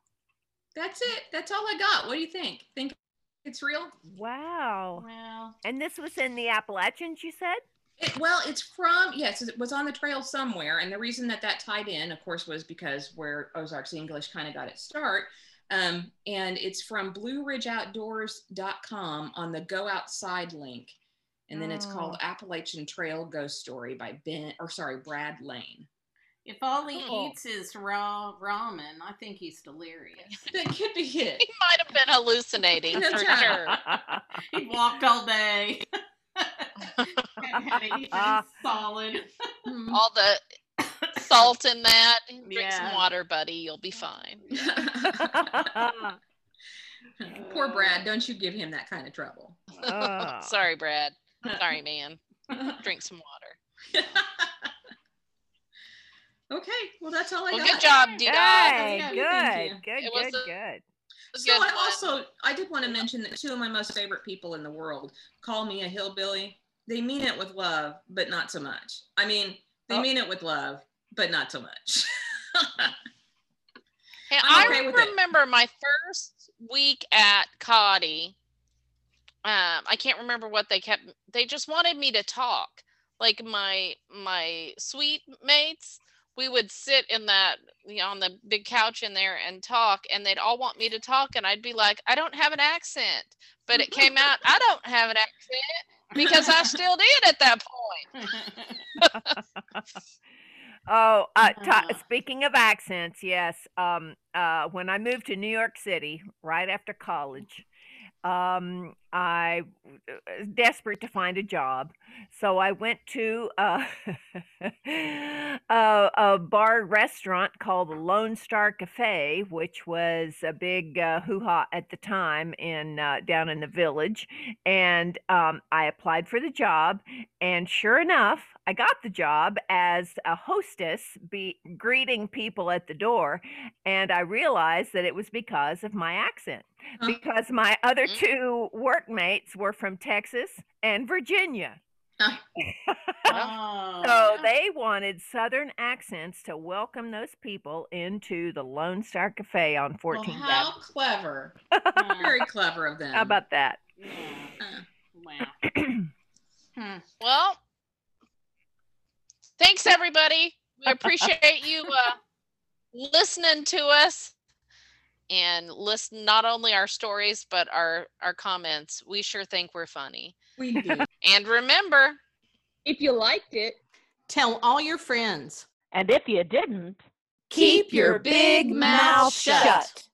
That's 0.75 1.01
it. 1.01 1.23
That's 1.33 1.51
all 1.51 1.67
I 1.67 1.79
got. 1.79 2.07
What 2.07 2.17
do 2.17 2.21
you 2.21 2.27
think? 2.27 2.67
Think 2.75 2.93
it's 3.47 3.63
real? 3.63 3.89
Wow. 4.17 5.03
Well, 5.05 5.55
And 5.65 5.81
this 5.81 5.97
was 5.99 6.17
in 6.19 6.35
the 6.35 6.49
Appalachians, 6.49 7.23
you 7.25 7.33
said? 7.33 7.57
It, 7.99 8.15
well, 8.19 8.41
it's 8.47 8.61
from 8.61 9.13
yes, 9.15 9.41
it 9.41 9.59
was 9.59 9.73
on 9.73 9.87
the 9.87 9.93
trail 9.93 10.21
somewhere, 10.23 10.81
and 10.81 10.93
the 10.93 10.99
reason 10.99 11.27
that 11.29 11.41
that 11.41 11.61
tied 11.61 11.89
in, 11.89 12.13
of 12.13 12.23
course, 12.25 12.47
was 12.47 12.63
because 12.63 13.13
where 13.17 13.51
Ozarks 13.55 13.95
English 13.95 14.29
kind 14.29 14.47
of 14.47 14.53
got 14.55 14.69
its 14.69 14.83
start. 14.83 15.25
Um, 15.71 16.13
and 16.27 16.59
it's 16.59 16.83
from 16.83 17.15
BlueRidgeOutdoors.com 17.15 19.33
on 19.35 19.53
the 19.53 19.61
Go 19.63 19.89
Outside 19.89 20.53
link, 20.53 20.89
and 21.51 21.61
then 21.61 21.71
it's 21.71 21.87
called 21.87 22.17
Oh. 22.21 22.25
Appalachian 22.25 22.87
Trail 22.87 23.25
Ghost 23.25 23.61
Story 23.61 23.95
by 23.95 24.19
Ben, 24.25 24.53
or 24.61 24.69
sorry, 24.69 24.99
Brad 24.99 25.37
Lane. 25.41 25.87
If 26.47 26.57
all 26.63 26.87
he 26.87 27.03
Cool. 27.07 27.31
eats 27.33 27.45
is 27.45 27.75
raw 27.77 28.33
ramen, 28.41 29.01
I 29.03 29.13
think 29.21 29.37
he's 29.37 29.61
delirious. 29.63 30.17
That 30.53 30.67
could 30.67 30.95
be 30.95 31.03
it. 31.03 31.41
He 31.43 31.49
might 31.61 31.79
have 31.79 31.89
been 31.89 32.07
hallucinating 32.15 33.01
for 33.01 33.19
sure. 33.19 33.67
He 34.53 34.67
walked 34.67 35.03
all 35.05 35.25
day. 35.27 35.83
Hadn't 37.43 38.45
solid. 38.63 39.25
Hmm. 39.65 39.95
All 39.95 40.13
the 40.15 40.85
salt 41.21 41.65
in 41.65 41.83
that. 41.83 42.21
Drink 42.29 42.53
Yeah. 42.53 42.71
some 42.91 42.95
water, 42.95 43.25
buddy. 43.25 43.55
You'll 43.55 43.79
be 43.79 43.91
fine. 43.91 44.41
Poor 47.53 47.69
Brad. 47.73 48.05
Don't 48.05 48.27
you 48.29 48.35
give 48.35 48.55
him 48.55 48.71
that 48.73 48.89
kind 48.91 49.07
of 49.07 49.13
trouble. 49.13 49.57
Oh. 49.83 50.41
Sorry, 50.43 50.77
Brad. 50.77 51.13
Sorry, 51.59 51.81
man. 51.83 52.19
Drink 52.83 53.03
some 53.03 53.21
water. 53.21 54.07
Okay, 56.53 56.71
well 57.01 57.11
that's 57.13 57.33
all 57.33 57.47
I 57.47 57.53
Well, 57.53 57.59
got. 57.59 57.69
good 57.73 57.81
job, 57.81 58.09
D 58.19 58.27
Dog. 58.27 58.35
Hey, 58.37 58.99
Thank 59.01 59.15
good, 59.15 59.71
you. 59.71 59.95
good, 59.95 60.05
It 60.05 60.13
was 60.13 60.27
good, 60.33 60.41
a- 60.41 60.45
good. 60.73 60.83
So 61.35 61.53
I 61.53 61.71
also 61.79 62.25
I 62.45 62.55
did 62.55 62.71
want 62.71 62.85
to 62.85 62.91
mention 62.91 63.23
that 63.23 63.37
two 63.37 63.53
of 63.53 63.59
my 63.59 63.69
most 63.69 63.93
favorite 63.93 64.25
people 64.25 64.55
in 64.55 64.63
the 64.63 64.71
world 64.71 65.13
call 65.43 65.67
me 65.67 65.83
a 65.83 65.89
hillbilly. 65.89 66.59
They 66.89 67.01
mean 67.03 67.23
it 67.23 67.37
with 67.37 67.53
love, 67.55 67.97
but 68.09 68.31
not 68.31 68.51
so 68.51 68.61
much. 68.61 69.01
I 69.17 69.27
mean, 69.27 69.57
they 69.89 69.97
Oh. 69.97 70.01
mean 70.01 70.17
it 70.17 70.29
with 70.29 70.43
love, 70.43 70.81
but 71.15 71.31
not 71.31 71.51
so 71.53 71.61
much. 71.61 72.05
Hey, 74.29 74.39
I'm 74.43 74.63
I 74.63 74.75
okay 74.75 74.87
with 74.87 74.99
it. 74.99 75.09
remember 75.11 75.47
my 75.47 75.69
first 76.09 76.51
week 76.71 77.05
at 77.13 77.45
Cody. 77.61 78.35
Um, 79.45 79.85
I 79.87 79.95
can't 79.97 80.19
remember 80.19 80.49
what 80.49 80.69
they 80.69 80.81
kept. 80.81 81.03
They 81.33 81.45
just 81.45 81.69
wanted 81.69 81.97
me 81.97 82.11
to 82.11 82.25
talk. 82.25 82.83
Like 83.21 83.45
my 83.45 83.95
my 84.13 84.73
suite 84.79 85.23
mates, 85.45 86.01
we 86.37 86.49
would 86.49 86.71
sit 86.71 87.05
in 87.11 87.27
that 87.27 87.57
you 87.87 87.99
know, 87.99 88.09
on 88.09 88.21
the 88.21 88.31
big 88.49 88.65
couch 88.65 89.03
in 89.03 89.15
there 89.15 89.39
and 89.47 89.63
talk, 89.63 90.05
and 90.13 90.25
they'd 90.27 90.39
all 90.39 90.59
want 90.59 90.79
me 90.79 90.89
to 90.89 90.99
talk, 90.99 91.37
and 91.37 91.47
I'd 91.47 91.63
be 91.63 91.73
like, 91.73 92.01
I 92.07 92.15
don't 92.15 92.35
have 92.35 92.53
an 92.53 92.61
accent, 92.61 93.25
but 93.67 93.81
it 93.81 93.91
came 93.91 94.17
out, 94.17 94.39
I 94.45 94.59
don't 94.59 94.87
have 94.87 95.11
an 95.11 95.17
accent 95.17 96.15
because 96.15 96.49
I 96.49 96.63
still 96.65 96.97
did 96.97 97.29
at 97.29 97.39
that 97.39 97.63
point. 97.65 99.45
Oh, 100.89 101.27
uh, 101.35 101.53
ta- 101.65 101.85
Uh-huh. 101.89 101.99
speaking 101.99 102.45
of 102.45 102.53
accents, 102.55 103.21
yes. 103.23 103.57
Um, 103.77 104.15
uh, 104.35 104.69
when 104.69 104.89
I 104.89 104.99
moved 104.99 105.27
to 105.27 105.35
New 105.37 105.49
York 105.49 105.79
City 105.79 106.23
right 106.45 106.69
after 106.69 106.93
college, 106.93 107.65
um, 108.23 108.95
I 109.17 109.63
was 110.39 110.47
desperate 110.53 111.01
to 111.01 111.09
find 111.09 111.39
a 111.39 111.43
job, 111.43 111.93
So 112.39 112.59
I 112.59 112.73
went 112.73 112.99
to 113.09 113.49
uh, 113.57 113.85
a, 114.87 116.11
a 116.19 116.39
bar 116.39 116.85
restaurant 116.85 117.59
called 117.59 117.89
the 117.89 117.95
Lone 117.95 118.37
Star 118.37 118.73
Cafe, 118.73 119.45
which 119.49 119.87
was 119.87 120.35
a 120.43 120.53
big 120.53 120.99
uh, 120.99 121.21
hoo 121.23 121.41
ha 121.41 121.67
at 121.73 121.89
the 121.89 121.97
time 121.97 122.53
in 122.59 122.99
uh, 122.99 123.21
down 123.27 123.49
in 123.49 123.61
the 123.61 123.67
village. 123.67 124.29
And 124.67 125.19
um, 125.31 125.63
I 125.73 125.87
applied 125.87 126.29
for 126.29 126.39
the 126.39 126.51
job, 126.51 127.01
and 127.41 127.67
sure 127.71 127.99
enough, 127.99 128.43
I 128.67 128.75
got 128.75 128.97
the 129.03 129.09
job 129.09 129.57
as 129.71 130.11
a 130.27 130.37
hostess, 130.37 131.17
be 131.31 131.59
greeting 131.79 132.29
people 132.29 132.71
at 132.71 132.87
the 132.87 132.95
door. 132.95 133.41
And 133.87 134.11
I 134.11 134.21
realized 134.21 134.93
that 134.93 135.07
it 135.07 135.15
was 135.15 135.31
because 135.31 135.85
of 135.85 135.95
my 135.95 136.15
accent, 136.15 136.65
because 137.07 137.51
my 137.51 137.79
other 137.83 138.07
two 138.07 138.27
two 138.27 138.69
workmates 139.07 139.55
were 139.57 139.73
from 139.73 139.97
Texas 139.97 140.51
and 140.83 141.07
Virginia. 141.09 141.81
Oh. 142.21 142.39
So 144.07 144.37
they 144.43 144.69
wanted 144.75 145.21
Southern 145.21 145.73
accents 145.79 146.43
to 146.45 146.57
welcome 146.57 147.11
those 147.11 147.29
people 147.43 147.89
into 147.91 148.53
the 148.53 148.63
Lone 148.63 149.03
Star 149.03 149.31
Cafe 149.31 149.77
on 149.77 149.99
Well, 150.03 150.23
14th 150.23 150.31
how 150.31 150.71
clever. 150.81 151.55
Very 152.23 152.41
clever 152.47 152.87
of 152.87 152.99
them. 152.99 153.13
How 153.13 153.23
about 153.23 153.51
that? 153.51 153.81
yeah. 153.99 154.07
Uh, 154.61 154.81
Wow. 155.25 155.83
Hmm. 156.79 156.99
Well, 157.23 157.57
thanks 159.59 159.87
everybody. 159.87 160.55
We 160.85 160.93
appreciate 160.93 161.65
you 161.67 161.83
uh, 161.85 162.13
listening 163.15 163.65
to 163.65 163.79
us 163.87 164.35
and 165.31 165.71
listen 165.71 166.25
not 166.25 166.45
only 166.45 166.73
our 166.73 166.87
stories 166.87 167.47
but 167.51 167.69
our 167.73 168.07
our 168.23 168.35
comments. 168.35 169.03
We 169.07 169.23
sure 169.23 169.45
think 169.45 169.71
we're 169.75 169.87
funny. 169.87 170.37
we 170.59 170.73
do. 170.83 170.97
And 171.27 171.47
remember, 171.47 172.13
If 172.85 173.01
you 173.01 173.13
liked 173.13 173.55
it, 173.55 173.75
Tell 174.29 174.59
all 174.63 174.81
your 174.81 174.99
friends. 174.99 175.67
And 175.93 176.11
if 176.11 176.29
you 176.29 176.43
didn't, 176.45 177.01
Keep 177.51 177.93
your 177.93 178.19
big 178.19 178.73
mouth 178.73 179.33
shut. 179.33 180.06